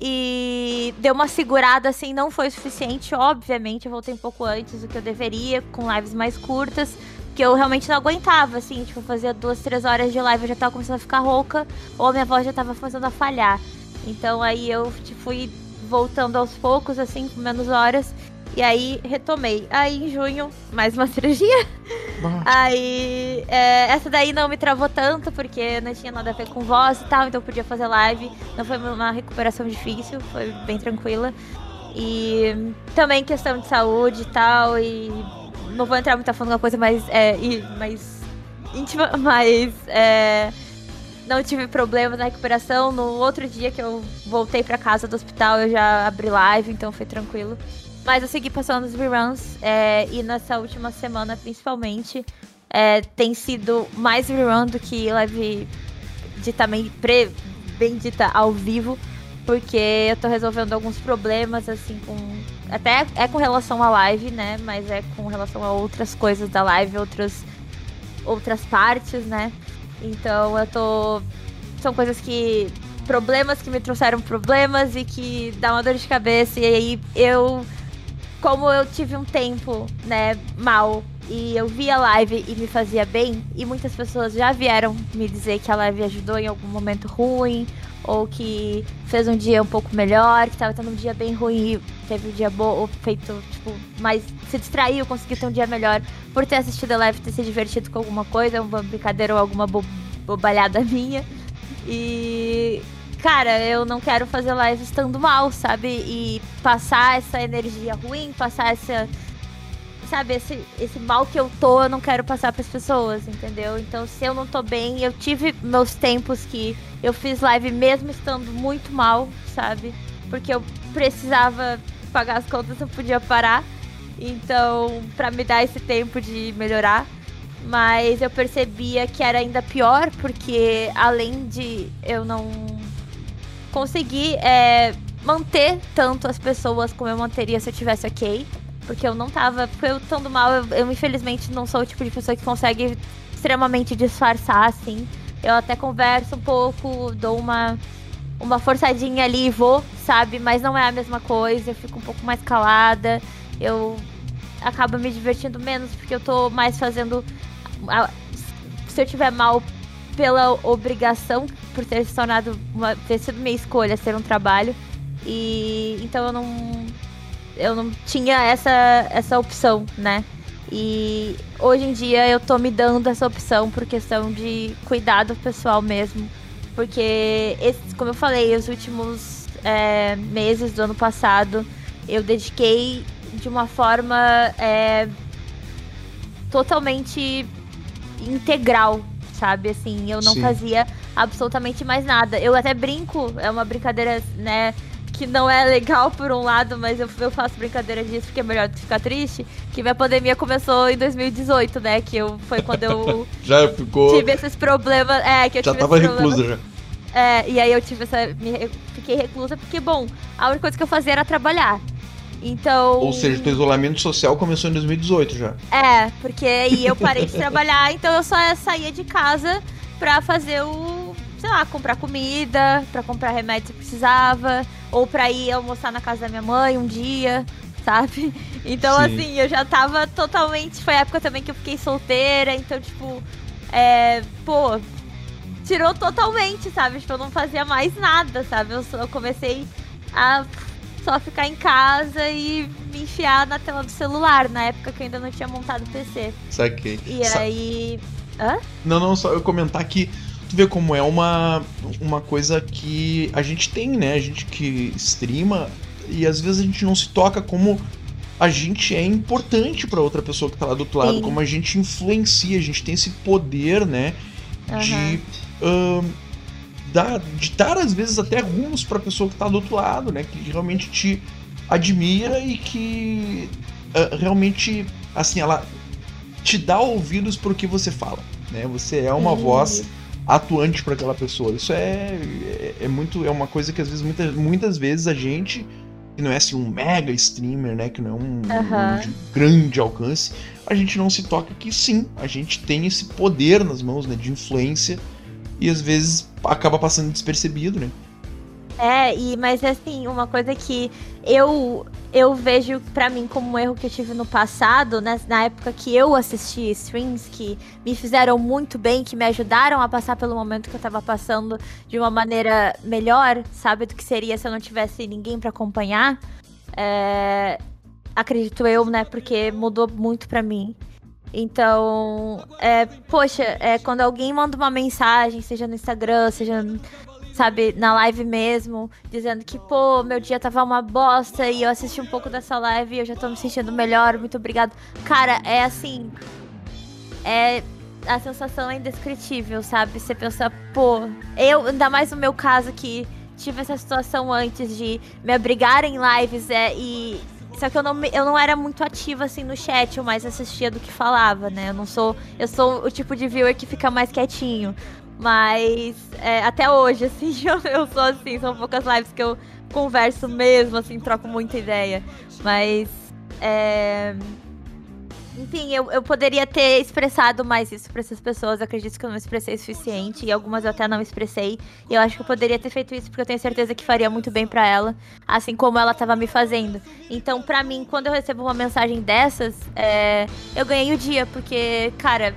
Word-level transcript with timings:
e 0.00 0.94
deu 0.98 1.12
uma 1.12 1.26
segurada, 1.26 1.88
assim, 1.88 2.14
não 2.14 2.30
foi 2.30 2.50
suficiente, 2.50 3.14
obviamente. 3.14 3.86
Eu 3.86 3.92
voltei 3.92 4.14
um 4.14 4.18
pouco 4.18 4.44
antes 4.44 4.80
do 4.80 4.88
que 4.88 4.96
eu 4.96 5.02
deveria, 5.02 5.62
com 5.72 5.92
lives 5.92 6.14
mais 6.14 6.36
curtas. 6.36 6.96
Que 7.34 7.44
eu 7.44 7.54
realmente 7.54 7.88
não 7.88 7.96
aguentava, 7.96 8.58
assim, 8.58 8.84
tipo, 8.84 9.00
fazia 9.00 9.32
duas, 9.32 9.60
três 9.60 9.84
horas 9.84 10.12
de 10.12 10.20
live, 10.20 10.42
eu 10.42 10.48
já 10.48 10.56
tava 10.56 10.72
começando 10.72 10.96
a 10.96 10.98
ficar 10.98 11.20
rouca, 11.20 11.68
ou 11.96 12.06
a 12.06 12.12
minha 12.12 12.24
voz 12.24 12.44
já 12.44 12.52
tava 12.52 12.74
começando 12.74 13.04
a 13.04 13.10
falhar. 13.10 13.60
Então 14.06 14.42
aí 14.42 14.70
eu 14.70 14.92
tipo, 15.04 15.20
fui 15.20 15.50
voltando 15.88 16.36
aos 16.36 16.52
poucos, 16.52 16.98
assim, 16.98 17.28
com 17.28 17.40
menos 17.40 17.68
horas. 17.68 18.14
E 18.56 18.62
aí 18.62 19.00
retomei. 19.04 19.66
Aí 19.70 20.04
em 20.04 20.10
junho, 20.10 20.50
mais 20.72 20.94
uma 20.94 21.06
cirurgia. 21.08 21.66
Aí, 22.44 23.44
é, 23.48 23.92
essa 23.92 24.10
daí 24.10 24.32
não 24.32 24.48
me 24.48 24.56
travou 24.56 24.88
tanto, 24.88 25.30
porque 25.30 25.80
não 25.80 25.94
tinha 25.94 26.10
nada 26.10 26.30
a 26.30 26.32
ver 26.32 26.48
com 26.48 26.60
voz 26.60 27.00
e 27.00 27.04
tal, 27.04 27.28
então 27.28 27.40
eu 27.40 27.44
podia 27.44 27.64
fazer 27.64 27.86
live. 27.86 28.30
Não 28.56 28.64
foi 28.64 28.76
uma 28.76 29.10
recuperação 29.10 29.66
difícil, 29.66 30.20
foi 30.32 30.52
bem 30.66 30.78
tranquila. 30.78 31.32
E 31.94 32.72
também 32.94 33.24
questão 33.24 33.58
de 33.58 33.66
saúde 33.66 34.22
e 34.22 34.26
tal, 34.26 34.78
e 34.78 35.08
não 35.70 35.86
vou 35.86 35.96
entrar 35.96 36.16
muito 36.16 36.28
a 36.28 36.32
fundo 36.32 36.48
numa 36.48 36.58
coisa 36.58 36.76
mais, 36.76 37.02
é, 37.08 37.36
mais 37.78 38.20
íntima, 38.74 39.12
mas 39.18 39.72
é, 39.86 40.52
não 41.28 41.42
tive 41.42 41.68
problemas 41.68 42.18
na 42.18 42.24
recuperação. 42.24 42.90
No 42.90 43.04
outro 43.04 43.46
dia 43.46 43.70
que 43.70 43.80
eu 43.80 44.02
voltei 44.26 44.62
pra 44.62 44.78
casa 44.78 45.06
do 45.06 45.14
hospital, 45.14 45.60
eu 45.60 45.70
já 45.70 46.06
abri 46.06 46.30
live, 46.30 46.72
então 46.72 46.90
foi 46.90 47.06
tranquilo. 47.06 47.56
Mas 48.04 48.22
eu 48.22 48.28
segui 48.28 48.48
passando 48.48 48.84
os 48.84 48.94
reruns 48.94 49.62
é, 49.62 50.08
e 50.10 50.22
nessa 50.22 50.58
última 50.58 50.90
semana, 50.90 51.36
principalmente, 51.36 52.24
é, 52.70 53.02
tem 53.02 53.34
sido 53.34 53.86
mais 53.94 54.28
rerun 54.28 54.66
do 54.66 54.80
que 54.80 55.12
live 55.12 55.68
de 56.38 56.52
também 56.52 56.90
pre, 57.00 57.30
bem 57.78 57.98
dita 57.98 58.30
ao 58.32 58.50
vivo, 58.50 58.98
porque 59.44 60.06
eu 60.10 60.16
tô 60.16 60.28
resolvendo 60.28 60.72
alguns 60.72 60.98
problemas, 60.98 61.68
assim, 61.68 62.00
com. 62.06 62.16
Até 62.70 63.06
é 63.14 63.26
com 63.28 63.38
relação 63.38 63.82
à 63.82 63.90
live, 63.90 64.30
né? 64.30 64.58
Mas 64.62 64.90
é 64.90 65.02
com 65.16 65.26
relação 65.26 65.62
a 65.64 65.72
outras 65.72 66.14
coisas 66.14 66.48
da 66.48 66.62
live, 66.62 66.98
outras, 66.98 67.44
outras 68.24 68.64
partes, 68.66 69.24
né? 69.24 69.52
Então 70.02 70.58
eu 70.58 70.66
tô. 70.66 71.22
São 71.80 71.92
coisas 71.94 72.20
que. 72.20 72.68
Problemas 73.06 73.62
que 73.62 73.70
me 73.70 73.80
trouxeram 73.80 74.20
problemas 74.20 74.94
e 74.94 75.02
que 75.02 75.54
dá 75.58 75.72
uma 75.72 75.82
dor 75.82 75.94
de 75.94 76.06
cabeça. 76.06 76.60
E 76.60 76.66
aí 76.66 77.00
eu 77.16 77.64
como 78.40 78.70
eu 78.70 78.86
tive 78.86 79.16
um 79.16 79.24
tempo, 79.24 79.86
né, 80.04 80.38
mal 80.56 81.02
e 81.28 81.56
eu 81.56 81.66
via 81.66 81.96
a 81.96 81.98
live 81.98 82.44
e 82.48 82.54
me 82.54 82.66
fazia 82.66 83.04
bem, 83.04 83.44
e 83.54 83.66
muitas 83.66 83.92
pessoas 83.92 84.32
já 84.32 84.50
vieram 84.52 84.96
me 85.14 85.28
dizer 85.28 85.58
que 85.58 85.70
a 85.70 85.76
live 85.76 86.02
ajudou 86.04 86.38
em 86.38 86.46
algum 86.46 86.68
momento 86.68 87.06
ruim, 87.06 87.66
ou 88.04 88.26
que 88.26 88.84
fez 89.06 89.28
um 89.28 89.36
dia 89.36 89.62
um 89.62 89.66
pouco 89.66 89.94
melhor, 89.94 90.48
que 90.48 90.56
tava 90.56 90.74
tendo 90.74 90.90
um 90.90 90.94
dia 90.94 91.14
bem 91.14 91.34
ruim 91.34 91.80
teve 92.08 92.28
um 92.28 92.32
dia 92.32 92.48
bom, 92.48 92.88
feito, 93.02 93.40
tipo, 93.52 93.72
mas 94.00 94.22
se 94.50 94.58
distraiu, 94.58 95.04
conseguiu 95.04 95.36
ter 95.36 95.46
um 95.46 95.52
dia 95.52 95.66
melhor 95.66 96.00
por 96.32 96.46
ter 96.46 96.56
assistido 96.56 96.92
a 96.92 96.96
live, 96.96 97.20
ter 97.20 97.30
se 97.30 97.42
divertido 97.42 97.90
com 97.90 97.98
alguma 97.98 98.24
coisa, 98.24 98.62
uma 98.62 98.82
brincadeira 98.82 99.34
ou 99.34 99.38
alguma 99.38 99.66
bo 99.66 99.84
bobalhada 100.24 100.80
minha. 100.80 101.24
E 101.86 102.82
cara, 103.22 103.60
eu 103.60 103.84
não 103.84 104.00
quero 104.00 104.26
fazer 104.26 104.52
live 104.54 104.82
estando 104.82 105.18
mal, 105.18 105.52
sabe? 105.52 105.88
E 105.88 106.42
passar 106.62 107.18
essa 107.18 107.40
energia 107.40 107.94
ruim, 107.94 108.32
passar 108.36 108.72
essa. 108.72 109.08
Sabe, 110.08 110.34
esse, 110.34 110.58
esse 110.80 110.98
mal 110.98 111.26
que 111.26 111.38
eu 111.38 111.50
tô, 111.60 111.82
eu 111.82 111.88
não 111.88 112.00
quero 112.00 112.24
passar 112.24 112.50
pras 112.50 112.66
pessoas, 112.66 113.28
entendeu? 113.28 113.78
Então, 113.78 114.06
se 114.06 114.24
eu 114.24 114.32
não 114.32 114.46
tô 114.46 114.62
bem, 114.62 115.02
eu 115.02 115.12
tive 115.12 115.54
meus 115.62 115.94
tempos 115.94 116.46
que 116.46 116.74
eu 117.02 117.12
fiz 117.12 117.40
live 117.40 117.70
mesmo 117.70 118.10
estando 118.10 118.50
muito 118.50 118.90
mal, 118.90 119.28
sabe? 119.54 119.92
Porque 120.30 120.52
eu 120.52 120.62
precisava 120.94 121.78
pagar 122.10 122.38
as 122.38 122.46
contas, 122.46 122.80
eu 122.80 122.88
podia 122.88 123.20
parar. 123.20 123.62
Então, 124.18 125.02
pra 125.14 125.30
me 125.30 125.44
dar 125.44 125.62
esse 125.62 125.78
tempo 125.78 126.20
de 126.20 126.54
melhorar. 126.56 127.06
Mas 127.66 128.22
eu 128.22 128.30
percebia 128.30 129.06
que 129.06 129.22
era 129.22 129.38
ainda 129.38 129.60
pior, 129.60 130.10
porque 130.22 130.90
além 130.94 131.46
de 131.48 131.88
eu 132.02 132.24
não 132.24 132.50
conseguir 133.70 134.36
é, 134.36 134.94
manter 135.22 135.78
tanto 135.94 136.26
as 136.26 136.38
pessoas 136.38 136.92
como 136.92 137.10
eu 137.10 137.16
manteria 137.18 137.60
se 137.60 137.68
eu 137.68 137.74
tivesse 137.74 138.06
ok. 138.06 138.46
Porque 138.88 139.06
eu 139.06 139.14
não 139.14 139.28
tava. 139.28 139.68
Porque 139.68 139.84
eu 139.86 139.98
estando 139.98 140.28
mal, 140.30 140.50
eu, 140.50 140.66
eu, 140.68 140.90
infelizmente 140.90 141.52
não 141.52 141.66
sou 141.66 141.82
o 141.82 141.86
tipo 141.86 142.02
de 142.02 142.10
pessoa 142.10 142.34
que 142.34 142.42
consegue 142.42 142.96
extremamente 143.32 143.94
disfarçar, 143.94 144.66
assim. 144.66 145.06
Eu 145.42 145.54
até 145.54 145.76
converso 145.76 146.34
um 146.34 146.40
pouco, 146.40 147.12
dou 147.14 147.38
uma, 147.38 147.78
uma 148.40 148.58
forçadinha 148.58 149.24
ali 149.24 149.46
e 149.46 149.50
vou, 149.50 149.84
sabe? 150.04 150.38
Mas 150.40 150.62
não 150.62 150.76
é 150.76 150.88
a 150.88 150.90
mesma 150.90 151.20
coisa. 151.20 151.70
Eu 151.70 151.74
fico 151.74 151.98
um 151.98 152.02
pouco 152.02 152.24
mais 152.24 152.40
calada. 152.42 153.20
Eu 153.60 153.94
acaba 154.62 154.96
me 154.96 155.10
divertindo 155.10 155.60
menos, 155.60 155.90
porque 155.92 156.14
eu 156.14 156.20
tô 156.20 156.48
mais 156.48 156.78
fazendo. 156.78 157.22
a- 157.88 158.10
se 158.88 159.02
eu 159.02 159.06
tiver 159.06 159.30
mal 159.30 159.62
pela 160.16 160.58
obrigação, 160.64 161.46
por 161.74 161.84
ter 161.84 162.04
se 162.06 162.14
tornado. 162.14 162.58
Uma, 162.74 162.96
ter 162.96 163.18
sido 163.18 163.38
minha 163.38 163.54
escolha 163.54 163.98
ser 163.98 164.16
um 164.16 164.22
trabalho. 164.22 164.74
E 165.26 166.00
então 166.02 166.26
eu 166.26 166.32
não. 166.32 166.86
Eu 167.58 167.74
não 167.74 167.90
tinha 168.06 168.42
essa, 168.44 168.70
essa 169.10 169.38
opção, 169.38 169.84
né? 169.96 170.24
E 170.70 171.36
hoje 171.58 171.84
em 171.84 171.92
dia 171.92 172.28
eu 172.28 172.38
tô 172.38 172.56
me 172.58 172.70
dando 172.70 173.08
essa 173.08 173.26
opção 173.26 173.70
por 173.70 173.84
questão 173.84 174.30
de 174.30 174.74
cuidado 174.84 175.34
pessoal 175.36 175.82
mesmo. 175.82 176.28
Porque, 176.74 177.56
esse, 177.60 177.94
como 177.96 178.10
eu 178.10 178.14
falei, 178.14 178.54
os 178.54 178.68
últimos 178.68 179.46
é, 179.64 180.14
meses 180.14 180.72
do 180.72 180.82
ano 180.82 180.94
passado 180.94 181.66
eu 182.08 182.22
dediquei 182.22 183.04
de 183.34 183.48
uma 183.48 183.66
forma 183.66 184.16
é, 184.58 185.08
totalmente 186.50 187.46
integral, 188.26 189.00
sabe? 189.34 189.70
Assim, 189.70 190.10
eu 190.10 190.20
não 190.22 190.34
Sim. 190.34 190.40
fazia 190.40 190.86
absolutamente 191.14 191.84
mais 191.84 192.04
nada. 192.04 192.38
Eu 192.38 192.54
até 192.54 192.72
brinco, 192.72 193.32
é 193.36 193.50
uma 193.50 193.64
brincadeira, 193.64 194.22
né? 194.36 194.74
Que 195.18 195.26
não 195.26 195.50
é 195.50 195.64
legal 195.64 196.10
por 196.12 196.30
um 196.30 196.42
lado, 196.42 196.78
mas 196.78 197.00
eu, 197.00 197.08
eu 197.18 197.30
faço 197.30 197.56
brincadeira 197.58 198.04
disso 198.04 198.26
porque 198.26 198.38
é 198.38 198.42
melhor 198.44 198.68
do 198.68 198.74
que 198.74 198.80
ficar 198.80 199.00
triste. 199.00 199.44
Que 199.72 199.82
minha 199.82 199.94
pandemia 199.94 200.36
começou 200.36 200.88
em 200.88 200.96
2018, 200.96 201.80
né? 201.80 202.00
Que 202.00 202.18
eu, 202.18 202.38
foi 202.48 202.62
quando 202.62 202.84
eu 202.84 203.26
Já 203.44 203.68
ficou. 203.68 204.16
tive 204.16 204.30
esses 204.32 204.54
problemas. 204.54 205.16
É, 205.26 205.48
que 205.50 205.58
eu 205.58 205.64
já 205.64 205.72
tive 205.72 205.80
tava 205.82 205.98
reclusa 205.98 206.44
já. 206.44 206.58
é, 207.20 207.50
e 207.50 207.58
aí 207.58 207.72
eu 207.72 207.82
tive 207.82 208.04
essa. 208.04 208.28
Me, 208.40 208.70
fiquei 208.94 209.16
reclusa 209.16 209.56
porque, 209.56 209.80
bom, 209.80 210.06
a 210.38 210.46
única 210.46 210.60
coisa 210.60 210.76
que 210.76 210.82
eu 210.82 210.86
fazia 210.86 211.12
era 211.12 211.24
trabalhar. 211.24 211.80
Então. 212.40 213.00
Ou 213.00 213.12
seja, 213.12 213.42
teu 213.42 213.52
isolamento 213.52 214.00
social 214.00 214.36
começou 214.36 214.70
em 214.70 214.72
2018 214.74 215.36
já. 215.36 215.54
É, 215.72 216.12
porque 216.22 216.46
aí 216.46 216.86
eu 216.86 216.94
parei 216.94 217.26
de 217.26 217.32
trabalhar, 217.32 217.92
então 217.92 218.14
eu 218.14 218.22
só 218.22 218.36
saía 218.54 218.92
de 218.92 219.02
casa 219.02 219.60
pra 219.98 220.20
fazer 220.22 220.62
o. 220.62 221.07
sei 221.38 221.48
lá, 221.50 221.64
comprar 221.66 221.96
comida, 221.96 222.84
pra 222.92 223.02
comprar 223.02 223.30
remédio 223.30 223.68
se 223.68 223.72
precisava, 223.72 224.62
ou 224.90 225.06
pra 225.06 225.30
ir 225.30 225.52
almoçar 225.52 225.92
na 225.92 226.00
casa 226.00 226.22
da 226.22 226.28
minha 226.28 226.42
mãe 226.42 226.76
um 226.78 226.86
dia, 226.86 227.44
sabe? 227.84 228.32
Então, 228.64 228.98
Sim. 228.98 229.04
assim, 229.04 229.40
eu 229.40 229.48
já 229.48 229.64
tava 229.64 230.06
totalmente. 230.06 230.82
Foi 230.82 230.94
a 230.94 231.00
época 231.00 231.20
também 231.20 231.42
que 231.42 231.50
eu 231.50 231.54
fiquei 231.54 231.78
solteira, 231.78 232.54
então, 232.54 232.78
tipo. 232.80 233.22
É. 233.72 234.22
Pô. 234.44 234.78
Tirou 235.64 235.94
totalmente, 235.94 236.70
sabe? 236.70 236.98
Tipo, 237.00 237.14
eu 237.14 237.18
não 237.18 237.30
fazia 237.30 237.64
mais 237.64 237.94
nada, 237.96 238.44
sabe? 238.44 238.72
Eu, 238.74 238.82
só, 238.82 238.98
eu 238.98 239.08
comecei 239.08 239.66
a 240.14 240.44
só 241.04 241.18
ficar 241.20 241.46
em 241.46 241.54
casa 241.54 242.28
e 242.28 242.68
me 242.92 243.02
enfiar 243.02 243.46
na 243.46 243.58
tela 243.58 243.82
do 243.82 243.90
celular, 243.90 244.48
na 244.50 244.64
época 244.64 244.92
que 244.92 245.02
eu 245.02 245.04
ainda 245.04 245.18
não 245.18 245.30
tinha 245.30 245.48
montado 245.48 245.82
o 245.84 245.90
PC. 245.90 246.34
Saquei. 246.50 246.98
E 247.06 247.24
Sa- 247.24 247.38
aí. 247.40 247.98
Não, 248.84 249.00
não, 249.00 249.16
só 249.16 249.32
eu 249.32 249.40
comentar 249.40 249.82
que 249.84 250.10
tu 250.48 250.56
vê 250.56 250.66
como 250.66 250.94
é 250.94 251.02
uma, 251.02 251.62
uma 252.00 252.20
coisa 252.20 252.60
que 252.60 253.30
a 253.32 253.42
gente 253.42 253.68
tem, 253.70 253.88
né? 253.90 254.14
A 254.14 254.20
gente 254.20 254.46
que 254.46 254.92
streama 254.96 255.68
e 256.08 256.26
às 256.26 256.40
vezes 256.40 256.60
a 256.60 256.64
gente 256.64 256.84
não 256.84 256.94
se 256.94 257.08
toca 257.10 257.42
como 257.42 257.78
a 258.40 258.48
gente 258.48 258.94
é 258.94 259.04
importante 259.04 259.86
pra 259.86 260.00
outra 260.00 260.22
pessoa 260.22 260.50
que 260.50 260.56
tá 260.56 260.66
lá 260.66 260.74
do 260.74 260.80
outro 260.80 260.98
lado, 260.98 261.16
Sim. 261.16 261.22
como 261.22 261.40
a 261.40 261.44
gente 261.44 261.78
influencia, 261.78 262.58
a 262.58 262.62
gente 262.62 262.82
tem 262.82 262.94
esse 262.94 263.10
poder, 263.10 263.84
né? 263.84 264.14
De, 264.82 265.20
dar, 266.92 267.18
de 267.18 267.50
dar 267.52 267.78
às 267.78 267.92
vezes 267.92 268.18
até 268.18 268.40
rumos 268.40 268.84
pra 268.84 268.98
pessoa 268.98 269.28
que 269.28 269.36
tá 269.36 269.48
do 269.48 269.56
outro 269.56 269.74
lado, 269.74 270.12
né? 270.12 270.24
Que 270.24 270.50
realmente 270.50 270.88
te 270.88 271.22
admira 271.68 272.38
e 272.38 272.56
que 272.56 273.48
ah, 273.94 274.16
realmente, 274.16 274.86
assim, 275.14 275.40
ela 275.40 275.66
te 276.44 276.58
dá 276.58 276.78
ouvidos 276.78 277.36
pro 277.36 277.54
que 277.54 277.66
você 277.66 277.90
fala, 277.90 278.18
né? 278.50 278.66
Você 278.66 279.00
é 279.00 279.12
uma 279.12 279.36
Sim. 279.36 279.42
voz 279.42 279.84
atuante 280.28 280.84
para 280.84 280.92
aquela 280.92 281.14
pessoa. 281.14 281.52
Isso 281.52 281.72
é, 281.72 282.20
é, 282.50 282.74
é 282.82 282.88
muito 282.88 283.24
é 283.24 283.30
uma 283.30 283.46
coisa 283.46 283.72
que 283.72 283.80
às 283.80 283.88
vezes 283.88 284.02
muitas, 284.02 284.34
muitas 284.34 284.76
vezes 284.76 285.06
a 285.06 285.14
gente 285.14 285.66
que 286.14 286.22
não 286.22 286.32
é 286.32 286.36
assim 286.36 286.56
um 286.56 286.68
mega 286.68 287.12
streamer, 287.12 287.76
né, 287.76 287.88
que 287.88 288.02
não 288.02 288.10
é 288.10 288.14
um, 288.14 288.42
Aham. 288.50 288.96
um 288.96 289.00
de 289.00 289.14
grande 289.32 289.78
alcance, 289.78 290.32
a 290.66 290.74
gente 290.74 290.98
não 290.98 291.08
se 291.08 291.22
toca 291.22 291.54
que 291.54 291.72
sim, 291.72 292.06
a 292.16 292.26
gente 292.26 292.58
tem 292.64 292.84
esse 292.86 293.04
poder 293.04 293.64
nas 293.64 293.80
mãos, 293.82 294.04
né, 294.04 294.16
de 294.16 294.32
influência 294.32 294.98
e 295.60 295.70
às 295.70 295.80
vezes 295.80 296.28
acaba 296.44 296.76
passando 296.76 297.12
despercebido, 297.12 297.78
né? 297.78 297.88
É, 298.78 299.16
e, 299.16 299.36
mas 299.36 299.62
assim, 299.62 300.08
uma 300.08 300.26
coisa 300.26 300.54
que 300.56 300.90
eu 301.28 301.86
eu 302.10 302.34
vejo 302.34 302.80
pra 302.94 303.10
mim 303.10 303.28
como 303.28 303.50
um 303.52 303.58
erro 303.58 303.74
que 303.74 303.86
eu 303.86 303.90
tive 303.90 304.14
no 304.14 304.24
passado, 304.24 304.98
né, 304.98 305.20
na 305.28 305.44
época 305.44 305.70
que 305.74 305.94
eu 305.94 306.14
assisti 306.14 306.70
streams 306.70 307.28
que 307.28 307.58
me 307.84 307.94
fizeram 307.94 308.38
muito 308.38 308.78
bem, 308.78 309.04
que 309.04 309.14
me 309.14 309.26
ajudaram 309.26 309.78
a 309.78 309.88
passar 309.88 310.16
pelo 310.16 310.34
momento 310.34 310.70
que 310.70 310.76
eu 310.76 310.80
tava 310.80 311.02
passando 311.02 311.58
de 311.86 311.98
uma 311.98 312.10
maneira 312.10 312.74
melhor, 312.82 313.42
sabe, 313.52 313.84
do 313.84 313.94
que 313.94 314.02
seria 314.02 314.38
se 314.38 314.48
eu 314.48 314.50
não 314.50 314.58
tivesse 314.58 315.06
ninguém 315.06 315.38
pra 315.38 315.50
acompanhar. 315.50 316.18
É, 316.74 317.58
acredito 318.16 318.66
eu, 318.66 318.86
né, 318.86 319.04
porque 319.04 319.52
mudou 319.52 319.86
muito 319.86 320.28
pra 320.28 320.42
mim. 320.42 320.74
Então, 321.32 322.42
é, 322.58 322.86
poxa, 322.86 323.42
é, 323.60 323.78
quando 323.78 324.00
alguém 324.00 324.32
manda 324.32 324.56
uma 324.56 324.70
mensagem, 324.70 325.42
seja 325.42 325.66
no 325.66 325.74
Instagram, 325.74 326.30
seja 326.30 326.64
sabe, 327.38 327.72
na 327.76 327.94
live 327.94 328.24
mesmo, 328.24 328.90
dizendo 329.08 329.44
que, 329.44 329.60
pô, 329.60 330.02
meu 330.02 330.18
dia 330.18 330.40
tava 330.40 330.60
uma 330.64 330.82
bosta 330.82 331.48
e 331.48 331.62
eu 331.62 331.70
assisti 331.70 332.00
um 332.00 332.06
pouco 332.06 332.28
dessa 332.28 332.58
live 332.58 332.96
e 332.96 332.98
eu 332.98 333.04
já 333.04 333.14
tô 333.14 333.28
me 333.28 333.36
sentindo 333.36 333.70
melhor, 333.70 334.18
muito 334.18 334.36
obrigado. 334.36 334.72
Cara, 335.04 335.40
é 335.44 335.62
assim. 335.62 336.10
É. 337.24 337.62
A 338.06 338.18
sensação 338.18 338.70
é 338.70 338.76
indescritível, 338.76 339.62
sabe? 339.62 340.00
Você 340.00 340.14
pensa, 340.14 340.50
pô, 340.72 341.08
eu, 341.36 341.66
ainda 341.66 341.88
mais 341.90 342.10
no 342.10 342.16
meu 342.16 342.32
caso 342.32 342.72
que 342.72 343.06
tive 343.36 343.60
essa 343.60 343.76
situação 343.76 344.32
antes 344.32 344.76
de 344.76 345.00
me 345.22 345.32
abrigar 345.32 345.84
em 345.84 345.96
lives 345.96 346.50
é, 346.50 346.74
e. 346.74 347.20
Só 347.56 347.68
que 347.68 347.76
eu 347.76 347.82
não, 347.82 348.04
eu 348.04 348.24
não 348.24 348.38
era 348.38 348.54
muito 348.56 348.82
ativa 348.82 349.24
assim 349.24 349.42
no 349.42 349.56
chat, 349.56 349.96
eu 349.96 350.04
mais 350.04 350.24
assistia 350.24 350.70
do 350.70 350.80
que 350.80 350.90
falava, 350.90 351.50
né? 351.50 351.70
Eu 351.70 351.74
não 351.74 351.86
sou. 351.86 352.16
Eu 352.38 352.48
sou 352.48 352.84
o 352.84 352.90
tipo 352.90 353.14
de 353.14 353.28
viewer 353.28 353.54
que 353.54 353.66
fica 353.66 353.90
mais 353.90 354.10
quietinho. 354.10 354.74
Mas 355.18 355.96
é, 356.20 356.44
até 356.44 356.70
hoje, 356.70 357.06
assim, 357.06 357.34
eu, 357.46 357.60
eu 357.70 357.86
sou 357.88 358.02
assim, 358.02 358.38
são 358.38 358.54
poucas 358.56 358.84
lives 358.84 359.12
que 359.12 359.22
eu 359.22 359.36
converso 359.72 360.28
mesmo, 360.28 360.76
assim, 360.76 360.98
troco 361.00 361.26
muita 361.28 361.58
ideia. 361.58 362.02
Mas. 362.42 362.88
É... 363.40 364.14
Enfim, 365.36 365.72
eu, 365.72 365.88
eu 365.92 366.02
poderia 366.02 366.44
ter 366.44 366.80
expressado 366.80 367.44
mais 367.44 367.70
isso 367.70 367.88
pra 367.92 368.00
essas 368.00 368.18
pessoas. 368.18 368.60
Acredito 368.60 368.98
que 368.98 369.06
eu 369.06 369.10
não 369.10 369.16
expressei 369.16 369.54
o 369.54 369.58
suficiente. 369.58 370.26
E 370.26 370.32
algumas 370.32 370.64
eu 370.64 370.70
até 370.70 370.88
não 370.88 371.00
expressei. 371.00 371.56
E 371.88 371.94
eu 371.94 372.00
acho 372.00 372.16
que 372.16 372.22
eu 372.22 372.26
poderia 372.26 372.58
ter 372.58 372.70
feito 372.70 372.92
isso 372.92 373.08
porque 373.08 373.20
eu 373.20 373.26
tenho 373.26 373.38
certeza 373.38 373.72
que 373.72 373.84
faria 373.84 374.10
muito 374.10 374.32
bem 374.32 374.48
pra 374.48 374.66
ela. 374.66 374.96
Assim 375.28 375.54
como 375.54 375.78
ela 375.78 375.94
tava 375.94 376.16
me 376.16 376.26
fazendo. 376.26 376.82
Então, 377.08 377.40
pra 377.40 377.62
mim, 377.62 377.86
quando 377.88 378.08
eu 378.08 378.12
recebo 378.12 378.42
uma 378.42 378.54
mensagem 378.54 379.00
dessas, 379.00 379.54
é, 379.76 380.26
eu 380.56 380.66
ganhei 380.66 380.92
o 380.92 380.98
dia. 380.98 381.24
Porque, 381.24 381.92
cara, 381.98 382.34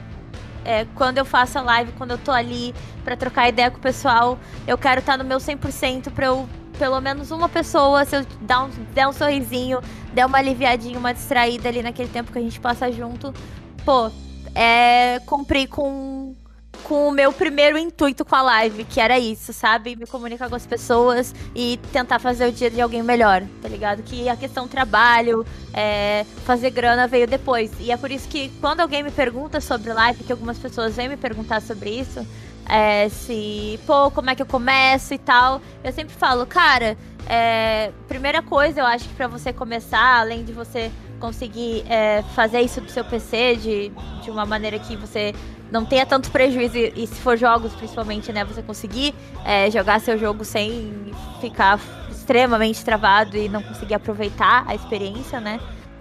é, 0.66 0.86
quando 0.96 1.18
eu 1.18 1.26
faço 1.26 1.58
a 1.58 1.62
live, 1.62 1.92
quando 1.94 2.12
eu 2.12 2.18
tô 2.18 2.32
ali 2.32 2.74
pra 3.04 3.16
trocar 3.16 3.50
ideia 3.50 3.72
com 3.72 3.78
o 3.78 3.82
pessoal, 3.82 4.38
eu 4.68 4.78
quero 4.78 5.00
estar 5.00 5.18
no 5.18 5.24
meu 5.24 5.38
100% 5.40 6.12
pra 6.12 6.28
eu, 6.28 6.48
pelo 6.78 7.00
menos 7.02 7.32
uma 7.32 7.50
pessoa, 7.50 8.06
se 8.06 8.16
eu 8.16 8.26
dar 8.42 8.64
um, 8.64 8.70
der 8.94 9.08
um 9.08 9.14
sorrisinho, 9.14 9.82
der 10.14 10.26
uma 10.26 10.38
aliviadinha, 10.38 10.98
uma 10.98 11.14
distraída 11.14 11.70
ali 11.70 11.82
naquele 11.82 12.10
tempo 12.10 12.32
que 12.32 12.38
a 12.38 12.42
gente 12.42 12.60
passa 12.60 12.92
junto, 12.92 13.34
pô, 13.86 14.12
é 14.56 15.20
cumprir 15.26 15.68
com, 15.68 16.36
com 16.84 17.08
o 17.08 17.12
meu 17.12 17.32
primeiro 17.32 17.78
intuito 17.78 18.26
com 18.26 18.36
a 18.36 18.42
live, 18.42 18.84
que 18.84 19.00
era 19.00 19.18
isso, 19.18 19.54
sabe? 19.54 19.96
Me 19.96 20.06
comunicar 20.06 20.50
com 20.50 20.56
as 20.56 20.66
pessoas 20.66 21.34
e 21.56 21.80
tentar 21.92 22.20
fazer 22.20 22.48
o 22.50 22.52
dia 22.52 22.70
de 22.70 22.82
alguém 22.82 23.04
melhor, 23.04 23.44
tá 23.62 23.68
ligado? 23.68 24.04
Que 24.04 24.28
a 24.28 24.36
questão 24.36 24.68
trabalho, 24.68 25.46
é, 25.74 26.26
fazer 26.46 26.70
grana 26.72 27.08
veio 27.08 27.28
depois. 27.28 27.72
E 27.80 27.92
é 27.92 27.98
por 27.98 28.12
isso 28.12 28.28
que 28.28 28.50
quando 28.60 28.82
alguém 28.82 29.04
me 29.04 29.12
pergunta 29.12 29.62
sobre 29.62 29.94
live, 29.94 30.24
que 30.24 30.32
algumas 30.32 30.58
pessoas 30.58 30.96
vêm 30.96 31.10
me 31.10 31.18
perguntar 31.18 31.62
sobre 31.62 31.90
isso, 31.90 32.26
é, 32.68 33.10
se, 33.10 33.80
pô, 33.86 34.10
como 34.12 34.30
é 34.30 34.36
que 34.36 34.42
eu 34.42 34.46
começo 34.46 35.14
e 35.14 35.18
tal, 35.18 35.62
eu 35.84 35.92
sempre 35.92 36.14
falo, 36.14 36.46
cara, 36.46 36.98
é, 37.28 37.92
primeira 38.08 38.42
coisa, 38.42 38.80
eu 38.80 38.86
acho 38.86 39.08
que 39.08 39.16
pra 39.16 39.28
você 39.28 39.52
começar, 39.52 40.20
além 40.20 40.44
de 40.44 40.54
você 40.54 40.92
conseguir 41.22 41.86
é, 41.88 42.24
fazer 42.36 42.60
isso 42.62 42.82
do 42.82 42.90
seu 42.90 43.06
PC 43.06 43.56
de, 43.56 43.92
de 44.24 44.32
uma 44.32 44.46
maneira 44.46 44.80
que 44.80 44.98
você 44.98 45.34
não 45.72 45.86
tenha 45.86 46.06
tanto 46.06 46.30
prejuízo, 46.32 46.78
e, 46.78 47.04
e 47.04 47.08
se 47.08 47.16
for 47.22 47.38
jogos 47.38 47.72
principalmente, 47.74 48.34
né, 48.34 48.44
você 48.44 48.62
conseguir 48.62 49.14
é, 49.46 49.70
jogar 49.72 50.02
seu 50.02 50.18
jogo 50.18 50.44
sem 50.44 51.14
ficar 51.40 51.80
extremamente 52.10 52.84
travado 52.84 53.38
e 53.38 53.48
não 53.48 53.62
conseguir 53.62 53.94
aproveitar 53.94 54.66
a 54.68 54.76
experiência, 54.76 55.40
né? 55.40 55.60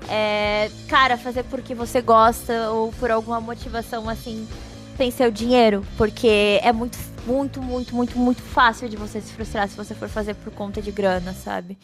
É, 0.09 0.71
cara, 0.89 1.17
fazer 1.17 1.45
porque 1.45 1.75
você 1.75 2.01
gosta 2.01 2.71
ou 2.71 2.91
por 2.93 3.11
alguma 3.11 3.41
motivação 3.41 4.09
assim, 4.09 4.49
sem 4.97 5.11
seu 5.11 5.31
dinheiro, 5.31 5.85
porque 5.97 6.59
é 6.63 6.73
muito, 6.73 6.99
muito, 7.27 7.63
muito, 7.63 7.95
muito, 7.95 8.19
muito 8.19 8.43
fácil 8.43 8.89
de 8.89 8.97
você 8.97 9.21
se 9.21 9.33
frustrar 9.33 9.69
se 9.69 9.77
você 9.77 9.95
for 9.95 10.09
fazer 10.09 10.35
por 10.35 10.53
conta 10.53 10.83
de 10.83 10.91
grana, 10.91 11.33
sabe? 11.33 11.79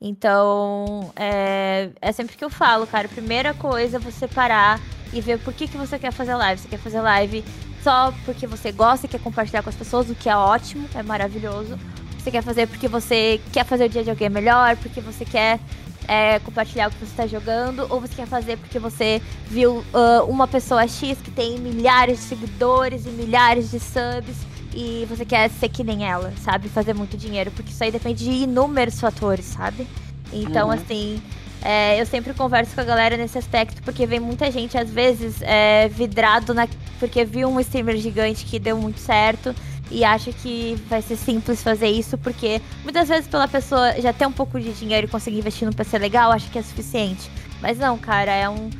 Então, 0.00 1.12
é, 1.14 1.90
é 2.00 2.12
sempre 2.12 2.34
que 2.34 2.42
eu 2.42 2.48
falo, 2.48 2.86
cara, 2.86 3.06
primeira 3.06 3.52
coisa 3.52 3.98
é 3.98 4.00
você 4.00 4.26
parar 4.26 4.80
e 5.12 5.20
ver 5.20 5.38
por 5.40 5.52
que, 5.52 5.68
que 5.68 5.76
você 5.76 5.98
quer 5.98 6.10
fazer 6.10 6.34
live. 6.34 6.62
Você 6.62 6.68
quer 6.68 6.78
fazer 6.78 7.02
live 7.02 7.44
só 7.82 8.12
porque 8.24 8.46
você 8.46 8.72
gosta 8.72 9.04
e 9.04 9.08
quer 9.08 9.20
compartilhar 9.20 9.62
com 9.62 9.68
as 9.68 9.76
pessoas, 9.76 10.08
o 10.08 10.14
que 10.14 10.28
é 10.28 10.36
ótimo, 10.36 10.88
é 10.94 11.02
maravilhoso. 11.02 11.78
Você 12.18 12.30
quer 12.30 12.42
fazer 12.42 12.66
porque 12.66 12.88
você 12.88 13.40
quer 13.52 13.64
fazer 13.64 13.86
o 13.86 13.88
dia 13.90 14.02
de 14.02 14.10
alguém 14.10 14.30
melhor, 14.30 14.74
porque 14.76 15.02
você 15.02 15.24
quer 15.24 15.60
é, 16.08 16.38
compartilhar 16.38 16.88
o 16.88 16.90
que 16.90 16.98
você 16.98 17.10
está 17.10 17.26
jogando, 17.26 17.86
ou 17.90 18.00
você 18.00 18.14
quer 18.14 18.26
fazer 18.26 18.56
porque 18.56 18.78
você 18.78 19.20
viu 19.46 19.84
uh, 19.92 20.24
uma 20.28 20.48
pessoa 20.48 20.86
X 20.86 21.18
que 21.18 21.30
tem 21.30 21.58
milhares 21.58 22.18
de 22.18 22.24
seguidores 22.24 23.04
e 23.04 23.10
milhares 23.10 23.70
de 23.70 23.78
subs 23.78 24.49
e 24.74 25.06
você 25.08 25.24
quer 25.24 25.50
ser 25.50 25.68
que 25.68 25.82
nem 25.82 26.08
ela, 26.08 26.32
sabe? 26.42 26.68
Fazer 26.68 26.94
muito 26.94 27.16
dinheiro, 27.16 27.50
porque 27.50 27.70
isso 27.70 27.82
aí 27.82 27.90
depende 27.90 28.24
de 28.24 28.30
inúmeros 28.30 29.00
fatores, 29.00 29.44
sabe? 29.46 29.86
Então, 30.32 30.68
uhum. 30.68 30.74
assim, 30.74 31.20
é, 31.62 32.00
eu 32.00 32.06
sempre 32.06 32.32
converso 32.32 32.74
com 32.74 32.80
a 32.80 32.84
galera 32.84 33.16
nesse 33.16 33.36
aspecto, 33.36 33.82
porque 33.82 34.06
vem 34.06 34.20
muita 34.20 34.50
gente, 34.50 34.78
às 34.78 34.90
vezes, 34.90 35.42
é, 35.42 35.88
vidrado 35.88 36.54
na. 36.54 36.66
Porque 36.98 37.24
viu 37.24 37.48
um 37.48 37.60
streamer 37.60 37.96
gigante 37.96 38.44
que 38.44 38.58
deu 38.58 38.76
muito 38.76 38.98
certo 39.00 39.54
e 39.90 40.04
acha 40.04 40.32
que 40.32 40.80
vai 40.88 41.02
ser 41.02 41.16
simples 41.16 41.62
fazer 41.62 41.88
isso, 41.88 42.16
porque 42.16 42.62
muitas 42.84 43.08
vezes 43.08 43.26
pela 43.26 43.48
pessoa 43.48 44.00
já 44.00 44.12
ter 44.12 44.26
um 44.26 44.32
pouco 44.32 44.60
de 44.60 44.72
dinheiro 44.72 45.06
e 45.06 45.10
conseguir 45.10 45.38
investir 45.38 45.66
num 45.66 45.72
PC 45.72 45.98
legal, 45.98 46.30
acha 46.30 46.48
que 46.48 46.58
é 46.58 46.62
suficiente. 46.62 47.30
Mas 47.60 47.78
não, 47.78 47.98
cara, 47.98 48.32
é 48.32 48.48
um. 48.48 48.70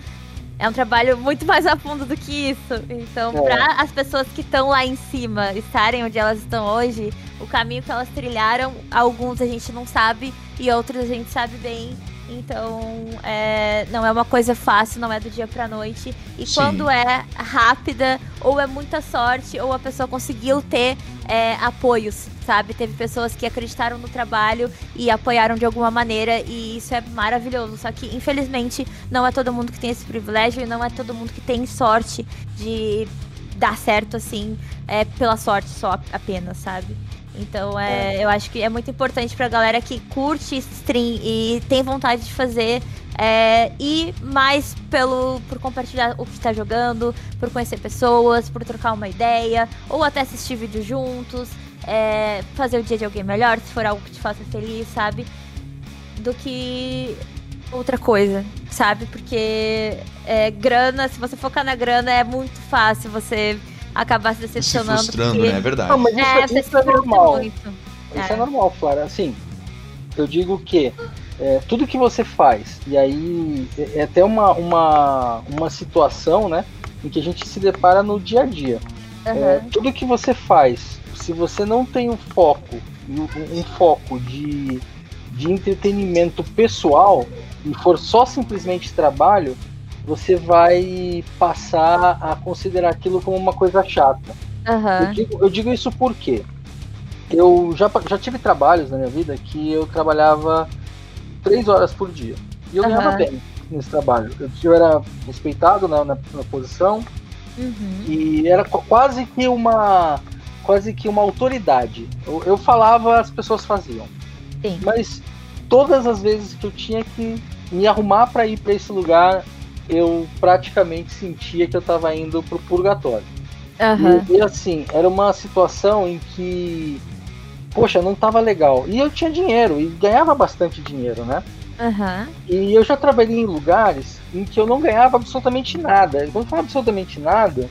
É 0.60 0.68
um 0.68 0.72
trabalho 0.74 1.16
muito 1.16 1.46
mais 1.46 1.66
a 1.66 1.74
fundo 1.74 2.04
do 2.04 2.14
que 2.14 2.50
isso. 2.50 2.74
Então, 2.90 3.32
é. 3.34 3.40
para 3.40 3.82
as 3.82 3.90
pessoas 3.90 4.28
que 4.28 4.42
estão 4.42 4.68
lá 4.68 4.84
em 4.84 4.94
cima 4.94 5.54
estarem 5.54 6.04
onde 6.04 6.18
elas 6.18 6.40
estão 6.40 6.66
hoje, 6.66 7.10
o 7.40 7.46
caminho 7.46 7.82
que 7.82 7.90
elas 7.90 8.10
trilharam, 8.10 8.74
alguns 8.90 9.40
a 9.40 9.46
gente 9.46 9.72
não 9.72 9.86
sabe 9.86 10.34
e 10.58 10.70
outros 10.70 11.00
a 11.00 11.06
gente 11.06 11.30
sabe 11.30 11.56
bem. 11.56 11.96
Então, 12.30 12.80
é, 13.24 13.86
não 13.90 14.06
é 14.06 14.12
uma 14.12 14.24
coisa 14.24 14.54
fácil, 14.54 15.00
não 15.00 15.12
é 15.12 15.18
do 15.18 15.28
dia 15.28 15.48
pra 15.48 15.66
noite. 15.66 16.14
E 16.38 16.46
Sim. 16.46 16.54
quando 16.54 16.88
é 16.88 17.24
rápida, 17.34 18.20
ou 18.40 18.60
é 18.60 18.66
muita 18.66 19.00
sorte, 19.00 19.58
ou 19.58 19.72
a 19.72 19.78
pessoa 19.78 20.06
conseguiu 20.06 20.62
ter 20.62 20.96
é, 21.26 21.54
apoios, 21.56 22.28
sabe? 22.46 22.72
Teve 22.72 22.94
pessoas 22.94 23.34
que 23.34 23.44
acreditaram 23.44 23.98
no 23.98 24.08
trabalho 24.08 24.70
e 24.94 25.10
apoiaram 25.10 25.56
de 25.56 25.64
alguma 25.64 25.90
maneira, 25.90 26.40
e 26.40 26.76
isso 26.76 26.94
é 26.94 27.00
maravilhoso. 27.00 27.76
Só 27.76 27.90
que, 27.90 28.14
infelizmente, 28.14 28.86
não 29.10 29.26
é 29.26 29.32
todo 29.32 29.52
mundo 29.52 29.72
que 29.72 29.80
tem 29.80 29.90
esse 29.90 30.04
privilégio 30.04 30.62
e 30.62 30.66
não 30.66 30.84
é 30.84 30.88
todo 30.88 31.12
mundo 31.12 31.32
que 31.32 31.40
tem 31.40 31.66
sorte 31.66 32.24
de 32.56 33.08
dar 33.56 33.76
certo 33.76 34.16
assim, 34.16 34.58
é, 34.88 35.04
pela 35.04 35.36
sorte 35.36 35.68
só 35.68 36.00
apenas, 36.12 36.56
sabe? 36.56 36.96
Então 37.34 37.78
é, 37.78 38.16
é, 38.16 38.24
eu 38.24 38.28
acho 38.28 38.50
que 38.50 38.62
é 38.62 38.68
muito 38.68 38.90
importante 38.90 39.34
pra 39.36 39.48
galera 39.48 39.80
que 39.80 40.00
curte 40.00 40.56
stream 40.56 41.20
e 41.22 41.62
tem 41.68 41.82
vontade 41.82 42.24
de 42.24 42.32
fazer. 42.32 42.82
É, 43.18 43.72
e 43.78 44.14
mais 44.22 44.74
pelo 44.90 45.40
por 45.48 45.58
compartilhar 45.58 46.14
o 46.16 46.24
que 46.24 46.32
está 46.32 46.52
jogando, 46.52 47.14
por 47.38 47.50
conhecer 47.50 47.78
pessoas, 47.78 48.48
por 48.48 48.64
trocar 48.64 48.92
uma 48.92 49.08
ideia, 49.08 49.68
ou 49.90 50.02
até 50.02 50.20
assistir 50.20 50.56
vídeo 50.56 50.82
juntos, 50.82 51.50
é, 51.86 52.42
fazer 52.54 52.78
o 52.78 52.82
dia 52.82 52.96
de 52.96 53.04
alguém 53.04 53.22
melhor, 53.22 53.58
se 53.58 53.72
for 53.72 53.84
algo 53.84 54.00
que 54.02 54.12
te 54.12 54.20
faça 54.20 54.42
feliz, 54.50 54.88
sabe? 54.88 55.26
Do 56.18 56.32
que 56.32 57.14
outra 57.70 57.98
coisa, 57.98 58.44
sabe? 58.70 59.04
Porque 59.06 59.98
é, 60.24 60.50
grana, 60.50 61.06
se 61.08 61.18
você 61.18 61.36
focar 61.36 61.64
na 61.64 61.74
grana, 61.74 62.10
é 62.10 62.24
muito 62.24 62.58
fácil 62.70 63.10
você 63.10 63.58
acabar 63.94 64.34
se 64.34 64.42
decepcionando. 64.42 65.00
Se 65.00 65.06
frustrando, 65.06 65.34
porque... 65.36 65.50
né? 65.50 65.58
É 65.58 65.60
verdade. 65.60 65.90
Não, 65.90 65.98
mas 65.98 66.14
isso 66.14 66.56
é, 66.56 66.60
isso 66.60 66.78
é 66.78 66.84
normal. 66.84 67.32
Muito. 67.36 67.68
Isso 68.14 68.32
é. 68.32 68.32
é 68.32 68.36
normal, 68.36 68.74
Flora. 68.78 69.04
Assim, 69.04 69.34
eu 70.16 70.26
digo 70.26 70.58
que 70.58 70.92
é, 71.38 71.60
tudo 71.68 71.86
que 71.86 71.96
você 71.96 72.22
faz, 72.22 72.80
e 72.86 72.96
aí 72.96 73.68
é, 73.78 74.00
é 74.00 74.02
até 74.02 74.24
uma, 74.24 74.52
uma, 74.52 75.42
uma 75.50 75.70
situação, 75.70 76.48
né? 76.48 76.64
Em 77.02 77.08
que 77.08 77.18
a 77.18 77.22
gente 77.22 77.46
se 77.48 77.58
depara 77.58 78.02
no 78.02 78.20
dia 78.20 78.42
a 78.42 78.46
dia. 78.46 78.78
Uhum. 79.26 79.44
É, 79.44 79.60
tudo 79.70 79.92
que 79.92 80.04
você 80.04 80.34
faz, 80.34 81.00
se 81.14 81.32
você 81.32 81.64
não 81.64 81.84
tem 81.84 82.10
um 82.10 82.16
foco, 82.16 82.76
um, 83.08 83.58
um 83.58 83.62
foco 83.62 84.18
de, 84.20 84.80
de 85.32 85.50
entretenimento 85.50 86.44
pessoal, 86.44 87.26
e 87.64 87.74
for 87.74 87.98
só 87.98 88.24
simplesmente 88.24 88.92
trabalho, 88.92 89.56
você 90.04 90.36
vai 90.36 91.24
passar 91.38 92.18
a 92.20 92.36
considerar 92.36 92.90
aquilo 92.90 93.20
como 93.20 93.36
uma 93.36 93.52
coisa 93.52 93.82
chata. 93.84 94.32
Uhum. 94.68 95.06
Eu, 95.06 95.12
digo, 95.12 95.38
eu, 95.44 95.50
digo, 95.50 95.72
isso 95.72 95.90
porque 95.92 96.42
eu 97.30 97.72
já, 97.76 97.90
já 98.08 98.18
tive 98.18 98.38
trabalhos 98.38 98.90
na 98.90 98.98
minha 98.98 99.08
vida 99.08 99.36
que 99.36 99.72
eu 99.72 99.86
trabalhava 99.86 100.68
três 101.42 101.68
horas 101.68 101.92
por 101.92 102.10
dia. 102.10 102.34
E 102.72 102.76
eu 102.76 102.84
uhum. 102.84 102.90
ganhava 102.90 103.16
bem 103.16 103.40
nesse 103.70 103.90
trabalho. 103.90 104.32
Eu, 104.38 104.50
eu 104.62 104.74
era 104.74 105.02
respeitado 105.26 105.86
na, 105.86 106.04
na, 106.04 106.18
na 106.34 106.44
posição 106.50 107.04
uhum. 107.56 108.04
e 108.06 108.48
era 108.48 108.64
quase 108.64 109.26
que 109.26 109.46
uma 109.46 110.20
quase 110.62 110.92
que 110.92 111.08
uma 111.08 111.22
autoridade. 111.22 112.08
Eu, 112.26 112.42
eu 112.44 112.56
falava, 112.56 113.18
as 113.18 113.30
pessoas 113.30 113.64
faziam. 113.64 114.06
Sim. 114.62 114.78
Mas 114.82 115.22
todas 115.68 116.06
as 116.06 116.20
vezes 116.20 116.54
que 116.54 116.64
eu 116.64 116.70
tinha 116.70 117.02
que 117.02 117.42
me 117.72 117.86
arrumar 117.86 118.26
para 118.26 118.46
ir 118.46 118.58
para 118.58 118.74
esse 118.74 118.92
lugar, 118.92 119.44
eu 119.90 120.26
praticamente 120.38 121.12
sentia 121.12 121.66
que 121.66 121.76
eu 121.76 121.80
estava 121.80 122.14
indo 122.14 122.42
pro 122.42 122.58
purgatório. 122.60 123.24
Uhum. 123.80 124.24
E, 124.28 124.38
e, 124.38 124.42
assim, 124.42 124.84
era 124.92 125.08
uma 125.08 125.32
situação 125.32 126.06
em 126.06 126.18
que, 126.18 127.00
poxa, 127.70 128.00
não 128.02 128.12
estava 128.12 128.40
legal. 128.40 128.84
E 128.86 128.98
eu 128.98 129.10
tinha 129.10 129.30
dinheiro, 129.30 129.80
e 129.80 129.86
ganhava 129.86 130.34
bastante 130.34 130.80
dinheiro, 130.82 131.24
né? 131.24 131.42
Uhum. 131.80 132.32
E 132.46 132.74
eu 132.74 132.84
já 132.84 132.96
trabalhei 132.96 133.40
em 133.40 133.46
lugares 133.46 134.20
em 134.34 134.44
que 134.44 134.60
eu 134.60 134.66
não 134.66 134.80
ganhava 134.80 135.16
absolutamente 135.16 135.78
nada. 135.78 136.28
Quando 136.30 136.44
eu 136.44 136.50
falo 136.50 136.62
absolutamente 136.62 137.18
nada, 137.18 137.68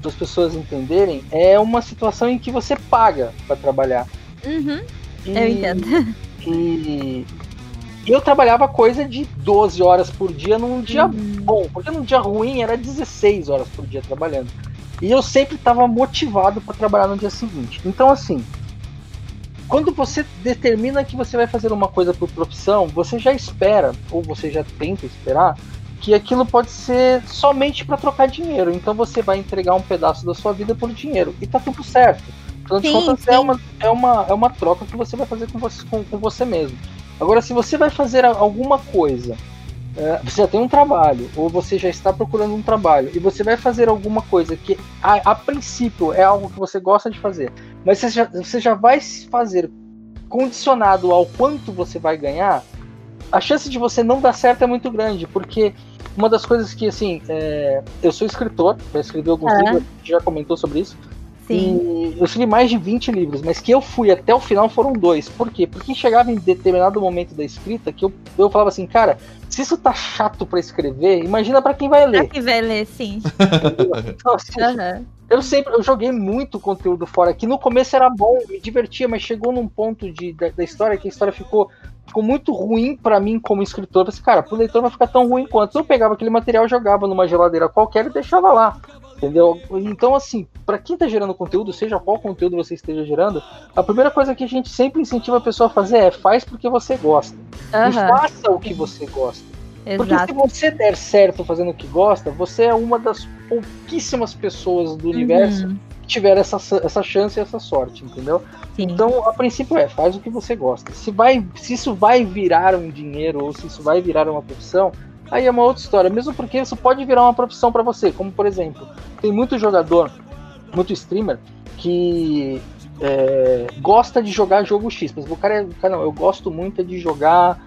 para 0.00 0.10
as 0.10 0.14
pessoas 0.16 0.54
entenderem, 0.54 1.22
é 1.30 1.58
uma 1.60 1.82
situação 1.82 2.28
em 2.28 2.38
que 2.38 2.50
você 2.50 2.74
paga 2.76 3.32
para 3.46 3.56
trabalhar. 3.56 4.06
Uhum. 4.44 4.80
E, 5.26 5.36
eu 5.36 5.48
entendo. 5.48 6.14
E 6.44 7.24
e 8.06 8.10
eu 8.10 8.20
trabalhava 8.20 8.66
coisa 8.66 9.04
de 9.04 9.24
12 9.24 9.82
horas 9.82 10.10
por 10.10 10.32
dia 10.32 10.58
num 10.58 10.80
dia 10.80 11.06
uhum. 11.06 11.12
bom, 11.42 11.68
porque 11.72 11.90
num 11.90 12.02
dia 12.02 12.18
ruim 12.18 12.62
era 12.62 12.76
16 12.76 13.48
horas 13.48 13.68
por 13.68 13.86
dia 13.86 14.02
trabalhando. 14.02 14.48
E 15.00 15.10
eu 15.10 15.22
sempre 15.22 15.56
estava 15.56 15.86
motivado 15.86 16.60
para 16.60 16.74
trabalhar 16.74 17.08
no 17.08 17.16
dia 17.16 17.30
seguinte. 17.30 17.80
Então, 17.84 18.10
assim, 18.10 18.44
quando 19.68 19.92
você 19.92 20.24
determina 20.42 21.04
que 21.04 21.16
você 21.16 21.36
vai 21.36 21.46
fazer 21.46 21.72
uma 21.72 21.88
coisa 21.88 22.12
por 22.12 22.28
profissão, 22.28 22.86
você 22.88 23.18
já 23.18 23.32
espera, 23.32 23.92
ou 24.10 24.22
você 24.22 24.50
já 24.50 24.64
tenta 24.78 25.06
esperar, 25.06 25.56
que 26.00 26.12
aquilo 26.12 26.44
pode 26.44 26.70
ser 26.70 27.22
somente 27.26 27.84
para 27.84 27.96
trocar 27.96 28.26
dinheiro. 28.26 28.72
Então 28.72 28.92
você 28.92 29.22
vai 29.22 29.38
entregar 29.38 29.74
um 29.74 29.80
pedaço 29.80 30.26
da 30.26 30.34
sua 30.34 30.52
vida 30.52 30.74
por 30.74 30.92
dinheiro. 30.92 31.34
E 31.40 31.46
tá 31.46 31.60
tudo 31.60 31.82
certo. 31.84 32.22
Afinal 32.64 32.80
de 32.80 32.90
contas, 32.90 33.28
é 33.28 33.38
uma, 33.38 33.60
é, 33.80 33.88
uma, 33.88 34.26
é 34.28 34.34
uma 34.34 34.50
troca 34.50 34.84
que 34.84 34.96
você 34.96 35.16
vai 35.16 35.26
fazer 35.26 35.50
com 35.50 35.58
você, 35.58 35.84
com, 35.88 36.02
com 36.04 36.18
você 36.18 36.44
mesmo. 36.44 36.76
Agora, 37.22 37.40
se 37.40 37.52
você 37.52 37.78
vai 37.78 37.88
fazer 37.88 38.24
alguma 38.24 38.80
coisa, 38.80 39.36
é, 39.96 40.20
você 40.24 40.42
já 40.42 40.48
tem 40.48 40.60
um 40.60 40.66
trabalho, 40.66 41.30
ou 41.36 41.48
você 41.48 41.78
já 41.78 41.88
está 41.88 42.12
procurando 42.12 42.52
um 42.52 42.60
trabalho, 42.60 43.12
e 43.14 43.20
você 43.20 43.44
vai 43.44 43.56
fazer 43.56 43.88
alguma 43.88 44.22
coisa 44.22 44.56
que 44.56 44.76
a, 45.00 45.30
a 45.30 45.32
princípio 45.32 46.12
é 46.12 46.24
algo 46.24 46.50
que 46.50 46.58
você 46.58 46.80
gosta 46.80 47.08
de 47.08 47.20
fazer, 47.20 47.52
mas 47.84 47.98
você 47.98 48.08
já, 48.08 48.24
você 48.24 48.58
já 48.58 48.74
vai 48.74 49.00
fazer 49.00 49.70
condicionado 50.28 51.12
ao 51.12 51.24
quanto 51.24 51.70
você 51.70 51.96
vai 51.96 52.16
ganhar, 52.16 52.64
a 53.30 53.40
chance 53.40 53.70
de 53.70 53.78
você 53.78 54.02
não 54.02 54.20
dar 54.20 54.32
certo 54.32 54.62
é 54.62 54.66
muito 54.66 54.90
grande, 54.90 55.24
porque 55.28 55.72
uma 56.16 56.28
das 56.28 56.44
coisas 56.44 56.74
que, 56.74 56.88
assim, 56.88 57.22
é, 57.28 57.84
eu 58.02 58.10
sou 58.10 58.26
escritor, 58.26 58.76
já 58.92 58.98
escrevi 58.98 59.30
alguns 59.30 59.52
livros, 59.52 59.76
a 59.76 59.98
gente 59.98 60.10
já 60.10 60.20
comentou 60.20 60.56
sobre 60.56 60.80
isso, 60.80 60.98
Sim. 61.46 62.14
Eu 62.16 62.24
escrevi 62.24 62.46
mais 62.46 62.70
de 62.70 62.78
20 62.78 63.10
livros, 63.10 63.42
mas 63.42 63.58
que 63.58 63.72
eu 63.72 63.80
fui 63.80 64.10
até 64.10 64.34
o 64.34 64.40
final 64.40 64.68
foram 64.68 64.92
dois. 64.92 65.28
Por 65.28 65.50
quê? 65.50 65.66
Porque 65.66 65.94
chegava 65.94 66.30
em 66.30 66.36
determinado 66.36 67.00
momento 67.00 67.34
da 67.34 67.44
escrita 67.44 67.92
que 67.92 68.04
eu, 68.04 68.12
eu 68.38 68.48
falava 68.48 68.68
assim, 68.68 68.86
cara, 68.86 69.18
se 69.48 69.62
isso 69.62 69.76
tá 69.76 69.92
chato 69.92 70.46
para 70.46 70.60
escrever, 70.60 71.24
imagina 71.24 71.60
para 71.60 71.74
quem 71.74 71.88
vai 71.88 72.06
ler. 72.06 72.24
Pra 72.24 72.28
quem 72.28 72.42
vai 72.42 72.60
ler, 72.60 72.86
sim. 72.86 73.20
então, 74.08 74.34
assim, 74.34 74.52
uhum. 74.60 75.04
Eu 75.32 75.40
sempre 75.40 75.72
eu 75.72 75.82
joguei 75.82 76.12
muito 76.12 76.60
conteúdo 76.60 77.06
fora, 77.06 77.32
que 77.32 77.46
no 77.46 77.58
começo 77.58 77.96
era 77.96 78.10
bom, 78.10 78.38
me 78.50 78.60
divertia, 78.60 79.08
mas 79.08 79.22
chegou 79.22 79.50
num 79.50 79.66
ponto 79.66 80.12
de, 80.12 80.34
da, 80.34 80.50
da 80.50 80.62
história 80.62 80.96
que 80.98 81.08
a 81.08 81.10
história 81.10 81.32
ficou 81.32 81.70
ficou 82.06 82.22
muito 82.22 82.52
ruim 82.52 82.96
para 82.96 83.18
mim 83.18 83.40
como 83.40 83.62
escritor. 83.62 84.02
Eu 84.02 84.06
pensei, 84.06 84.22
cara, 84.22 84.42
pro 84.42 84.56
leitor 84.56 84.82
vai 84.82 84.90
ficar 84.90 85.06
tão 85.06 85.26
ruim 85.26 85.46
quanto. 85.46 85.78
Eu 85.78 85.84
pegava 85.84 86.12
aquele 86.12 86.28
material, 86.28 86.68
jogava 86.68 87.06
numa 87.06 87.26
geladeira 87.26 87.68
qualquer 87.68 88.06
e 88.06 88.10
deixava 88.10 88.52
lá. 88.52 88.76
Entendeu? 89.22 89.60
Então, 89.70 90.16
assim, 90.16 90.48
para 90.66 90.78
quem 90.78 90.94
está 90.94 91.06
gerando 91.06 91.32
conteúdo, 91.32 91.72
seja 91.72 91.96
qual 92.00 92.18
conteúdo 92.18 92.56
você 92.56 92.74
esteja 92.74 93.04
gerando, 93.04 93.40
a 93.74 93.80
primeira 93.80 94.10
coisa 94.10 94.34
que 94.34 94.42
a 94.42 94.48
gente 94.48 94.68
sempre 94.68 95.00
incentiva 95.00 95.36
a 95.36 95.40
pessoa 95.40 95.68
a 95.68 95.70
fazer 95.70 95.98
é 95.98 96.10
faz 96.10 96.44
porque 96.44 96.68
você 96.68 96.96
gosta. 96.96 97.36
Uhum. 97.72 97.88
E 97.88 97.92
faça 97.92 98.50
o 98.50 98.58
que 98.58 98.74
você 98.74 99.06
gosta. 99.06 99.44
Exato. 99.86 100.04
Porque 100.04 100.26
se 100.26 100.32
você 100.32 100.70
der 100.72 100.96
certo 100.96 101.44
fazendo 101.44 101.70
o 101.70 101.74
que 101.74 101.86
gosta, 101.86 102.32
você 102.32 102.64
é 102.64 102.74
uma 102.74 102.98
das 102.98 103.28
pouquíssimas 103.48 104.34
pessoas 104.34 104.96
do 104.96 105.10
universo 105.10 105.68
uhum. 105.68 105.78
que 106.02 106.08
tiver 106.08 106.36
essa, 106.36 106.56
essa 106.82 107.02
chance 107.04 107.38
e 107.38 107.42
essa 107.42 107.60
sorte, 107.60 108.04
entendeu? 108.04 108.42
Sim. 108.74 108.82
Então, 108.82 109.28
a 109.28 109.32
princípio 109.32 109.78
é, 109.78 109.86
faz 109.88 110.16
o 110.16 110.20
que 110.20 110.30
você 110.30 110.56
gosta. 110.56 110.92
Se, 110.92 111.12
vai, 111.12 111.46
se 111.54 111.74
isso 111.74 111.94
vai 111.94 112.24
virar 112.24 112.74
um 112.74 112.90
dinheiro 112.90 113.44
ou 113.44 113.52
se 113.52 113.68
isso 113.68 113.84
vai 113.84 114.00
virar 114.00 114.28
uma 114.28 114.42
profissão, 114.42 114.90
aí 115.32 115.46
é 115.46 115.50
uma 115.50 115.62
outra 115.62 115.82
história. 115.82 116.10
Mesmo 116.10 116.34
porque 116.34 116.60
isso 116.60 116.76
pode 116.76 117.04
virar 117.04 117.22
uma 117.22 117.34
profissão 117.34 117.72
para 117.72 117.82
você. 117.82 118.12
Como, 118.12 118.30
por 118.30 118.46
exemplo, 118.46 118.86
tem 119.20 119.32
muito 119.32 119.58
jogador, 119.58 120.12
muito 120.74 120.92
streamer, 120.92 121.38
que 121.78 122.60
é, 123.00 123.66
gosta 123.80 124.22
de 124.22 124.30
jogar 124.30 124.64
jogo 124.64 124.90
X. 124.90 125.12
Mas 125.16 125.28
o 125.28 125.36
cara, 125.36 125.62
é, 125.62 125.66
cara 125.80 125.96
não, 125.96 126.02
eu 126.02 126.12
gosto 126.12 126.50
muito 126.50 126.84
de 126.84 126.98
jogar 126.98 127.58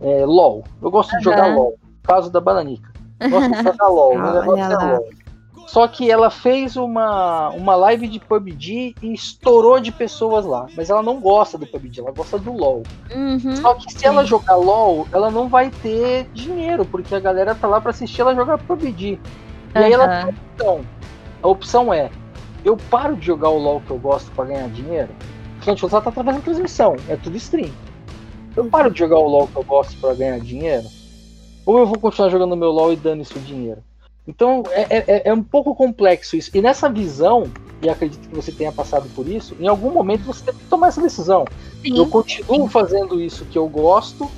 é, 0.00 0.24
LOL. 0.24 0.64
Eu 0.82 0.90
gosto 0.90 1.16
de 1.18 1.22
jogar. 1.22 1.54
LOL. 1.54 1.78
Caso 2.02 2.30
da 2.30 2.40
Bananica. 2.40 2.90
Gosto 3.30 3.50
de 3.50 3.62
jogar 3.62 3.86
LOL. 3.88 4.18
meu 4.18 4.26
Olha 4.26 4.40
negócio 4.40 4.64
é. 4.64 4.92
LOL. 4.92 5.08
Só 5.66 5.88
que 5.88 6.10
ela 6.10 6.30
fez 6.30 6.76
uma, 6.76 7.48
uma 7.50 7.74
live 7.74 8.06
de 8.06 8.20
PUBG 8.20 8.94
e 9.02 9.12
estourou 9.14 9.80
de 9.80 9.90
pessoas 9.90 10.44
lá. 10.44 10.66
Mas 10.76 10.90
ela 10.90 11.02
não 11.02 11.20
gosta 11.20 11.58
do 11.58 11.66
PUBG, 11.66 12.00
ela 12.00 12.12
gosta 12.12 12.38
do 12.38 12.52
LoL. 12.52 12.82
Uhum. 13.14 13.56
Só 13.56 13.74
que 13.74 13.92
se 13.92 14.06
ela 14.06 14.24
jogar 14.24 14.56
LoL, 14.56 15.08
ela 15.12 15.30
não 15.30 15.48
vai 15.48 15.70
ter 15.70 16.28
dinheiro, 16.32 16.84
porque 16.84 17.14
a 17.14 17.20
galera 17.20 17.54
tá 17.54 17.66
lá 17.66 17.80
pra 17.80 17.90
assistir 17.90 18.20
ela 18.20 18.34
jogar 18.34 18.58
PUBG. 18.58 19.18
E 19.74 19.78
aí 19.78 19.92
ela 19.92 20.24
tem 20.24 20.34
opção. 20.34 20.80
A 21.42 21.48
opção 21.48 21.92
é: 21.92 22.10
eu 22.64 22.76
paro 22.76 23.16
de 23.16 23.26
jogar 23.26 23.48
o 23.48 23.58
LoL 23.58 23.80
que 23.80 23.90
eu 23.90 23.98
gosto 23.98 24.30
pra 24.32 24.44
ganhar 24.44 24.68
dinheiro. 24.68 25.10
Contas, 25.64 25.92
ela 25.92 26.02
tá 26.02 26.12
fazendo 26.12 26.42
transmissão, 26.42 26.94
é 27.08 27.16
tudo 27.16 27.36
stream. 27.36 27.70
Eu 28.54 28.66
paro 28.66 28.90
de 28.90 28.98
jogar 28.98 29.18
o 29.18 29.26
LoL 29.26 29.48
que 29.48 29.56
eu 29.56 29.64
gosto 29.64 29.98
pra 29.98 30.14
ganhar 30.14 30.38
dinheiro, 30.38 30.86
ou 31.66 31.78
eu 31.78 31.86
vou 31.86 31.98
continuar 31.98 32.28
jogando 32.28 32.56
meu 32.56 32.70
LoL 32.70 32.92
e 32.92 32.96
dando 32.96 33.22
isso 33.22 33.38
dinheiro. 33.40 33.82
Então 34.26 34.62
é, 34.70 35.04
é, 35.06 35.22
é 35.28 35.32
um 35.32 35.42
pouco 35.42 35.74
complexo 35.74 36.36
isso. 36.36 36.50
E 36.54 36.60
nessa 36.60 36.88
visão, 36.88 37.50
e 37.82 37.88
acredito 37.88 38.28
que 38.28 38.34
você 38.34 38.50
tenha 38.50 38.72
passado 38.72 39.08
por 39.14 39.28
isso, 39.28 39.54
em 39.60 39.66
algum 39.66 39.90
momento 39.90 40.24
você 40.24 40.44
teve 40.44 40.58
que 40.58 40.64
tomar 40.64 40.88
essa 40.88 41.00
decisão. 41.00 41.44
Eu 41.84 42.04
Sim. 42.04 42.10
continuo 42.10 42.68
fazendo 42.68 43.20
isso 43.20 43.44
que 43.44 43.58
eu 43.58 43.68
gosto, 43.68 44.30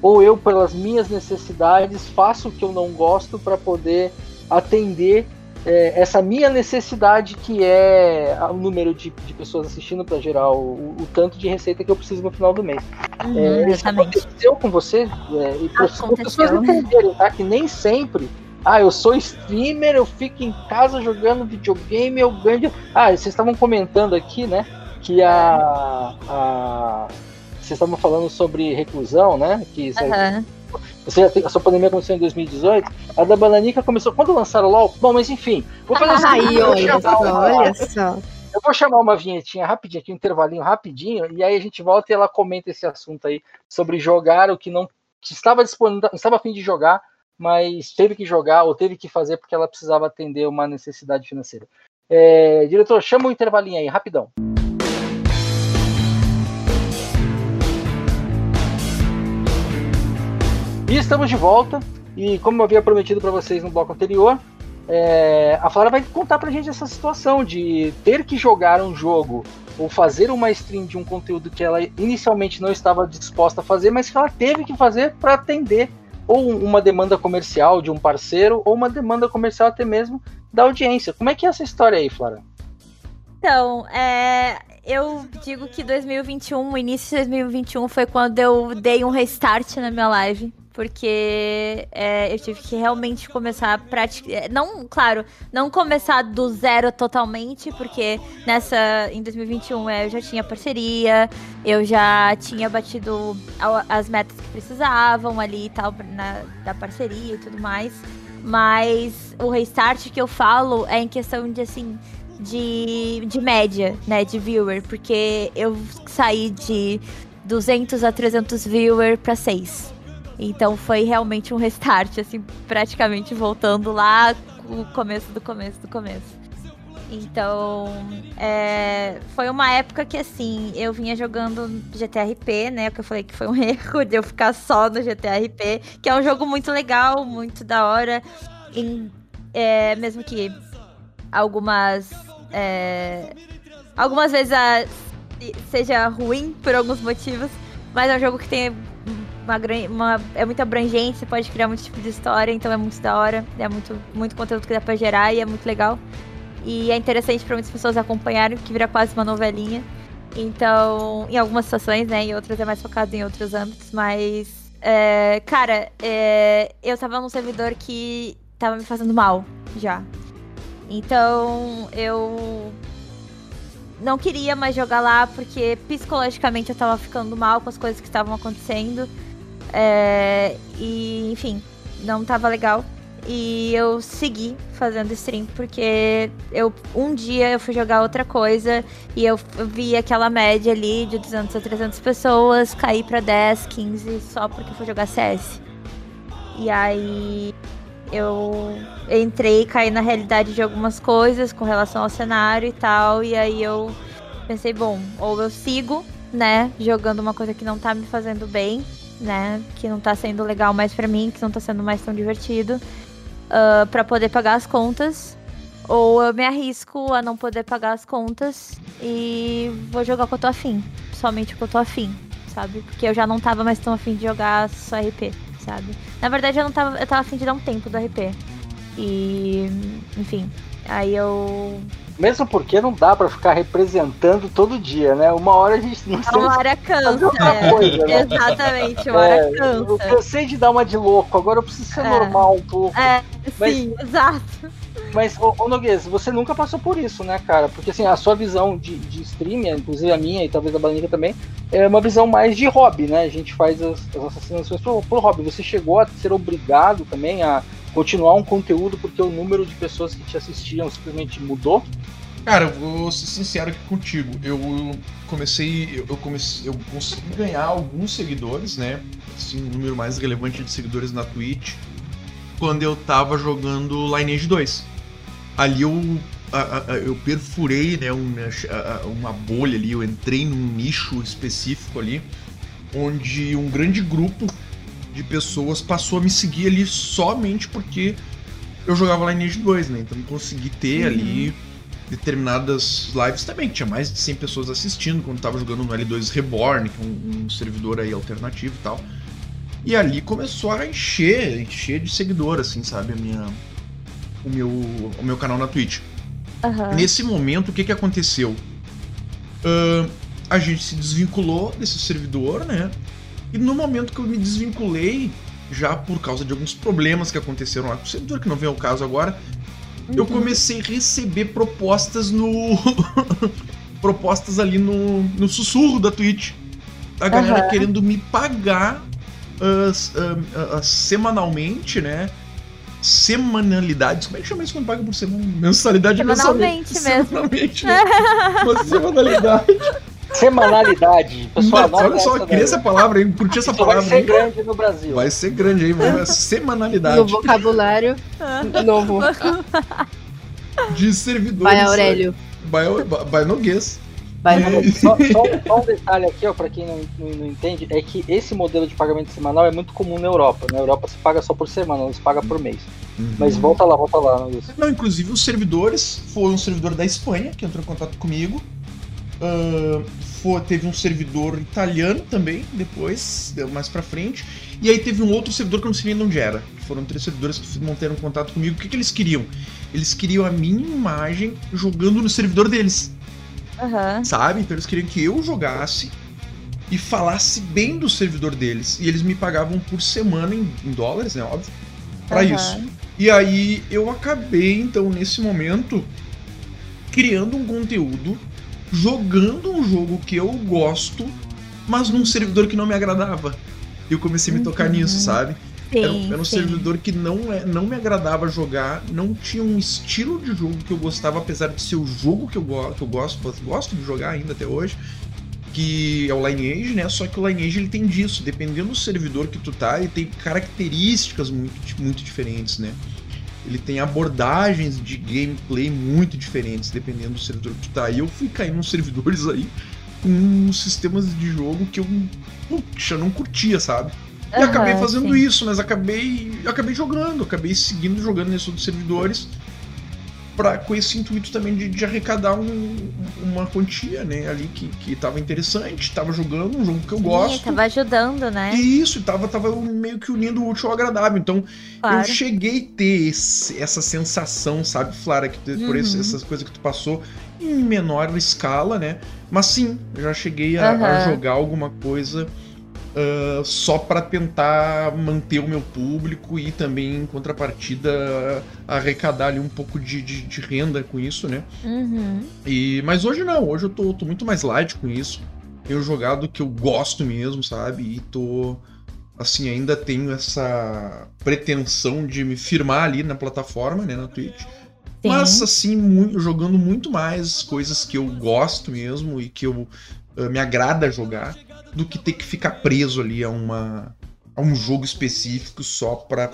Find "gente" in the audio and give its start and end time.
41.60-41.82, 66.50-66.68, 235.80-236.00, 253.28-253.54, 310.58-310.82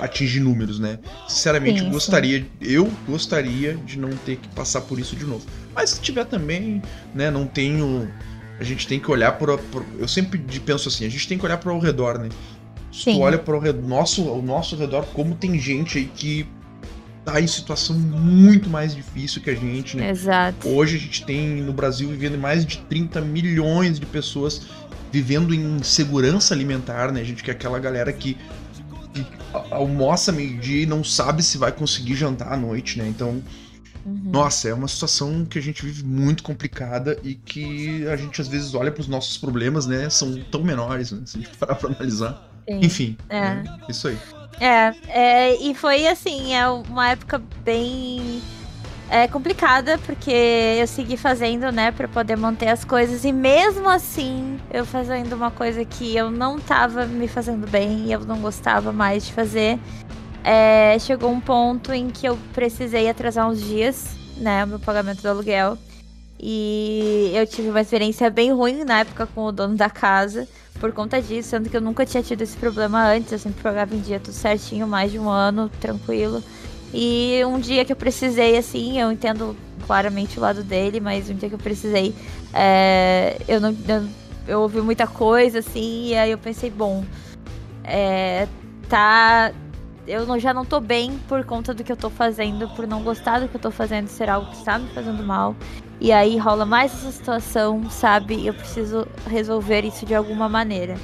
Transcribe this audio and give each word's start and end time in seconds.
atingir 0.00 0.40
números, 0.40 0.78
né? 0.78 0.98
Sinceramente, 1.26 1.78
Sim, 1.78 1.86
eu 1.86 1.86
sim. 1.86 1.92
gostaria, 1.92 2.46
eu 2.60 2.92
gostaria 3.06 3.74
de 3.74 3.98
não 3.98 4.10
ter 4.10 4.36
que 4.36 4.46
passar 4.48 4.82
por 4.82 4.98
isso 4.98 5.16
de 5.16 5.24
novo. 5.24 5.46
Mas 5.74 5.90
se 5.90 6.00
tiver 6.02 6.26
também, 6.26 6.82
né, 7.14 7.30
não 7.30 7.46
tenho. 7.46 8.12
A 8.60 8.64
gente 8.64 8.86
tem 8.86 9.00
que 9.00 9.10
olhar 9.10 9.32
para. 9.38 9.58
Eu 9.98 10.06
sempre 10.06 10.38
penso 10.60 10.88
assim, 10.88 11.06
a 11.06 11.08
gente 11.08 11.26
tem 11.26 11.38
que 11.38 11.46
olhar 11.46 11.56
para 11.56 11.72
o 11.72 11.78
redor, 11.78 12.18
né? 12.18 12.28
Se 12.92 13.04
tu 13.04 13.20
olha 13.20 13.38
para 13.38 13.56
o 13.56 13.72
nosso, 13.72 14.24
o 14.24 14.42
nosso 14.42 14.76
redor, 14.76 15.06
como 15.14 15.34
tem 15.34 15.58
gente 15.58 15.98
aí 15.98 16.04
que 16.06 16.46
tá 17.32 17.40
em 17.40 17.46
situação 17.46 17.94
muito 17.98 18.70
mais 18.70 18.94
difícil 18.94 19.42
que 19.42 19.50
a 19.50 19.54
gente, 19.54 19.96
né? 19.96 20.10
Exato. 20.10 20.66
Hoje 20.66 20.96
a 20.96 20.98
gente 20.98 21.24
tem 21.26 21.60
no 21.62 21.72
Brasil 21.74 22.08
vivendo 22.08 22.38
mais 22.38 22.64
de 22.64 22.78
30 22.78 23.20
milhões 23.20 24.00
de 24.00 24.06
pessoas 24.06 24.62
vivendo 25.12 25.54
em 25.54 25.82
segurança 25.82 26.54
alimentar, 26.54 27.12
né? 27.12 27.20
A 27.20 27.24
gente 27.24 27.42
que 27.44 27.50
é 27.50 27.52
aquela 27.52 27.78
galera 27.78 28.10
que 28.12 28.36
almoça 29.70 30.32
meio-dia 30.32 30.82
e 30.82 30.86
não 30.86 31.02
sabe 31.04 31.42
se 31.42 31.58
vai 31.58 31.72
conseguir 31.72 32.14
jantar 32.14 32.52
à 32.52 32.56
noite, 32.56 32.98
né? 32.98 33.06
Então, 33.08 33.42
Uhum. 34.06 34.30
nossa, 34.32 34.68
é 34.68 34.72
uma 34.74 34.88
situação 34.88 35.44
que 35.44 35.58
a 35.58 35.62
gente 35.62 35.84
vive 35.84 36.02
muito 36.04 36.42
complicada 36.42 37.18
e 37.22 37.34
que 37.34 38.06
a 38.06 38.16
gente 38.16 38.40
às 38.40 38.48
vezes 38.48 38.74
olha 38.74 38.90
para 38.90 39.02
os 39.02 39.08
nossos 39.08 39.36
problemas, 39.36 39.86
né? 39.86 40.08
São 40.08 40.34
tão 40.50 40.62
menores, 40.64 41.12
né? 41.12 41.20
Se 41.26 41.36
a 41.36 41.40
gente 41.42 41.54
parar 41.58 41.74
pra 41.74 41.90
analisar. 41.90 42.48
Sim. 42.68 42.80
Enfim, 42.82 43.16
É. 43.28 43.40
né, 43.40 43.64
isso 43.88 44.08
aí. 44.08 44.16
É, 44.60 44.92
é, 45.08 45.54
e 45.62 45.74
foi 45.74 46.06
assim, 46.06 46.54
é 46.54 46.68
uma 46.68 47.10
época 47.10 47.40
bem 47.64 48.42
é, 49.08 49.28
complicada, 49.28 49.98
porque 49.98 50.30
eu 50.30 50.86
segui 50.86 51.16
fazendo, 51.16 51.70
né, 51.70 51.92
pra 51.92 52.08
poder 52.08 52.36
manter 52.36 52.68
as 52.68 52.84
coisas, 52.84 53.24
e 53.24 53.32
mesmo 53.32 53.88
assim, 53.88 54.58
eu 54.70 54.84
fazendo 54.84 55.32
uma 55.32 55.50
coisa 55.50 55.84
que 55.84 56.16
eu 56.16 56.30
não 56.30 56.58
tava 56.58 57.06
me 57.06 57.28
fazendo 57.28 57.70
bem, 57.70 58.06
e 58.06 58.12
eu 58.12 58.20
não 58.20 58.40
gostava 58.40 58.92
mais 58.92 59.26
de 59.26 59.32
fazer, 59.32 59.78
é, 60.42 60.98
chegou 60.98 61.30
um 61.30 61.40
ponto 61.40 61.92
em 61.92 62.10
que 62.10 62.26
eu 62.26 62.36
precisei 62.52 63.08
atrasar 63.08 63.48
uns 63.48 63.62
dias, 63.62 64.16
né, 64.36 64.64
o 64.64 64.66
meu 64.66 64.78
pagamento 64.80 65.22
do 65.22 65.28
aluguel, 65.28 65.78
e 66.40 67.32
eu 67.34 67.46
tive 67.46 67.68
uma 67.70 67.80
experiência 67.80 68.30
bem 68.30 68.52
ruim 68.52 68.84
na 68.84 69.00
época 69.00 69.26
com 69.26 69.44
o 69.44 69.52
dono 69.52 69.74
da 69.76 69.90
casa, 69.90 70.46
por 70.78 70.92
conta 70.92 71.20
disso, 71.20 71.50
sendo 71.50 71.68
que 71.68 71.76
eu 71.76 71.80
nunca 71.80 72.06
tinha 72.06 72.22
tido 72.22 72.42
esse 72.42 72.56
problema 72.56 73.04
antes, 73.08 73.32
eu 73.32 73.38
sempre 73.38 73.62
pagava 73.62 73.94
em 73.94 74.00
dia 74.00 74.20
tudo 74.20 74.34
certinho, 74.34 74.86
mais 74.86 75.10
de 75.10 75.18
um 75.18 75.28
ano, 75.28 75.68
tranquilo. 75.80 76.42
E 76.94 77.42
um 77.44 77.58
dia 77.58 77.84
que 77.84 77.92
eu 77.92 77.96
precisei, 77.96 78.56
assim, 78.56 78.98
eu 78.98 79.10
entendo 79.10 79.56
claramente 79.86 80.38
o 80.38 80.42
lado 80.42 80.62
dele, 80.62 81.00
mas 81.00 81.28
um 81.28 81.34
dia 81.34 81.48
que 81.48 81.54
eu 81.54 81.58
precisei, 81.58 82.14
é, 82.54 83.36
eu 83.48 83.60
não. 83.60 83.76
Eu, 83.86 84.08
eu 84.46 84.60
ouvi 84.62 84.80
muita 84.80 85.06
coisa, 85.06 85.58
assim, 85.58 86.08
e 86.08 86.14
aí 86.16 86.30
eu 86.30 86.38
pensei, 86.38 86.70
bom, 86.70 87.04
é, 87.84 88.46
tá. 88.88 89.52
Eu 90.06 90.24
não- 90.24 90.38
já 90.38 90.54
não 90.54 90.64
tô 90.64 90.80
bem 90.80 91.18
por 91.28 91.44
conta 91.44 91.74
do 91.74 91.84
que 91.84 91.92
eu 91.92 91.96
tô 91.96 92.08
fazendo, 92.08 92.66
por 92.70 92.86
não 92.86 93.02
gostar 93.02 93.40
do 93.40 93.48
que 93.48 93.56
eu 93.56 93.60
tô 93.60 93.70
fazendo 93.70 94.08
ser 94.08 94.30
algo 94.30 94.48
que 94.50 94.56
está 94.56 94.78
me 94.78 94.88
fazendo 94.88 95.22
mal. 95.22 95.54
E 96.00 96.12
aí 96.12 96.38
rola 96.38 96.64
mais 96.64 96.92
essa 96.94 97.10
situação, 97.10 97.90
sabe? 97.90 98.46
Eu 98.46 98.54
preciso 98.54 99.06
resolver 99.26 99.84
isso 99.84 100.06
de 100.06 100.14
alguma 100.14 100.48
maneira. 100.48 100.96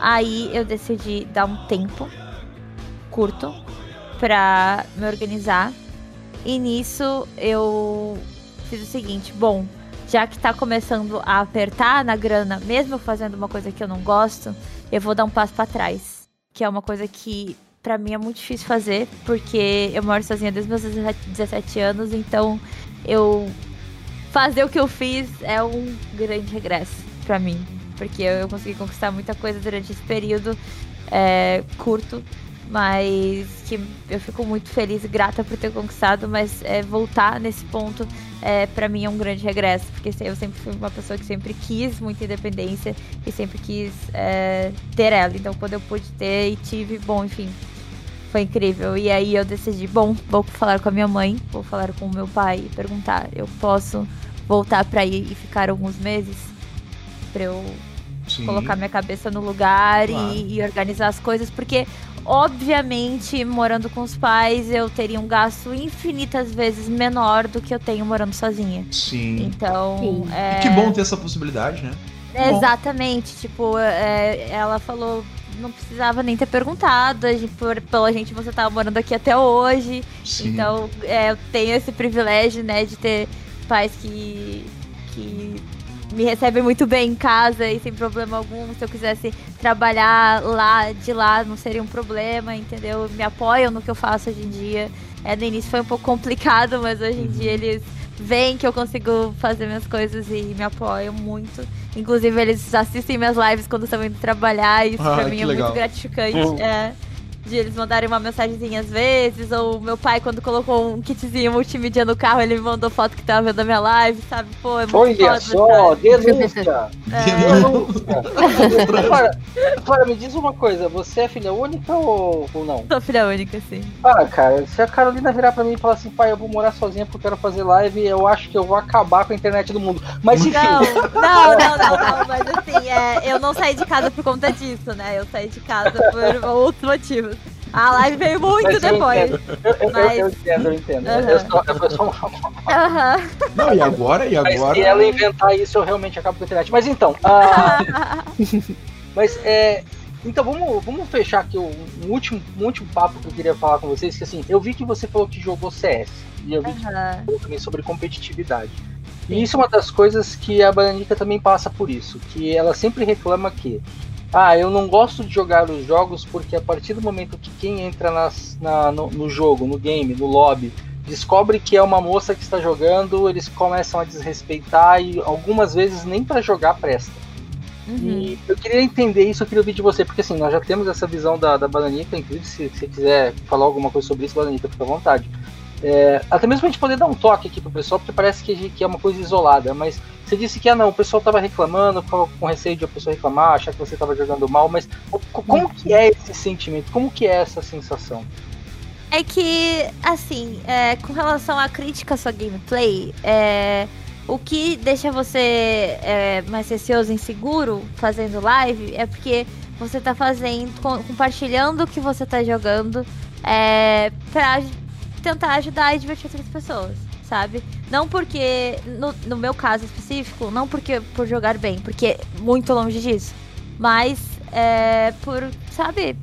Aí 0.00 0.50
eu 0.54 0.64
decidi 0.64 1.26
dar 1.26 1.44
um 1.44 1.66
tempo 1.66 2.08
curto 3.10 3.54
pra 4.18 4.84
me 4.96 5.06
organizar. 5.06 5.72
E 6.44 6.58
nisso 6.58 7.28
eu 7.36 8.18
fiz 8.68 8.82
o 8.82 8.86
seguinte, 8.86 9.32
bom, 9.32 9.66
já 10.08 10.26
que 10.26 10.38
tá 10.38 10.52
começando 10.54 11.20
a 11.24 11.40
apertar 11.40 12.04
na 12.04 12.16
grana, 12.16 12.60
mesmo 12.64 12.98
fazendo 12.98 13.34
uma 13.34 13.48
coisa 13.48 13.70
que 13.70 13.82
eu 13.82 13.88
não 13.88 14.00
gosto, 14.00 14.54
eu 14.90 15.00
vou 15.00 15.14
dar 15.14 15.24
um 15.24 15.30
passo 15.30 15.52
pra 15.52 15.66
trás. 15.66 16.28
Que 16.52 16.64
é 16.64 16.68
uma 16.68 16.82
coisa 16.82 17.06
que 17.06 17.56
pra 17.82 17.98
mim 17.98 18.14
é 18.14 18.18
muito 18.18 18.36
difícil 18.36 18.66
fazer, 18.66 19.06
porque 19.26 19.90
eu 19.92 20.02
moro 20.02 20.22
sozinha 20.22 20.50
desde 20.50 20.70
meus 20.70 20.82
17 20.82 21.80
anos, 21.80 22.14
então 22.14 22.58
eu 23.04 23.50
fazer 24.34 24.64
o 24.64 24.68
que 24.68 24.80
eu 24.80 24.88
fiz 24.88 25.28
é 25.42 25.62
um 25.62 25.96
grande 26.14 26.52
regresso 26.52 27.04
pra 27.24 27.38
mim. 27.38 27.64
Porque 27.96 28.24
eu 28.24 28.48
consegui 28.48 28.74
conquistar 28.74 29.12
muita 29.12 29.32
coisa 29.32 29.60
durante 29.60 29.92
esse 29.92 30.02
período 30.02 30.58
é, 31.08 31.62
curto, 31.78 32.20
mas 32.68 33.46
que 33.68 33.78
eu 34.10 34.18
fico 34.18 34.44
muito 34.44 34.68
feliz 34.68 35.04
e 35.04 35.08
grata 35.08 35.44
por 35.44 35.56
ter 35.56 35.70
conquistado, 35.70 36.28
mas 36.28 36.64
é, 36.64 36.82
voltar 36.82 37.38
nesse 37.38 37.64
ponto 37.66 38.08
é, 38.42 38.66
para 38.66 38.88
mim 38.88 39.04
é 39.04 39.08
um 39.08 39.16
grande 39.16 39.44
regresso, 39.44 39.86
porque 39.92 40.10
eu 40.24 40.34
sempre 40.34 40.60
fui 40.60 40.72
uma 40.72 40.90
pessoa 40.90 41.16
que 41.16 41.24
sempre 41.24 41.54
quis 41.54 42.00
muita 42.00 42.24
independência 42.24 42.96
e 43.24 43.30
sempre 43.30 43.58
quis 43.58 43.92
é, 44.12 44.72
ter 44.96 45.12
ela. 45.12 45.32
Então 45.36 45.54
quando 45.54 45.74
eu 45.74 45.80
pude 45.80 46.10
ter 46.18 46.50
e 46.50 46.56
tive, 46.56 46.98
bom, 46.98 47.24
enfim, 47.24 47.48
foi 48.32 48.40
incrível. 48.40 48.96
E 48.96 49.12
aí 49.12 49.36
eu 49.36 49.44
decidi, 49.44 49.86
bom, 49.86 50.16
vou 50.28 50.42
falar 50.42 50.80
com 50.80 50.88
a 50.88 50.92
minha 50.92 51.06
mãe, 51.06 51.36
vou 51.52 51.62
falar 51.62 51.92
com 51.92 52.06
o 52.06 52.12
meu 52.12 52.26
pai 52.26 52.64
e 52.66 52.74
perguntar, 52.74 53.28
eu 53.32 53.48
posso 53.60 54.04
voltar 54.46 54.84
pra 54.84 55.04
ir 55.04 55.30
e 55.30 55.34
ficar 55.34 55.70
alguns 55.70 55.96
meses? 55.98 56.36
Pra 57.32 57.44
eu 57.44 57.64
Sim. 58.28 58.46
colocar 58.46 58.76
minha 58.76 58.88
cabeça 58.88 59.30
no 59.30 59.40
lugar 59.40 60.08
Claro. 60.08 60.34
e, 60.34 60.54
e 60.58 60.62
organizar 60.62 61.08
as 61.08 61.18
coisas, 61.18 61.50
porque 61.50 61.86
obviamente 62.24 63.44
morando 63.44 63.90
com 63.90 64.02
os 64.02 64.16
pais 64.16 64.70
eu 64.70 64.88
teria 64.88 65.20
um 65.20 65.26
gasto 65.26 65.74
infinitas 65.74 66.52
vezes 66.52 66.88
menor 66.88 67.46
do 67.46 67.60
que 67.60 67.74
eu 67.74 67.78
tenho 67.78 68.04
morando 68.06 68.32
sozinha. 68.32 68.86
Sim. 68.90 69.44
Então, 69.44 69.98
Sim. 70.26 70.32
é... 70.32 70.58
E 70.58 70.62
que 70.62 70.70
bom 70.70 70.90
ter 70.92 71.00
essa 71.02 71.16
possibilidade, 71.16 71.82
né? 71.82 71.92
bom. 72.34 72.56
Exatamente, 72.56 73.32
tipo, 73.36 73.78
é, 73.78 74.48
ela 74.50 74.78
falou, 74.80 75.24
não 75.60 75.70
precisava 75.70 76.22
nem 76.22 76.36
ter 76.36 76.46
perguntado, 76.46 77.26
a 77.26 77.32
gente, 77.32 77.52
por, 77.52 77.80
pela 77.80 78.12
gente 78.12 78.34
você 78.34 78.50
tava 78.50 78.70
morando 78.70 78.96
aqui 78.96 79.14
até 79.14 79.36
hoje, 79.36 80.02
Sim. 80.24 80.48
então 80.48 80.90
é, 81.04 81.30
eu 81.30 81.38
tenho 81.52 81.76
esse 81.76 81.92
privilégio, 81.92 82.64
né, 82.64 82.84
de 82.84 82.96
ter 82.96 83.28
pais 83.64 83.92
que, 84.00 84.64
que 85.12 85.56
me 86.12 86.24
recebem 86.24 86.62
muito 86.62 86.86
bem 86.86 87.10
em 87.10 87.14
casa 87.14 87.66
e 87.66 87.80
sem 87.80 87.92
problema 87.92 88.36
algum. 88.36 88.72
Se 88.74 88.84
eu 88.84 88.88
quisesse 88.88 89.32
trabalhar 89.60 90.42
lá, 90.42 90.92
de 90.92 91.12
lá, 91.12 91.42
não 91.44 91.56
seria 91.56 91.82
um 91.82 91.86
problema, 91.86 92.54
entendeu? 92.54 93.08
Me 93.10 93.22
apoiam 93.22 93.70
no 93.70 93.82
que 93.82 93.90
eu 93.90 93.94
faço 93.94 94.30
hoje 94.30 94.42
em 94.42 94.50
dia. 94.50 94.90
É, 95.24 95.34
no 95.34 95.42
início 95.44 95.70
foi 95.70 95.80
um 95.80 95.84
pouco 95.84 96.04
complicado, 96.04 96.80
mas 96.82 97.00
hoje 97.00 97.18
em 97.18 97.26
dia 97.28 97.50
eles 97.52 97.82
veem 98.16 98.56
que 98.56 98.66
eu 98.66 98.72
consigo 98.72 99.34
fazer 99.38 99.66
minhas 99.66 99.86
coisas 99.86 100.28
e 100.30 100.54
me 100.56 100.62
apoiam 100.62 101.12
muito. 101.12 101.66
Inclusive, 101.96 102.40
eles 102.40 102.74
assistem 102.74 103.18
minhas 103.18 103.36
lives 103.36 103.66
quando 103.66 103.84
estão 103.84 104.04
indo 104.04 104.18
trabalhar, 104.20 104.86
e 104.86 104.94
isso 104.94 105.02
Ah, 105.02 105.16
pra 105.16 105.24
mim 105.28 105.40
é 105.40 105.46
legal. 105.46 105.68
muito 105.68 105.74
gratificante. 105.76 106.36
Uhum. 106.36 106.58
É, 106.60 106.92
de 107.46 107.56
eles 107.56 107.74
mandarem 107.74 108.08
uma 108.08 108.18
mensagenzinha 108.18 108.80
às 108.80 108.88
vezes, 108.88 109.52
ou 109.52 109.80
meu 109.80 109.96
pai, 109.96 110.20
quando 110.20 110.40
colocou 110.40 110.94
um 110.94 111.02
kitzinho 111.02 111.52
multimídia 111.52 112.04
no 112.04 112.16
carro, 112.16 112.40
ele 112.40 112.54
me 112.54 112.60
mandou 112.60 112.88
foto 112.88 113.16
que 113.16 113.22
tava 113.22 113.42
vendo 113.42 113.60
a 113.60 113.64
minha 113.64 113.80
live, 113.80 114.22
sabe? 114.28 114.48
Pô, 114.62 114.80
é 114.80 114.86
muito 114.86 114.96
Olha 114.96 115.16
foda, 115.16 115.40
só, 115.40 115.94
denúncia! 115.94 116.90
É. 117.12 117.24
denúncia. 117.60 119.04
Agora, 119.04 119.38
agora, 119.76 120.06
me 120.06 120.14
diz 120.14 120.34
uma 120.34 120.52
coisa, 120.52 120.88
você 120.88 121.22
é 121.22 121.28
filha 121.28 121.52
única 121.52 121.92
ou, 121.92 122.48
ou 122.54 122.64
não? 122.64 122.84
Sou 122.90 123.00
filha 123.00 123.26
única, 123.26 123.58
assim. 123.58 123.82
Ah, 124.02 124.24
cara, 124.24 124.66
se 124.66 124.80
a 124.80 124.86
Carolina 124.86 125.32
virar 125.32 125.52
pra 125.52 125.64
mim 125.64 125.74
e 125.74 125.78
falar 125.78 125.94
assim, 125.94 126.10
pai, 126.10 126.32
eu 126.32 126.36
vou 126.36 126.48
morar 126.48 126.72
sozinha 126.72 127.04
porque 127.04 127.18
eu 127.18 127.30
quero 127.30 127.36
fazer 127.36 127.62
live, 127.62 128.04
eu 128.04 128.26
acho 128.26 128.48
que 128.48 128.56
eu 128.56 128.64
vou 128.64 128.76
acabar 128.76 129.24
com 129.24 129.32
a 129.32 129.36
internet 129.36 129.72
do 129.72 129.80
mundo. 129.80 130.02
Mas 130.22 130.44
enfim. 130.44 130.54
Não, 130.54 130.80
não, 131.14 131.58
não, 131.58 131.78
não, 131.78 132.18
não, 132.18 132.26
mas 132.26 132.42
assim, 132.46 132.88
é, 132.88 133.32
eu 133.32 133.38
não 133.38 133.52
saí 133.52 133.74
de 133.74 133.84
casa 133.84 134.10
por 134.10 134.24
conta 134.24 134.50
disso, 134.50 134.94
né? 134.94 135.18
Eu 135.18 135.26
saí 135.30 135.48
de 135.48 135.60
casa 135.60 135.92
por 135.92 136.48
outros 136.48 136.82
motivos. 136.82 137.33
A 137.74 137.90
live 137.90 138.16
veio 138.16 138.40
muito 138.40 138.62
Mas 138.62 138.74
eu 138.74 138.92
depois. 138.92 139.18
entendo. 139.32 139.40
Eu, 139.80 139.90
Mas- 139.92 140.18
entendo, 140.32 140.66
eu 140.68 140.72
entendo. 140.74 141.08
Eu 141.08 141.90
só 141.90 142.04
uma 142.04 142.14
Aham. 142.70 143.28
Não, 143.56 143.74
e 143.74 143.80
agora? 143.80 144.26
E 144.26 144.40
Mas 144.40 144.54
agora? 144.54 144.74
se 144.74 144.80
ela 144.82 145.04
inventar 145.04 145.58
isso, 145.58 145.78
eu 145.78 145.82
realmente 145.82 146.16
acabo 146.18 146.38
com 146.38 146.44
a 146.44 146.46
internet. 146.46 146.70
Mas 146.70 146.86
então, 146.86 147.16
ah, 147.24 147.78
mas 149.14 149.36
é. 149.44 149.82
Então 150.24 150.42
vamos, 150.44 150.82
vamos 150.84 151.06
fechar 151.10 151.40
aqui 151.40 151.58
um, 151.58 151.70
um 152.04 152.10
último, 152.10 152.40
um 152.58 152.64
último 152.64 152.88
papo 152.94 153.18
que 153.18 153.26
eu 153.26 153.32
queria 153.32 153.54
falar 153.54 153.78
com 153.78 153.88
vocês, 153.88 154.16
que 154.16 154.24
assim, 154.24 154.42
eu 154.48 154.58
vi 154.60 154.72
que 154.72 154.84
você 154.84 155.06
falou 155.06 155.28
que 155.28 155.38
jogou 155.40 155.70
CS. 155.70 156.08
E 156.46 156.54
eu 156.54 156.62
vi 156.62 156.72
que 156.72 156.86
Aham. 156.86 157.24
falou 157.26 157.40
também 157.40 157.58
sobre 157.58 157.82
competitividade. 157.82 158.70
E 159.28 159.42
isso 159.42 159.56
é 159.56 159.60
uma 159.60 159.68
das 159.68 159.90
coisas 159.90 160.36
que 160.36 160.62
a 160.62 160.70
Bananica 160.70 161.16
também 161.16 161.40
passa 161.40 161.68
por 161.70 161.90
isso, 161.90 162.18
que 162.32 162.56
ela 162.56 162.72
sempre 162.72 163.04
reclama 163.04 163.50
que 163.50 163.80
ah, 164.34 164.58
eu 164.58 164.68
não 164.68 164.88
gosto 164.88 165.22
de 165.24 165.32
jogar 165.32 165.70
os 165.70 165.86
jogos 165.86 166.24
porque 166.24 166.56
a 166.56 166.60
partir 166.60 166.92
do 166.94 167.00
momento 167.00 167.38
que 167.38 167.50
quem 167.52 167.80
entra 167.82 168.10
nas, 168.10 168.56
na- 168.60 168.90
no, 168.90 169.08
no 169.10 169.30
jogo, 169.30 169.66
no 169.66 169.78
game, 169.78 170.14
no 170.14 170.26
lobby, 170.26 170.72
descobre 171.06 171.60
que 171.60 171.76
é 171.76 171.82
uma 171.82 172.00
moça 172.00 172.34
que 172.34 172.42
está 172.42 172.60
jogando, 172.60 173.28
eles 173.28 173.48
começam 173.48 174.00
a 174.00 174.04
desrespeitar 174.04 175.00
e 175.02 175.20
algumas 175.20 175.74
vezes 175.74 176.04
nem 176.04 176.24
para 176.24 176.40
jogar 176.40 176.74
presta. 176.74 177.12
Uhum. 177.86 177.96
E 177.98 178.38
eu 178.48 178.56
queria 178.56 178.82
entender 178.82 179.24
isso, 179.28 179.42
eu 179.42 179.46
queria 179.46 179.60
ouvir 179.60 179.74
de 179.74 179.82
você, 179.82 180.04
porque 180.04 180.22
assim, 180.22 180.36
nós 180.38 180.50
já 180.52 180.60
temos 180.60 180.88
essa 180.88 181.06
visão 181.06 181.38
da, 181.38 181.56
da 181.56 181.68
Bananica, 181.68 182.16
inclusive 182.16 182.46
se 182.46 182.68
você 182.70 182.86
quiser 182.86 183.34
falar 183.46 183.66
alguma 183.66 183.90
coisa 183.90 184.08
sobre 184.08 184.24
isso, 184.26 184.34
Bananica, 184.34 184.68
fica 184.68 184.84
à 184.84 184.86
vontade. 184.86 185.28
É, 185.86 186.22
até 186.30 186.46
mesmo 186.46 186.60
pra 186.60 186.70
gente 186.70 186.78
poder 186.78 186.96
dar 186.96 187.04
um 187.04 187.12
toque 187.12 187.46
aqui 187.46 187.60
pro 187.60 187.70
pessoal, 187.70 187.98
porque 187.98 188.10
parece 188.10 188.42
que, 188.42 188.52
a 188.52 188.70
que 188.70 188.82
é 188.82 188.86
uma 188.86 188.98
coisa 188.98 189.20
isolada, 189.20 189.74
mas 189.74 190.00
você 190.24 190.34
disse 190.34 190.58
que 190.58 190.66
ah 190.70 190.74
não, 190.74 190.88
o 190.88 190.92
pessoal 190.94 191.20
tava 191.20 191.38
reclamando, 191.38 192.02
com 192.02 192.46
receio 192.46 192.74
de 192.74 192.86
a 192.86 192.88
pessoa 192.88 193.14
reclamar, 193.14 193.52
achar 193.56 193.70
que 193.72 193.78
você 193.78 193.94
tava 193.94 194.16
jogando 194.16 194.48
mal, 194.48 194.66
mas 194.66 194.88
co- 195.10 195.20
como 195.30 195.68
que 195.68 195.92
é 195.92 196.08
esse 196.08 196.32
sentimento? 196.32 196.90
Como 196.90 197.10
que 197.10 197.26
é 197.26 197.34
essa 197.34 197.60
sensação? 197.60 198.24
É 199.10 199.22
que, 199.22 199.84
assim, 200.02 200.58
é, 200.66 200.96
com 200.96 201.12
relação 201.12 201.58
à 201.58 201.68
crítica 201.68 202.14
à 202.14 202.16
sua 202.16 202.32
gameplay, 202.32 203.14
é, 203.22 203.86
o 204.26 204.38
que 204.38 204.76
deixa 204.76 205.12
você 205.12 205.98
é, 206.02 206.42
mais 206.48 206.66
receoso 206.70 207.12
e 207.12 207.14
inseguro 207.16 207.84
fazendo 207.96 208.40
live 208.40 208.94
é 208.96 209.04
porque 209.04 209.46
você 209.78 210.00
tá 210.00 210.14
fazendo, 210.14 210.72
com- 210.80 211.02
compartilhando 211.02 211.82
o 211.84 211.86
que 211.86 212.00
você 212.00 212.24
tá 212.24 212.42
jogando 212.42 213.04
é, 213.42 214.10
pra 214.32 214.62
tentar 215.24 215.54
ajudar 215.54 215.96
e 215.96 215.98
divertir 215.98 216.26
outras 216.26 216.46
pessoas, 216.46 216.96
sabe? 217.24 217.64
Não 217.90 218.06
porque, 218.06 218.78
no, 218.98 219.12
no 219.26 219.36
meu 219.36 219.54
caso 219.54 219.86
específico, 219.86 220.50
não 220.50 220.68
porque 220.68 221.00
por 221.14 221.26
jogar 221.26 221.56
bem, 221.56 221.78
porque 221.78 222.18
muito 222.40 222.72
longe 222.74 223.00
disso, 223.00 223.34
mas 223.78 224.18
é, 224.52 225.12
por, 225.22 225.42
sabe, 225.72 226.16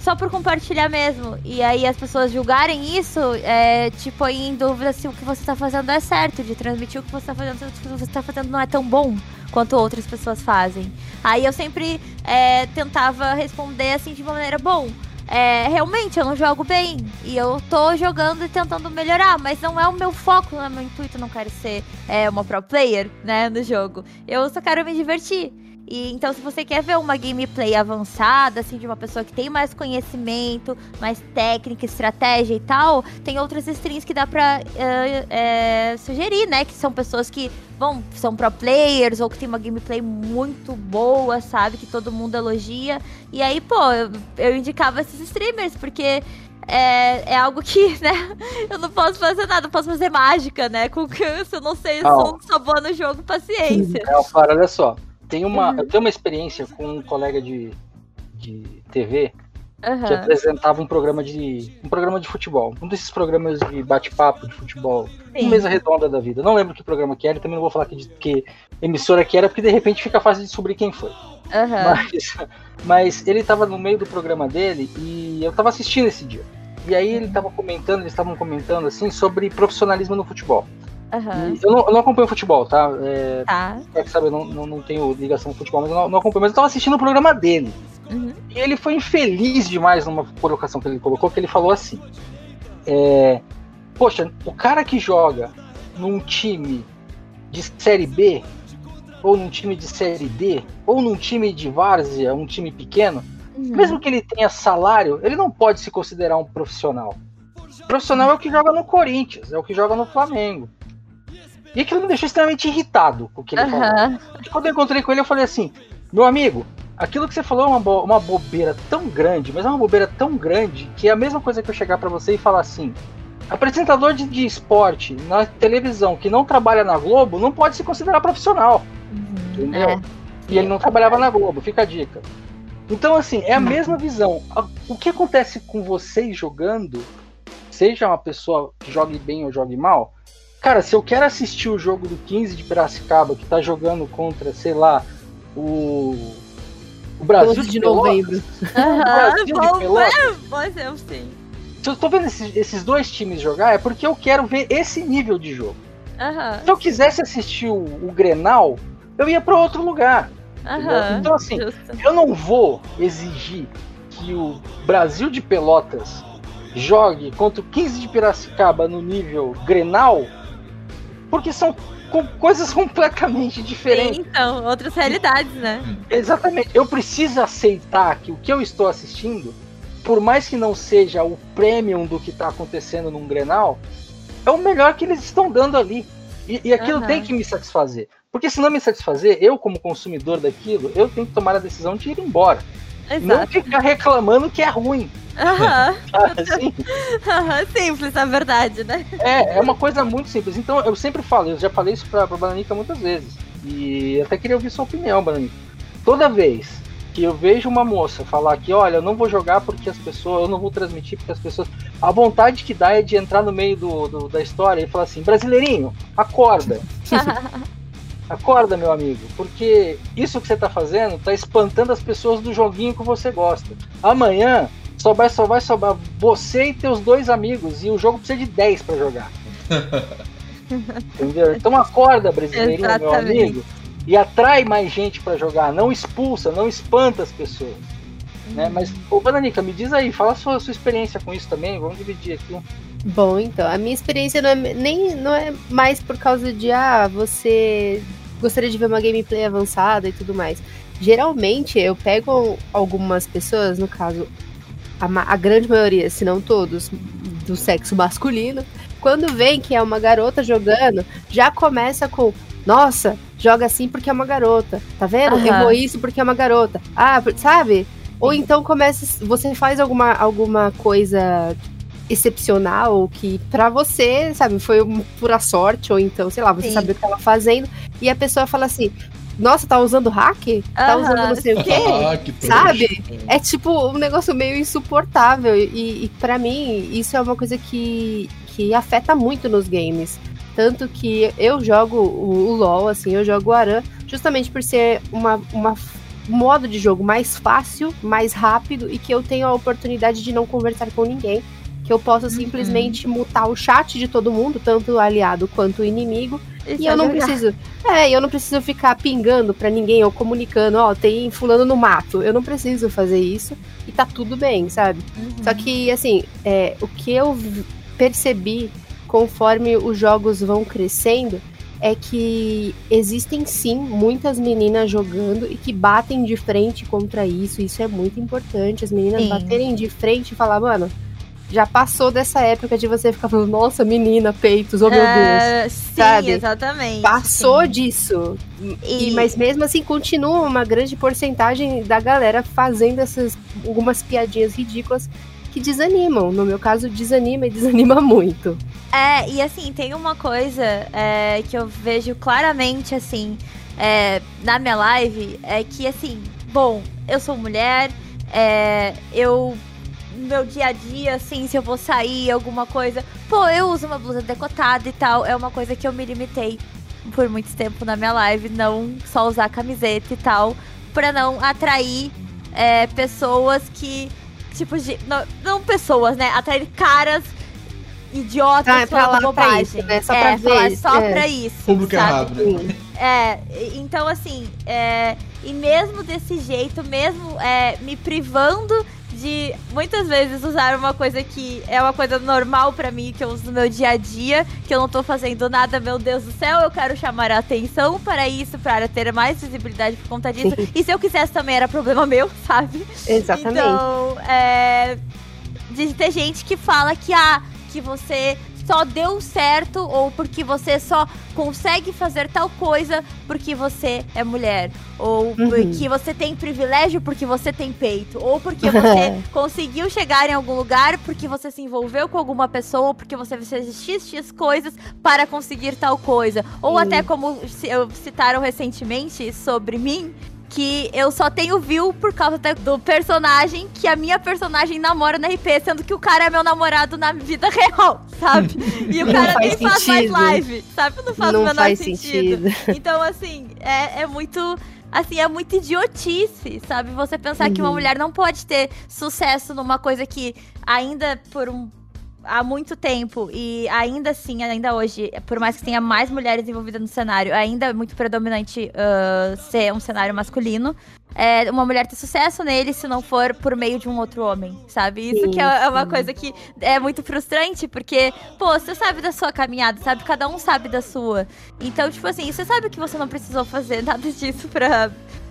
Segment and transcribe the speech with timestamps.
[0.00, 1.38] só por compartilhar mesmo.
[1.44, 5.44] E aí as pessoas julgarem isso, é, te põe em dúvida se o que você
[5.44, 8.06] tá fazendo é certo, de transmitir o que você tá fazendo, se o que você
[8.06, 9.16] tá fazendo não é tão bom
[9.52, 10.92] quanto outras pessoas fazem.
[11.22, 14.88] Aí eu sempre é, tentava responder assim de uma maneira, bom,
[15.30, 16.96] é, realmente eu não jogo bem.
[17.24, 20.68] E eu tô jogando e tentando melhorar, mas não é o meu foco, não é
[20.68, 24.04] meu intuito, não quero ser é, uma pro player, né, no jogo.
[24.26, 25.52] Eu só quero me divertir.
[25.88, 29.50] E então, se você quer ver uma gameplay avançada, assim, de uma pessoa que tem
[29.50, 35.96] mais conhecimento, mais técnica, estratégia e tal, tem outras streams que dá pra é, é,
[35.96, 36.64] sugerir, né?
[36.64, 37.50] Que são pessoas que
[37.80, 41.78] bom, são pro players ou que tem uma gameplay muito boa, sabe?
[41.78, 43.00] Que todo mundo elogia.
[43.32, 46.22] E aí, pô, eu, eu indicava esses streamers, porque
[46.68, 48.36] é, é algo que, né,
[48.68, 50.90] eu não posso fazer nada, eu posso fazer mágica, né?
[50.90, 54.02] Com que eu não sei, eu sou, sou boa no jogo, paciência.
[54.06, 54.94] É, para, olha só.
[55.26, 55.78] Tem uma, uhum.
[55.78, 57.70] Eu tenho uma experiência com um colega de,
[58.34, 59.32] de TV
[59.86, 60.04] uhum.
[60.04, 62.74] que apresentava um programa de um programa de futebol.
[62.80, 65.08] Um desses programas de bate-papo de futebol.
[65.36, 65.48] Sim.
[65.48, 66.42] Mesa redonda da vida.
[66.42, 68.44] Não lembro que programa que era, e também não vou falar que, que
[68.80, 71.10] emissora que era, porque de repente fica fácil de descobrir quem foi.
[71.10, 71.84] Uhum.
[71.84, 72.36] Mas,
[72.84, 76.42] mas ele estava no meio do programa dele e eu estava assistindo esse dia.
[76.86, 80.66] E aí ele estava comentando, eles estavam comentando assim sobre profissionalismo no futebol.
[81.12, 81.58] Uhum.
[81.62, 82.90] Eu, não, eu, não, acompanho futebol, tá?
[83.02, 83.78] É, tá.
[83.94, 86.18] É que sabe, eu não, não, não, tenho ligação com futebol, mas eu não, não
[86.20, 86.42] acompanho.
[86.42, 87.72] Mas eu tava assistindo o programa dele.
[88.10, 88.34] Uhum.
[88.50, 92.00] E ele foi infeliz demais numa colocação que ele colocou, que ele falou assim.
[92.86, 93.40] É,
[94.00, 95.50] Poxa, o cara que joga
[95.98, 96.82] num time
[97.50, 98.42] de série B,
[99.22, 103.22] ou num time de série D, ou num time de várzea, um time pequeno,
[103.54, 103.76] uhum.
[103.76, 107.14] mesmo que ele tenha salário, ele não pode se considerar um profissional.
[107.86, 110.66] Profissional é o que joga no Corinthians, é o que joga no Flamengo.
[111.74, 113.70] E aquilo me deixou extremamente irritado com o que ele uhum.
[113.70, 114.18] falou.
[114.42, 115.70] E quando eu encontrei com ele, eu falei assim:
[116.10, 116.64] meu amigo,
[117.00, 120.06] aquilo que você falou é uma, bo uma bobeira tão grande, mas é uma bobeira
[120.06, 122.94] tão grande que é a mesma coisa que eu chegar para você e falar assim:
[123.48, 128.20] apresentador de, de, esporte na televisão que não trabalha na Globo não pode se considerar
[128.20, 128.82] profissional.
[129.12, 129.64] Uhum.
[129.64, 129.88] Entendeu?
[129.88, 130.00] É.
[130.48, 132.20] E ele não trabalhava na Globo, fica a dica.
[132.88, 134.42] Então, assim, é a mesma visão.
[134.88, 137.00] O que acontece com vocês jogando,
[137.70, 140.12] seja uma pessoa que jogue bem ou jogue mal,
[140.60, 144.52] Cara, se eu quero assistir o jogo do 15 de Piracicaba, que tá jogando contra,
[144.52, 145.02] sei lá,
[145.56, 146.34] o.
[147.20, 148.42] O Brasil 12 de, de novembro.
[148.76, 149.34] Aham,
[150.48, 151.30] pode ser, sim.
[151.82, 155.02] Se eu tô vendo esses, esses, dois times jogar, é porque eu quero ver esse
[155.02, 155.76] nível de jogo.
[156.18, 156.64] Uhum.
[156.64, 158.78] Se eu quisesse assistir o, o Grenal,
[159.16, 160.30] eu ia para outro lugar.
[160.64, 161.80] Uhum, então, assim, justo.
[162.04, 163.66] eu não vou exigir
[164.10, 166.22] que o Brasil de Pelotas
[166.74, 170.26] jogue contra o 15 de Piracicaba no nível Grenal
[171.30, 171.74] porque são
[172.10, 174.16] com coisas completamente diferentes.
[174.16, 175.82] Sim, então, outras realidades, né?
[176.08, 176.70] Exatamente.
[176.74, 179.54] Eu preciso aceitar que o que eu estou assistindo,
[180.04, 183.78] por mais que não seja o premium do que está acontecendo num Grenal,
[184.44, 186.06] é o melhor que eles estão dando ali.
[186.48, 187.06] E, e aquilo uhum.
[187.06, 188.08] tem que me satisfazer.
[188.32, 191.96] Porque se não me satisfazer, eu, como consumidor daquilo, eu tenho que tomar a decisão
[191.96, 192.60] de ir embora.
[193.10, 193.26] Exato.
[193.26, 195.10] Não ficar reclamando que é ruim.
[195.36, 195.96] Aham.
[196.36, 196.72] assim?
[197.72, 199.04] simples, na verdade, né?
[199.18, 200.56] É, é uma coisa muito simples.
[200.56, 203.34] Então, eu sempre falo, eu já falei isso pra, pra Bananica muitas vezes.
[203.64, 205.54] E até queria ouvir sua opinião, Bananica.
[206.04, 206.80] Toda vez
[207.12, 210.42] que eu vejo uma moça falar que, olha, eu não vou jogar porque as pessoas,
[210.42, 211.68] eu não vou transmitir porque as pessoas.
[212.00, 215.04] A vontade que dá é de entrar no meio do, do da história e falar
[215.04, 216.80] assim, brasileirinho, acorda.
[218.30, 222.94] acorda, meu amigo, porque isso que você tá fazendo tá espantando as pessoas do joguinho
[222.94, 223.74] que você gosta.
[224.00, 227.82] Amanhã só vai, só vai sobrar você e teus dois amigos.
[227.82, 229.32] E o jogo precisa de 10 para jogar.
[231.14, 231.54] Entendeu?
[231.54, 233.64] Então acorda, brasileirinho, meu amigo.
[234.06, 235.72] E atrai mais gente para jogar.
[235.72, 237.74] Não expulsa, não espanta as pessoas.
[238.50, 238.68] Né?
[238.68, 241.80] Mas, ô Bananica, me diz aí, fala a sua, sua experiência com isso também.
[241.80, 242.56] Vamos dividir aqui.
[243.04, 247.08] Bom, então, a minha experiência não é nem não é mais por causa de ah,
[247.08, 248.02] você
[248.40, 250.62] gostaria de ver uma gameplay avançada e tudo mais.
[251.00, 254.26] Geralmente eu pego algumas pessoas, no caso,
[255.00, 256.90] a, a grande maioria, se não todos,
[257.46, 258.64] do sexo masculino,
[259.00, 262.32] quando vem que é uma garota jogando, já começa com
[262.66, 264.80] nossa, joga assim porque é uma garota.
[264.98, 265.36] Tá vendo?
[265.36, 265.46] Uhum.
[265.46, 266.80] Errou isso porque é uma garota.
[266.94, 267.86] Ah, sabe?
[268.20, 269.24] Ou então começa.
[269.24, 271.56] Você faz alguma, alguma coisa
[272.10, 274.78] excepcional que para você, sabe, foi
[275.18, 276.74] pura sorte, ou então, sei lá, você Sim.
[276.74, 277.68] sabe o que ela fazendo,
[278.02, 278.90] e a pessoa fala assim:
[279.38, 280.62] nossa, tá usando hack?
[280.74, 281.72] Tá usando não sei o quê?
[281.72, 283.02] Ah, Sabe?
[283.26, 285.56] É tipo um negócio meio insuportável.
[285.56, 290.18] E, e para mim, isso é uma coisa que, que afeta muito nos games.
[290.54, 295.00] Tanto que eu jogo o, o LoL, assim, eu jogo o Aran, justamente por ser
[295.10, 295.74] uma, uma,
[296.28, 300.46] modo de jogo mais fácil, mais rápido e que eu tenho a oportunidade de não
[300.46, 301.42] conversar com ninguém.
[301.90, 302.30] Que eu posso Uhum.
[302.30, 306.40] simplesmente mutar o chat de todo mundo, tanto o aliado quanto o inimigo.
[306.64, 307.32] Isso E é eu não verdade.
[307.32, 307.54] preciso.
[307.84, 312.22] É, eu não preciso ficar pingando pra ninguém ou comunicando, ó, tem fulano no mato.
[312.22, 313.58] Eu não preciso fazer isso.
[313.88, 315.00] E tá tudo bem, sabe?
[315.16, 315.42] Uhum.
[315.42, 317.36] Só que, assim, é, o que eu
[317.98, 318.70] percebi
[319.08, 321.40] conforme os jogos vão crescendo
[321.80, 327.60] é que existem sim muitas meninas jogando e que batem de frente contra isso.
[327.60, 328.84] Isso é muito importante.
[328.84, 329.28] As meninas Sim.
[329.28, 330.88] baterem de frente e falar, mano,
[331.50, 335.08] já passou dessa época de você ficar falando, nossa, menina, peitos, oh meu Deus.
[335.42, 336.30] É, sim, sabe?
[336.30, 337.00] exatamente.
[337.02, 337.68] Passou sim.
[337.68, 338.38] disso.
[338.84, 343.36] E- E, mas mesmo assim, continua uma grande porcentagem da galera fazendo essas
[343.66, 345.08] algumas piadinhas ridículas
[345.52, 346.30] que desanimam.
[346.30, 348.56] No meu caso, desanima e desanima muito.
[348.92, 350.62] É, e assim, tem uma coisa
[350.92, 353.36] é, que eu vejo claramente, assim,
[353.78, 356.22] é, na minha live, é que, assim,
[356.52, 357.90] bom, eu sou mulher,
[358.32, 359.56] é, eu.
[360.30, 363.04] Meu dia a dia, assim, se eu vou sair, alguma coisa.
[363.28, 365.26] Pô, eu uso uma blusa decotada e tal.
[365.26, 366.56] É uma coisa que eu me limitei
[367.16, 370.56] por muito tempo na minha live, não só usar camiseta e tal,
[370.94, 372.12] pra não atrair
[372.52, 374.08] é, pessoas que.
[374.54, 376.30] Tipo, de, não, não pessoas, né?
[376.30, 377.24] Atrair caras
[378.12, 379.62] idiotas Ah, é falando bobagem.
[379.62, 380.00] isso, né?
[380.00, 381.12] Só é, pra falar ver, só é.
[381.12, 381.56] pra isso.
[381.66, 382.40] Público sabe?
[382.40, 382.76] errado, né?
[382.96, 383.40] É,
[383.74, 388.86] então assim, é, e mesmo desse jeito, mesmo é, me privando
[389.20, 393.28] de muitas vezes usar uma coisa que é uma coisa normal pra mim, que eu
[393.28, 396.32] uso no meu dia a dia, que eu não tô fazendo nada, meu Deus do
[396.32, 400.54] céu, eu quero chamar a atenção para isso, para ter mais visibilidade por conta disso.
[400.74, 402.86] e se eu quisesse também era problema meu, sabe?
[403.06, 403.58] Exatamente.
[403.58, 404.96] Então, é,
[405.70, 408.36] de ter gente que fala que ah, que você
[408.70, 414.70] só deu certo ou porque você só consegue fazer tal coisa porque você é mulher?
[414.96, 415.48] Ou Uhum.
[415.48, 418.22] porque você tem privilégio porque você tem peito?
[418.22, 422.88] Ou porque você conseguiu chegar em algum lugar porque você se envolveu com alguma pessoa
[422.88, 424.72] ou porque você fez x x coisas
[425.02, 426.44] para conseguir tal coisa?
[426.62, 427.40] Ou até como
[427.92, 430.14] citaram recentemente sobre mim
[430.50, 435.28] que eu só tenho view por causa do personagem que a minha personagem namora na
[435.28, 438.56] RP, sendo que o cara é meu namorado na vida real, sabe?
[438.90, 440.96] E o cara faz nem faz mais live, sabe?
[441.06, 442.48] Não faz o não menor faz sentido.
[442.50, 442.76] sentido.
[442.76, 444.58] Então, assim, é, é muito.
[444.92, 446.90] Assim, é muito idiotice, sabe?
[446.90, 447.74] Você pensar que uma Uhum.
[447.76, 450.34] mulher não pode ter sucesso numa coisa que
[450.66, 451.70] ainda por um.
[452.22, 456.80] Há muito tempo, e ainda assim, ainda hoje, por mais que tenha mais mulheres envolvidas
[456.80, 460.76] no cenário, ainda é muito predominante ah, ser um cenário masculino.
[461.14, 464.56] É, uma mulher ter sucesso nele se não for por meio de um outro homem,
[464.68, 465.10] sabe?
[465.10, 469.00] Isso Sim, que é, é uma coisa que é muito frustrante, porque, pô, você sabe
[469.00, 470.04] da sua caminhada, sabe?
[470.04, 471.26] Cada um sabe da sua.
[471.60, 474.90] Então, tipo assim, você sabe que você não precisou fazer nada disso pra,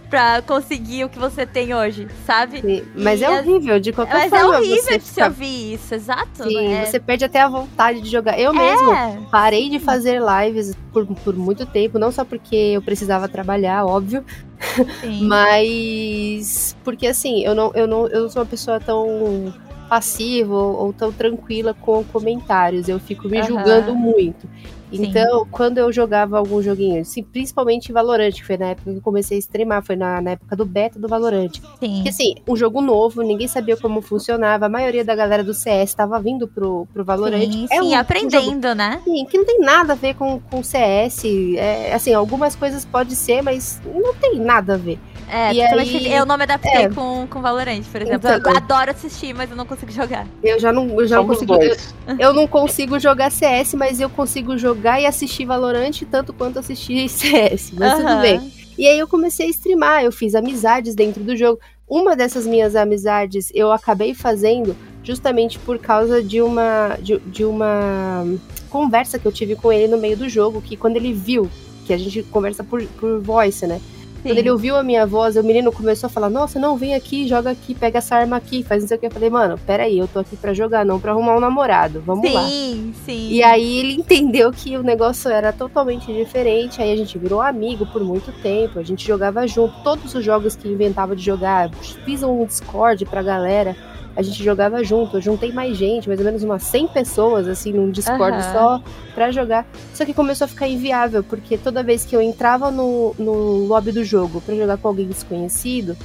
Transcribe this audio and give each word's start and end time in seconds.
pra 0.10 0.42
conseguir 0.42 1.04
o 1.06 1.10
que 1.10 1.20
você 1.20 1.46
tem 1.46 1.74
hoje, 1.74 2.08
sabe? 2.26 2.62
Sim, 2.62 2.84
Mas 2.96 3.22
E 3.22 3.26
é 3.26 3.30
horrível, 3.30 3.80
de 3.80 3.94
qualquer 3.94 4.14
Mas 4.14 4.34
é 4.34 4.40
forma. 4.44 4.58
horrível 4.58 4.76
você 4.84 4.98
de 4.98 5.04
se 5.04 5.24
ouvir 5.24 5.74
isso, 5.74 5.94
exato. 5.96 6.44
Sim, 6.44 6.70
né? 6.70 6.86
você 6.86 7.00
perde 7.00 7.26
até 7.26 7.42
a 7.42 7.48
vontade 7.48 8.02
de 8.02 8.10
jogar. 8.10 8.40
Eu 8.40 8.54
mesmo 8.54 8.92
É, 8.92 9.20
parei 9.32 9.70
de 9.70 9.80
fazer 9.80 10.20
lives 10.22 10.76
por, 10.92 11.06
por 11.06 11.36
muito 11.36 11.66
tempo, 11.66 12.00
não 12.00 12.12
só 12.12 12.26
porque 12.26 12.56
eu 12.56 12.82
precisava 12.82 13.28
trabalhar, 13.28 13.86
óbvio, 13.86 14.26
mas 15.22 16.76
porque 16.84 17.08
assim, 17.08 17.44
eu 17.44 17.54
não, 17.54 17.72
eu 17.76 17.88
não, 17.88 18.08
eu 18.08 18.22
não 18.24 18.30
sou 18.30 18.42
uma 18.42 18.48
pessoa 18.48 18.80
tão 18.80 19.54
passiva 19.90 20.54
ou, 20.54 20.86
ou 20.86 20.94
tão 20.94 21.12
tranquila 21.12 21.74
com 21.74 22.04
comentários. 22.04 22.88
Eu 22.88 23.00
fico 23.00 23.28
me 23.28 23.40
Aham. 23.40 23.48
julgando 23.48 23.96
muito. 23.96 24.50
Sim. 24.92 25.06
Então, 25.06 25.46
quando 25.52 25.78
eu 25.78 25.92
jogava 25.92 26.38
algum 26.38 26.62
joguinho, 26.62 27.02
assim, 27.02 27.22
principalmente 27.24 27.92
Valorant, 27.92 28.32
que 28.34 28.44
foi 28.46 28.58
na 28.58 28.68
época 28.70 28.92
que 28.92 28.98
eu 28.98 29.02
comecei 29.02 29.38
a 29.38 29.40
streamar, 29.40 29.84
foi 29.84 29.96
na, 29.96 30.20
na 30.22 30.32
época 30.32 30.56
do 30.56 30.66
beta 30.66 31.00
do 31.00 31.08
Valorant. 31.08 31.52
sim. 31.80 31.94
Porque 31.96 32.10
assim, 32.10 32.36
um 32.48 32.56
jogo 32.56 32.82
novo, 32.82 33.22
ninguém 33.22 33.48
sabia 33.48 33.78
como 33.78 34.02
funcionava, 34.02 34.66
a 34.66 34.70
maioria 34.70 35.04
da 35.06 35.16
galera 35.16 35.44
do 35.44 35.54
CS 35.54 35.90
estava 35.92 36.20
vindo 36.20 36.48
pro, 36.48 36.88
pro 36.94 37.04
Valorant. 37.06 37.52
Sim, 37.52 37.66
É 37.70 37.76
sim, 37.76 37.80
um- 37.82 37.86
um 37.86 37.90
jogo 37.90 37.96
aprendendo, 38.02 38.74
né? 38.76 39.02
Sim, 39.04 39.26
que 39.26 39.38
não 39.38 39.46
tem 39.46 39.60
nada 39.60 39.94
a 39.94 39.96
ver 39.96 40.16
com, 40.16 40.40
com 40.40 40.64
CS. 40.64 41.26
É, 41.58 41.94
assim, 41.94 42.14
algumas 42.14 42.56
coisas 42.56 42.84
pode 42.86 43.16
ser, 43.16 43.42
mas 43.42 43.82
não 43.86 44.14
tem 44.16 44.40
nada 44.40 44.74
a 44.74 44.78
ver. 44.78 44.98
É, 45.32 45.54
E 45.54 45.62
totalmente 45.62 45.96
aí- 45.98 46.14
eu 46.14 46.26
não 46.26 46.38
me 46.38 46.44
adaptei 46.44 46.72
é. 46.86 46.90
com, 46.90 47.28
com 47.30 47.42
Valorant, 47.42 47.84
por 47.92 48.02
exemplo. 48.02 48.30
Então- 48.30 48.52
eu 48.52 48.58
adoro 48.58 48.92
assistir, 48.92 49.34
mas 49.34 49.50
eu 49.50 49.56
não 49.56 49.66
consigo 49.66 49.92
jogar. 49.92 50.26
Eu 50.44 50.60
já 50.60 50.74
não, 50.74 50.88
eu 51.00 51.08
já 51.08 51.18
não 51.18 51.28
consigo. 51.28 51.54
Eu, 51.56 51.76
eu 52.20 52.34
não 52.34 52.48
consigo 52.48 53.00
jogar 53.00 53.32
CS, 53.32 53.76
mas 53.76 54.00
eu 54.00 54.10
consigo 54.10 54.58
jogar 54.58 55.00
e 55.00 55.06
assistir 55.06 55.46
Valorant 55.46 56.02
tanto 56.10 56.34
quanto 56.34 56.58
assistir 56.60 57.08
CS. 57.10 57.72
Mas 57.74 57.98
tudo 58.00 58.22
bem. 58.22 58.52
E 58.78 58.88
aí 58.88 58.98
eu 58.98 59.08
comecei 59.08 59.48
a 59.48 59.50
streamar, 59.50 60.04
eu 60.04 60.12
fiz 60.12 60.34
amizades 60.36 60.96
dentro 60.96 61.24
do 61.24 61.36
jogo. 61.36 61.60
Uma 61.88 62.16
dessas 62.16 62.46
minhas 62.48 62.76
amizades 62.76 63.52
eu 63.54 63.72
acabei 63.72 64.14
fazendo 64.14 64.76
justamente 65.04 65.58
por 65.60 65.78
causa 65.80 66.22
de 66.24 66.42
uma 66.42 66.98
de, 67.02 67.18
de 67.20 67.44
uma 67.44 68.26
conversa 68.70 69.18
que 69.20 69.26
eu 69.26 69.32
tive 69.32 69.56
com 69.56 69.72
ele 69.74 69.88
no 69.88 69.98
meio 69.98 70.16
do 70.16 70.30
jogo, 70.30 70.62
que 70.62 70.78
quando 70.78 70.96
ele 70.98 71.12
viu 71.14 71.50
que 71.86 71.94
a 71.94 71.98
gente 71.98 72.22
conversa 72.24 72.64
por, 72.64 72.84
por 73.00 73.20
voice, 73.20 73.66
né? 73.66 73.82
Quando 74.22 74.34
Sim. 74.34 74.40
ele 74.40 74.52
ouviu 74.52 74.76
a 74.76 74.84
minha 74.84 75.06
voz, 75.06 75.38
o 75.38 75.44
menino 75.44 75.72
começou 75.72 76.08
a 76.08 76.10
falar: 76.10 76.30
Nossa, 76.30 76.60
não, 76.60 76.76
vem 76.76 76.94
aqui, 76.94 77.28
joga 77.28 77.52
aqui, 77.52 77.74
pega 77.74 78.00
essa 78.00 78.16
arma 78.16 78.36
aqui, 78.36 78.64
faz 78.64 78.84
não 78.84 78.88
sei 78.88 78.98
o 78.98 79.00
que. 79.00 79.06
Eu 79.08 79.12
falei: 79.12 79.30
Mano, 79.30 79.58
peraí, 79.66 79.98
eu 79.98 80.08
tô 80.08 80.20
aqui 80.20 80.36
pra 80.36 80.54
jogar, 80.54 80.86
não 80.86 81.00
pra 81.00 81.12
arrumar 81.12 81.38
um 81.38 81.40
namorado. 81.40 82.02
Vamos 82.06 82.32
lá. 82.32 82.48
Sim, 82.48 82.94
sim. 83.06 83.30
E 83.30 83.42
aí 83.42 83.80
ele 83.80 83.94
entendeu 83.94 84.52
que 84.52 84.76
o 84.76 84.84
negócio 84.84 85.32
era 85.32 85.54
totalmente 85.54 86.12
diferente. 86.14 86.82
Aí 86.82 86.92
a 86.92 86.96
gente 86.96 87.18
virou 87.18 87.42
amigo 87.42 87.86
por 87.86 88.04
muito 88.04 88.32
tempo. 88.42 88.80
A 88.80 88.84
gente 88.84 89.08
jogava 89.08 89.48
junto. 89.48 89.74
Todos 89.84 90.14
os 90.14 90.24
jogos 90.24 90.56
que 90.56 90.68
inventava 90.68 91.16
de 91.16 91.24
jogar, 91.24 91.70
fiz 92.06 92.22
um 92.22 92.46
Discord 92.46 93.06
pra 93.06 93.22
galera. 93.22 93.76
A 94.16 94.22
gente 94.22 94.44
jogava 94.44 94.84
junto. 94.84 95.18
Eu 95.18 95.22
juntei 95.22 95.52
mais 95.52 95.78
gente, 95.78 96.08
mais 96.08 96.20
ou 96.20 96.26
menos 96.26 96.44
umas 96.44 96.64
100 96.64 96.88
pessoas, 96.90 97.48
assim, 97.48 97.72
num 97.72 97.90
Discord 97.90 98.38
Aham. 98.38 98.52
só 98.52 98.84
pra 99.14 99.32
jogar. 99.32 99.66
Só 99.94 100.06
que 100.06 100.14
começou 100.14 100.46
a 100.46 100.48
ficar 100.48 100.68
inviável, 100.68 101.24
porque 101.24 101.58
toda 101.58 101.84
vez 101.84 102.06
que 102.06 102.16
eu 102.16 102.22
entrava 102.22 102.70
no, 102.72 103.16
no 103.18 103.66
lobby 103.66 103.92
do 103.92 104.04
jogo 104.04 104.42
pra 104.42 104.56
jogar 104.56 104.78
com 104.78 104.88
alguém 104.88 105.08
desconhecido, 105.08 105.96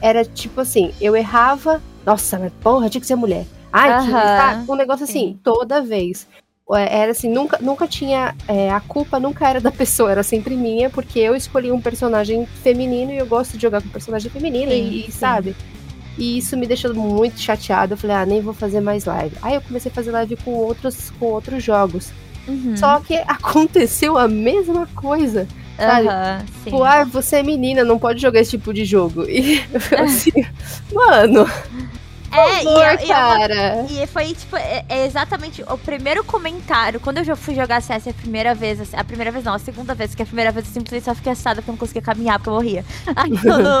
era 0.00 0.24
tipo 0.24 0.60
assim: 0.60 0.92
eu 1.00 1.14
errava. 1.16 1.82
Nossa, 2.06 2.38
mas 2.38 2.52
porra, 2.60 2.88
tinha 2.88 3.00
que 3.00 3.06
ser 3.06 3.16
mulher. 3.16 3.44
Ai, 3.72 3.90
que, 3.90 4.10
Aham, 4.10 4.36
sabe? 4.36 4.70
Um 4.70 4.74
negócio 4.74 5.04
assim, 5.04 5.12
sim. 5.12 5.40
toda 5.42 5.82
vez. 5.82 6.26
era 6.70 7.12
assim, 7.12 7.28
nunca, 7.30 7.58
nunca 7.60 7.86
tinha. 7.86 8.34
é, 8.46 8.70
a 8.70 8.80
culpa 8.80 9.20
nunca 9.20 9.46
era 9.48 9.60
da 9.60 9.70
pessoa, 9.72 10.10
era 10.10 10.22
sempre 10.22 10.56
minha, 10.56 10.88
porque 10.88 11.18
eu 11.18 11.34
escolhi 11.36 11.70
um 11.70 11.80
personagem 11.80 12.46
feminino 12.46 13.12
e 13.12 13.18
eu 13.18 13.26
gosto 13.26 13.56
de 13.56 13.62
jogar 13.62 13.82
com 13.82 13.88
personagem 13.90 14.30
feminino, 14.30 14.72
Sim, 14.72 14.90
e, 14.90 15.02
sim. 15.04 15.10
sabe? 15.10 15.56
E 16.18 16.36
isso 16.38 16.56
me 16.56 16.66
deixou 16.66 16.92
muito 16.92 17.40
chateada. 17.40 17.94
Eu 17.94 17.96
falei, 17.96 18.16
ah, 18.16 18.26
nem 18.26 18.40
vou 18.40 18.52
fazer 18.52 18.80
mais 18.80 19.04
live. 19.04 19.36
Aí 19.40 19.54
eu 19.54 19.60
comecei 19.60 19.90
a 19.90 19.94
fazer 19.94 20.10
live 20.10 20.36
com 20.36 20.50
outros, 20.50 21.10
com 21.18 21.26
outros 21.26 21.62
jogos. 21.62 22.10
Uhum. 22.46 22.76
Só 22.76 22.98
que 23.00 23.14
aconteceu 23.26 24.18
a 24.18 24.26
mesma 24.26 24.86
coisa. 24.94 25.46
sabe? 25.76 26.08
Sim. 26.42 26.64
Tipo, 26.64 26.82
ah, 26.82 27.04
você 27.04 27.36
é 27.36 27.42
menina, 27.42 27.84
não 27.84 27.98
pode 27.98 28.20
jogar 28.20 28.40
esse 28.40 28.50
tipo 28.50 28.74
de 28.74 28.84
jogo. 28.84 29.24
E 29.28 29.58
eu 29.72 30.04
assim, 30.04 30.32
mano, 30.92 31.46
é, 32.32 32.62
e, 32.62 32.66
eu- 32.66 33.04
e 33.04 33.08
cara. 33.08 33.86
E 33.88 34.06
foi, 34.06 34.34
tipo, 34.34 34.56
é, 34.56 34.84
é 34.88 35.06
exatamente 35.06 35.62
o 35.62 35.78
primeiro 35.78 36.22
comentário. 36.24 37.00
Quando 37.00 37.18
eu 37.18 37.24
já 37.24 37.36
fui 37.36 37.54
jogar 37.54 37.80
CS 37.80 38.08
a 38.08 38.12
primeira 38.12 38.54
vez, 38.54 38.80
assim, 38.80 38.96
a 38.96 39.04
primeira 39.04 39.30
vez 39.30 39.44
não, 39.44 39.54
a 39.54 39.58
segunda 39.58 39.94
vez, 39.94 40.14
que 40.14 40.22
a 40.22 40.26
primeira 40.26 40.52
vez 40.52 40.66
eu 40.66 40.72
simplesmente 40.72 41.04
só 41.04 41.14
fiquei 41.14 41.32
assustada 41.32 41.56
porque 41.56 41.70
eu 41.70 41.72
não 41.72 41.78
conseguia 41.78 42.02
caminhar, 42.02 42.38
porque 42.38 42.50
eu 42.50 42.54
morria. 42.54 42.84
Aí, 43.16 43.30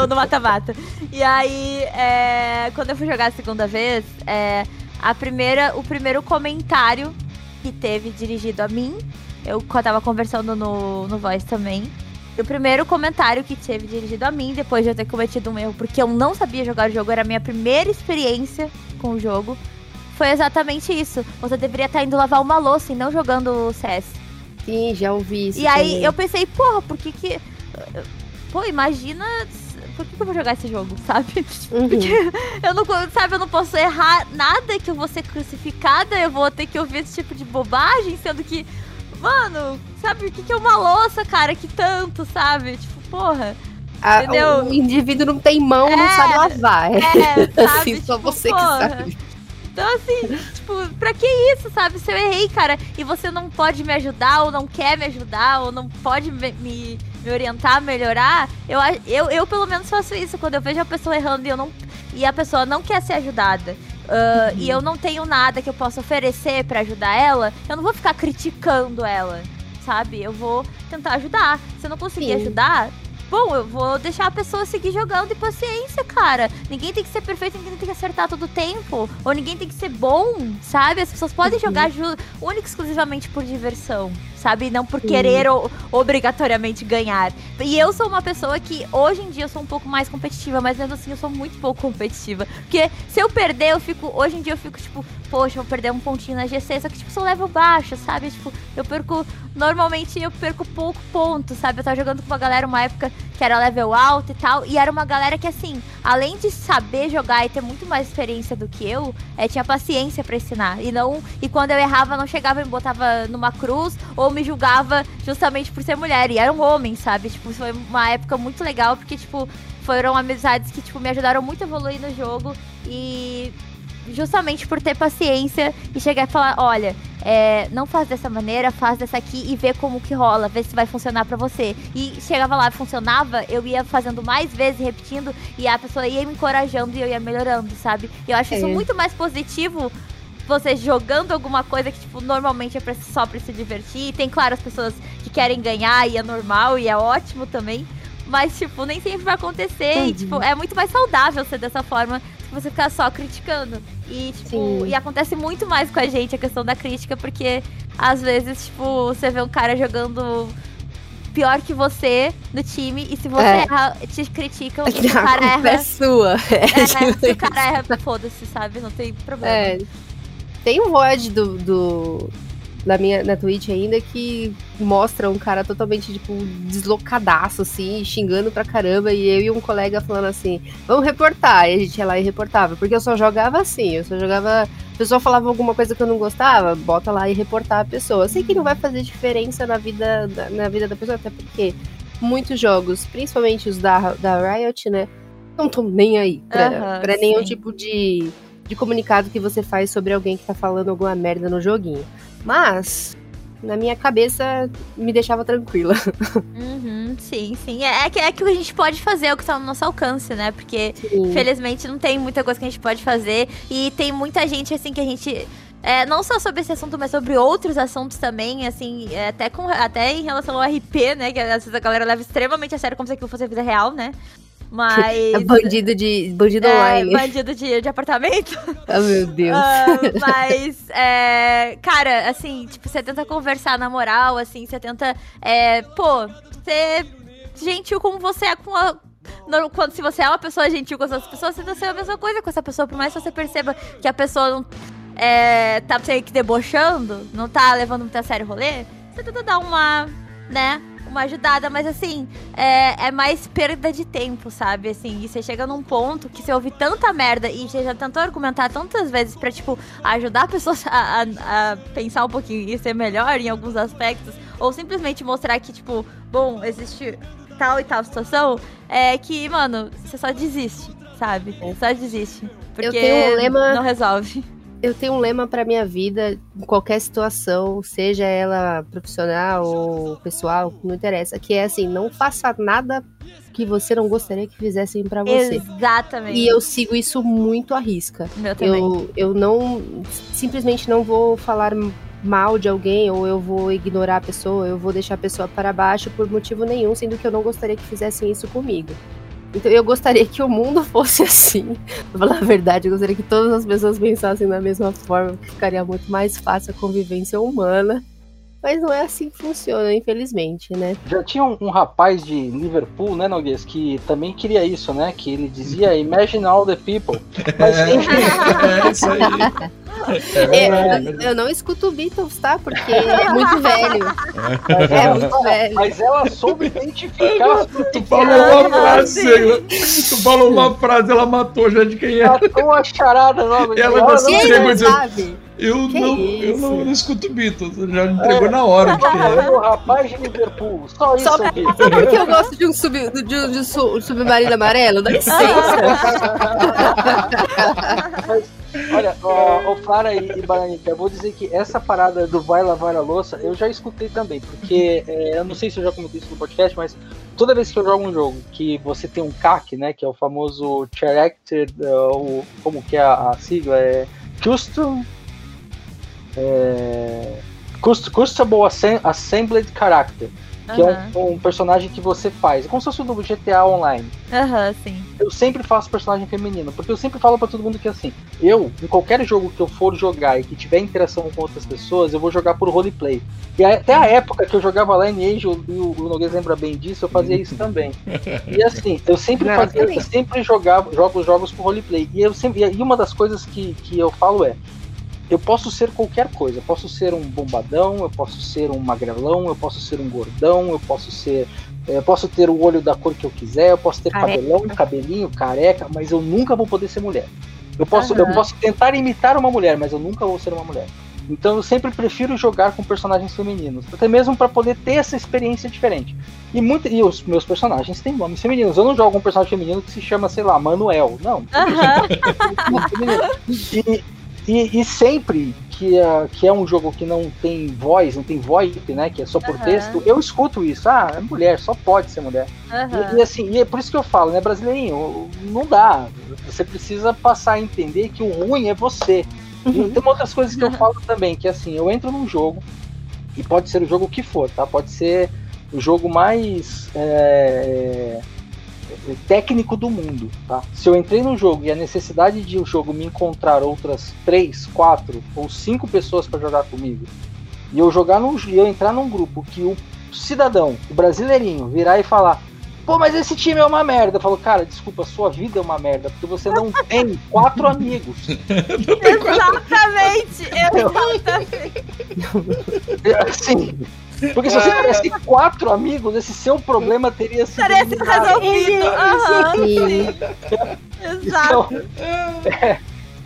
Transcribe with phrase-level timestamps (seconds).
[0.08, 0.74] no mata-mata.
[1.12, 4.64] E aí, é, quando eu fui jogar a segunda vez, é,
[5.00, 7.14] a primeira, o primeiro comentário
[7.62, 8.96] que teve dirigido a mim,
[9.44, 11.90] eu tava conversando no, no Voice também.
[12.38, 15.74] O primeiro comentário que teve dirigido a mim, depois de eu ter cometido um erro,
[15.76, 18.70] porque eu não sabia jogar o jogo, era a minha primeira experiência
[19.00, 19.56] com o jogo,
[20.18, 21.24] foi exatamente isso.
[21.40, 24.04] Você deveria estar indo lavar uma louça e não jogando o CS.
[24.64, 25.60] Sim, já ouvi isso.
[25.60, 26.04] e aí também.
[26.04, 27.40] eu pensei, porra, por que que.
[28.52, 29.24] Pô, imagina.
[29.96, 31.46] Por que, que eu vou jogar esse jogo, sabe?
[31.72, 31.88] Uhum.
[32.62, 36.48] Eu não, sabe, eu não posso errar nada que eu vou ser crucificada, eu vou
[36.50, 38.64] ter que ouvir esse tipo de bobagem, sendo que,
[39.20, 41.54] mano, sabe, o que, que é uma louça, cara?
[41.54, 42.76] Que tanto, sabe?
[42.76, 43.56] Tipo, porra.
[44.00, 44.64] A- entendeu?
[44.66, 46.92] o indivíduo não tem mão, não É, sabe lavar.
[46.92, 47.78] É, É, sabe?
[47.80, 48.88] assim, só Tipo, você porra.
[48.88, 49.18] que sabe.
[49.72, 52.00] Então, assim, tipo, pra que isso, sabe?
[52.00, 55.60] Se eu errei, cara, e você não pode me ajudar, ou não quer me ajudar,
[55.62, 60.14] ou não pode me, me, me orientar a melhorar, eu, eu, eu pelo menos faço
[60.16, 60.36] isso.
[60.36, 61.70] Quando eu vejo a pessoa errando e, eu não,
[62.12, 63.76] e a pessoa não quer ser ajudada,
[64.08, 67.82] ah, e eu não tenho nada que eu possa oferecer pra ajudar ela, eu não
[67.82, 69.42] vou ficar criticando ela,
[69.84, 70.22] sabe?
[70.22, 71.58] Eu vou tentar ajudar.
[71.80, 72.42] Se eu não conseguir Sim.
[72.42, 72.90] ajudar.
[73.30, 76.50] Bom, eu vou deixar a pessoa seguir jogando e paciência, cara.
[76.70, 79.08] Ninguém tem que ser perfeito, ninguém tem que acertar todo o tempo.
[79.22, 81.02] Ou ninguém tem que ser bom, sabe?
[81.02, 84.70] As pessoas podem jogar ju- única e exclusivamente por diversão, sabe?
[84.70, 85.08] Não por Sim.
[85.08, 87.32] querer o- obrigatoriamente ganhar.
[87.60, 90.60] E eu sou uma pessoa que, hoje em dia, eu sou um pouco mais competitiva,
[90.60, 92.46] mas mesmo assim eu sou muito pouco competitiva.
[92.62, 94.10] Porque se eu perder, eu fico.
[94.14, 96.96] Hoje em dia eu fico, tipo, poxa, vou perder um pontinho na GC, só que,
[96.98, 98.30] tipo, sou level baixo, sabe?
[98.30, 99.26] Tipo, eu perco.
[99.54, 101.80] Normalmente eu perco pouco ponto, sabe?
[101.80, 104.64] Eu tava jogando com uma galera uma época que era level alto e tal.
[104.64, 108.54] E era uma galera que, assim, além de saber jogar e ter muito mais experiência
[108.54, 110.80] do que eu, é, tinha paciência pra ensinar.
[110.82, 111.20] E não.
[111.42, 115.70] E quando eu errava, não chegava e me botava numa cruz ou me julgava justamente
[115.72, 116.30] por ser mulher.
[116.30, 117.30] E era um homem, sabe?
[117.30, 119.48] Tipo, foi uma época muito legal, porque, tipo,
[119.82, 122.54] foram amizades que, tipo, me ajudaram muito a evoluir no jogo.
[122.86, 123.52] E
[124.12, 128.96] justamente por ter paciência e chegar e falar, olha, é, não faz dessa maneira, faz
[128.98, 131.76] dessa aqui e vê como que rola, vê se vai funcionar pra você.
[131.94, 136.32] E chegava lá, funcionava, eu ia fazendo mais vezes, repetindo, e a pessoa ia me
[136.32, 138.10] encorajando e eu ia melhorando, sabe?
[138.26, 138.72] E eu acho isso É.
[138.72, 139.92] muito mais positivo
[140.48, 144.14] você jogando alguma coisa que, tipo, normalmente é pra, só pra se divertir.
[144.14, 147.86] Tem, claro, as pessoas que querem ganhar e é normal e é ótimo também.
[148.26, 150.06] Mas, tipo, nem sempre vai acontecer.
[150.06, 153.82] E, tipo, é muito mais saudável ser dessa forma que você ficar só criticando.
[154.08, 154.86] E, tipo, Sim.
[154.86, 157.62] e acontece muito mais com a gente a questão da crítica, porque
[157.96, 160.48] às vezes, tipo, você vê um cara jogando
[161.34, 163.62] pior que você no time, e se você É.
[163.62, 165.78] erra, te criticam, e se o cara é erra.
[165.82, 166.36] sua.
[166.50, 168.80] É, se o cara erra, foda-se, sabe?
[168.80, 169.54] Não tem problema.
[169.54, 169.78] É,
[170.68, 172.28] tem um VOD do, do,
[172.84, 176.34] da minha, na Twitch ainda que mostra um cara totalmente, tipo,
[176.66, 181.74] deslocadaço, assim, xingando pra caramba, e eu e um colega falando assim, vamos reportar, e
[181.74, 184.98] a gente ia lá e reportava, porque eu só jogava assim, eu só jogava, a
[184.98, 188.24] pessoa falava alguma coisa que eu não gostava, bota lá e reportar a pessoa.
[188.24, 191.30] Eu sei que não vai fazer diferença na vida, da- na vida da pessoa, até
[191.30, 191.72] porque
[192.20, 195.08] muitos jogos, principalmente os da, da Riot, né,
[195.56, 198.28] não estão nem aí pra, Aham, pra nenhum tipo de
[198.68, 202.04] de comunicado que você faz sobre alguém que tá falando alguma merda no joguinho.
[202.44, 203.16] Mas,
[203.62, 205.94] na minha cabeça, me deixava tranquila.
[206.78, 207.82] Uhum, sim, sim.
[207.82, 209.58] É, é que, é que o que a gente pode fazer, é o que tá
[209.58, 210.52] no nosso alcance, né?
[210.52, 211.28] Porque Sim.
[211.28, 213.48] Infelizmente não tem muita coisa que a gente pode fazer.
[213.70, 215.46] E tem muita gente, assim, que a gente.
[215.82, 219.66] é, não só sobre esse assunto, mas sobre outros assuntos também, assim, é, até, com,
[219.68, 221.32] até em relação ao RP, né?
[221.32, 223.62] Que às vezes a galera leva extremamente a sério como se aquilo fosse a vida
[223.62, 224.12] real, né?
[224.70, 225.34] Mas.
[225.34, 226.32] É bandido de.
[226.34, 227.12] Bandido é, online.
[227.12, 228.58] bandido de, de apartamento.
[228.88, 229.54] Ah, meu Deus.
[229.54, 229.86] Ah,
[230.18, 236.26] mas, é, cara, assim, tipo, você tenta conversar na moral, assim, você tenta, é, pô,
[236.64, 237.06] ser
[237.54, 238.96] gentil como você é com a.
[239.74, 241.94] Quando, se você é uma pessoa gentil com as outras pessoas, você tenta ser a
[241.94, 244.66] mesma coisa com essa pessoa, por mais que você perceba que a pessoa não
[245.14, 249.42] é, tá meio que debochando, não tá levando muito a sério o rolê, você tenta
[249.42, 250.08] dar uma,
[250.48, 254.88] né, uma ajudada, mas assim, é, é mais perda de tempo, sabe?
[254.90, 258.22] Assim, e você chega num ponto que você ouve tanta merda e você já tentou
[258.22, 262.94] argumentar tantas vezes pra, tipo, ajudar pessoas a, a, a pensar um pouquinho e ser
[262.94, 267.18] melhor em alguns aspectos, ou simplesmente mostrar que, tipo, bom, existe
[267.58, 268.58] tal e tal situação,
[268.88, 271.56] é que, mano, você só desiste, sabe?
[271.78, 272.48] Só desiste.
[272.74, 274.44] Porque um lema- não resolve.
[274.80, 280.72] Eu tenho um lema pra minha vida, em qualquer situação, seja ela profissional ou pessoal,
[280.84, 283.02] não interessa, que é assim, não faça nada
[283.52, 285.56] que você não gostaria que fizessem pra você.
[285.56, 286.38] Exatamente.
[286.38, 288.30] E eu sigo isso muito à risca.
[288.36, 288.80] Meu também.
[288.80, 289.82] Eu, eu não
[290.32, 291.72] simplesmente não vou falar
[292.22, 295.72] mal de alguém ou eu vou ignorar a pessoa, eu vou deixar a pessoa para
[295.72, 298.92] baixo por motivo nenhum, sendo que eu não gostaria que fizessem isso comigo.
[299.54, 301.76] Então eu gostaria que o mundo fosse assim.
[302.10, 305.84] Pra falar a verdade, eu gostaria que todas as pessoas pensassem da mesma forma, ficaria
[305.84, 308.04] muito mais fácil a convivência humana.
[308.62, 310.96] Mas não é assim que funciona, infelizmente, né?
[311.06, 315.12] Já tinha um, um rapaz de Liverpool, né, Noguês, que também queria isso, né?
[315.16, 317.20] Que ele dizia Imagine all the people.
[317.58, 318.08] Mas enfim,
[318.88, 319.20] É isso aí.
[320.34, 321.06] É verdade.
[321.24, 322.58] Eu, eu não escuto Beatles, tá?
[322.58, 324.06] Porque é muito velho.
[324.90, 325.74] É muito velho.
[325.74, 329.22] mas ela soube identificar Tu falou uma frase,
[330.08, 332.26] tu falou uma frase, ela matou já de quem é.
[332.26, 333.74] matou a charada logo.
[333.78, 335.36] Ela Ela não- sabe?
[335.58, 339.38] Eu Que não, eu não, não escuto Beatles, já me entregou na hora é.
[339.38, 340.88] Olha o rapaz de Liverpool.
[340.96, 341.64] Só isso Só- aqui.
[341.64, 344.54] Sabe por que eu gosto de um, sub, de um, de um su- um submarino
[344.54, 345.02] amarelo?
[345.02, 345.38] Dá licença.
[348.92, 352.62] Olha, ó, ô Flara e, e Bananica, eu vou dizer que essa parada do vai
[352.62, 355.92] lavar a louça eu já escutei também, porque é, eu não sei se eu já
[355.92, 356.96] comentei isso no podcast, mas
[357.36, 360.08] toda vez que eu jogo um jogo que você tem um CAC, né, que é
[360.08, 363.76] o famoso Character, uh, o, como que é a, a sigla?
[363.78, 364.06] É
[364.42, 365.02] Custom.
[366.38, 367.38] É,
[368.66, 370.28] Assem- Assembled Character,
[370.74, 371.10] que Aham.
[371.14, 374.06] é um, um personagem que você faz, é como se fosse o do GTA Online
[374.30, 375.02] Aham, sim.
[375.18, 378.70] eu sempre faço personagem feminino, porque eu sempre falo pra todo mundo que assim, eu,
[378.82, 382.20] em qualquer jogo que eu for jogar e que tiver interação com outras pessoas, eu
[382.20, 383.22] vou jogar por roleplay.
[383.58, 386.54] E até a época que eu jogava lá em Age, e o, o Noguês lembra
[386.54, 387.92] bem disso, eu fazia isso também.
[388.46, 392.08] E assim, eu sempre fazia, eu sempre jogava, jogo jogos por roleplay.
[392.12, 394.54] E eu sempre, e uma das coisas que, que eu falo é,
[395.30, 396.58] eu posso ser qualquer coisa.
[396.58, 400.70] Eu posso ser um bombadão, eu posso ser um magrelão, eu posso ser um gordão,
[400.70, 401.46] eu posso ser.
[401.86, 404.38] Eu posso ter o olho da cor que eu quiser, eu posso ter Careca.
[404.42, 407.26] cabelão, cabelinho, careca, mas eu nunca vou poder ser mulher.
[407.78, 408.34] Eu posso, eu Aham.
[408.34, 410.86] posso tentar imitar uma mulher, mas eu nunca vou ser uma mulher.
[411.30, 415.68] Então eu sempre prefiro jogar com personagens femininos, até mesmo para poder ter essa experiência
[415.68, 416.14] diferente.
[416.52, 418.76] E, muito, e os meus personagens têm nomes femininos.
[418.78, 421.18] Eu não jogo um personagem feminino que se chama, sei lá, Manuel.
[421.22, 421.44] Não.
[421.54, 422.08] Aham.
[423.72, 424.02] E,
[424.48, 428.40] e, e sempre que, é- que é um jogo que não tem voz, não tem
[428.40, 429.10] VoIP, né?
[429.10, 429.64] Que é só por Aham.
[429.64, 430.88] texto, eu escuto isso.
[430.88, 432.48] Ah, é mulher, só pode ser mulher.
[432.72, 433.04] Aham.
[433.12, 436.08] E, e assim, e é por isso que eu falo, né, brasileirinho, não dá.
[436.46, 439.24] Você precisa passar a entender que o ruim é você.
[439.66, 442.62] E tem outras coisas que eu falo também, que assim, eu entro num jogo,
[443.36, 444.66] e pode ser o jogo que for, tá?
[444.66, 445.30] Pode ser
[445.70, 448.22] o jogo mais é,
[449.26, 450.62] técnico do mundo, tá?
[450.74, 454.66] Se eu entrei num jogo e a necessidade de o jogo me encontrar outras três,
[454.66, 457.06] quatro ou cinco pessoas para jogar comigo,
[457.72, 459.76] e eu jogar num, eu entrar num grupo que o
[460.12, 462.42] cidadão, o brasileirinho, virar e falar
[462.88, 464.16] Pô, mas esse time é uma merda.
[464.16, 468.16] Eu falo, cara, desculpa, sua vida é uma merda, porque você não tem quatro amigos.
[469.10, 470.48] Exatamente!
[470.74, 471.84] Exatamente!
[473.28, 473.78] Assim,
[474.32, 477.66] porque se você tivesse quatro amigos, esse seu problema teria sido.
[477.66, 478.86] Teria sido resolvido!
[478.86, 480.08] Aham, Sim.
[481.26, 481.68] exato!
[481.70, 481.82] Então,
[482.46, 482.78] é,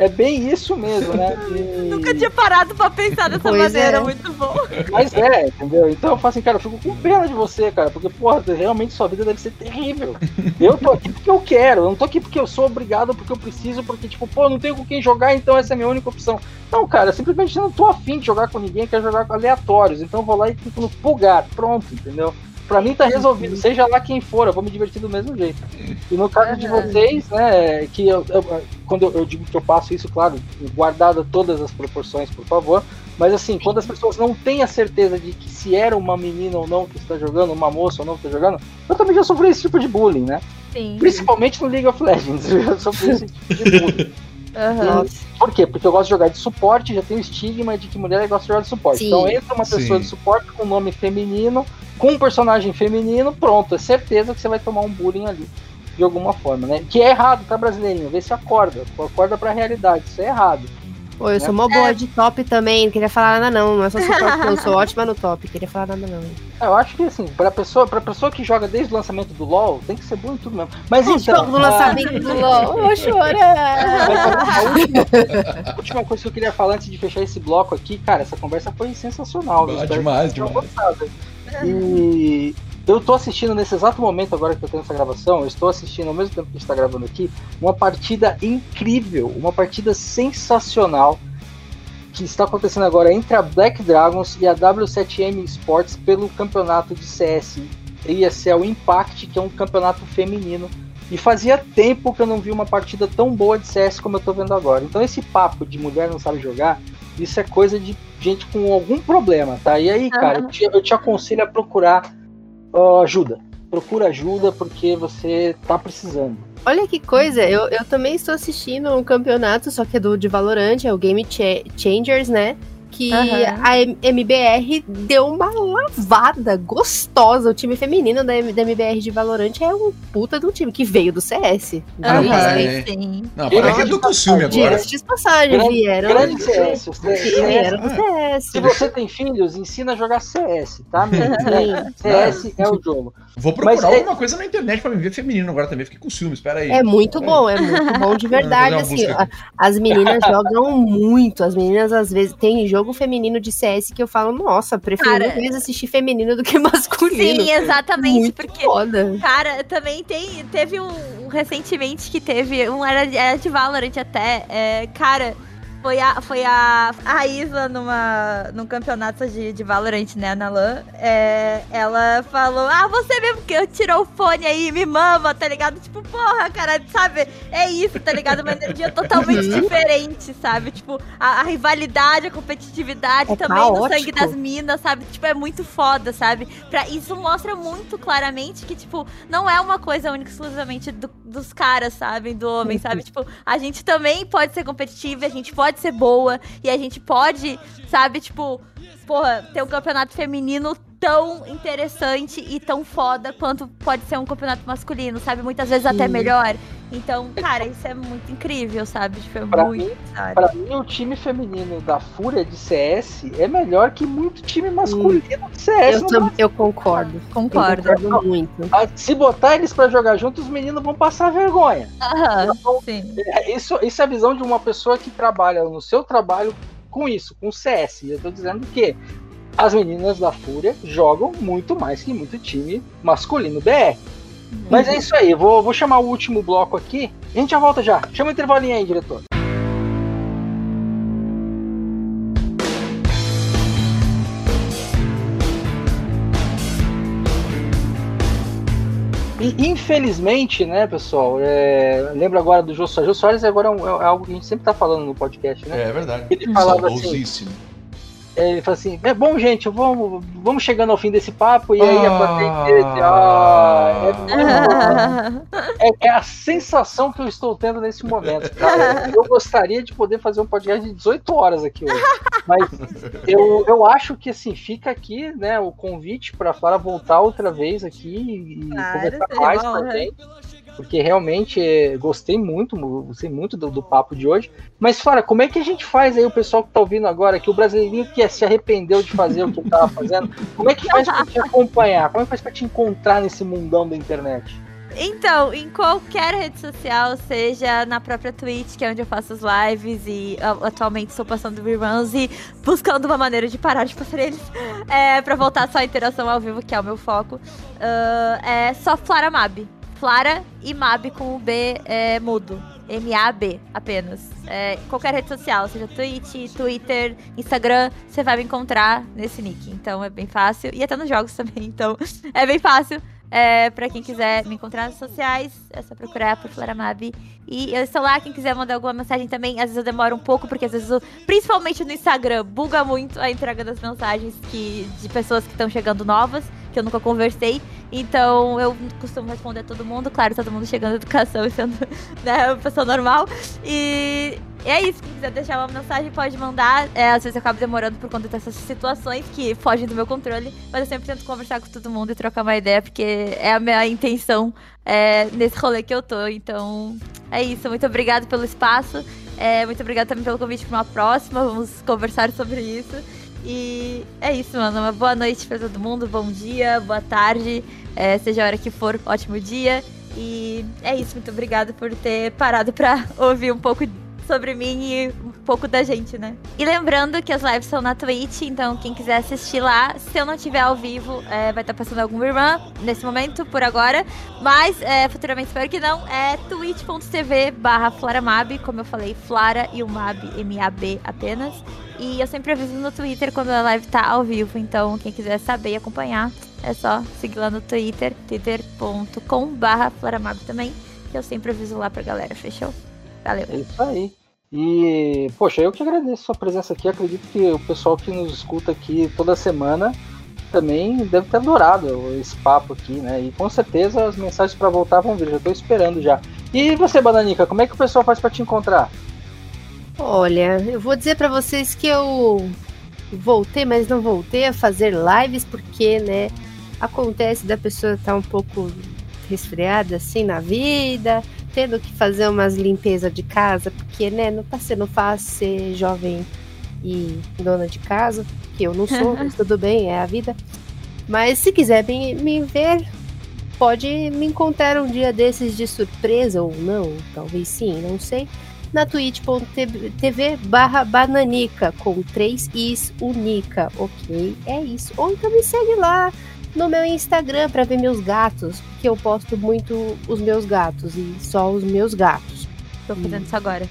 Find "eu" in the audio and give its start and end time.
6.11-6.17, 6.57-6.61, 10.59-10.79, 11.31-11.41, 11.83-11.85, 12.41-12.47, 13.33-13.37, 17.11-17.13, 20.21-20.25, 24.47-24.53, 28.09-28.25, 28.31-28.63, 29.15-29.25, 29.57-29.61, 38.89-38.95, 42.51-42.63, 45.87-45.93, 61.31-61.41, 64.51-64.57, 66.61-66.75, 72.63-72.83, 76.29-76.33, 82.87-83.01, 84.65-84.69, 85.41-85.47, 102.21-102.27, 104.17-104.21, 110.39-110.49, 110.65-110.83, 117.43-117.69, 117.69-117.85, 154.03-154.09, 216.03-216.07, 216.39-216.51, 217.89-217.95, 228.11-228.21, 267.23-267.29, 269.15-269.25, 273.27-273.65, 273.69-273.87, 299.01-299.07, 327.75-327.83, 329.79-329.83, 330.91-331.01, 336.79-336.83, 338.61-338.77, 347.35-347.41, 350.83-350.87, 355.95-356.03, 380.19-380.25, 388.81-388.85, 392.21-392.27, 401.17-401.23, 405.63-405.73, 420.59-420.79, 421.87-422.51, 438.65-438.75, 458.89-458.97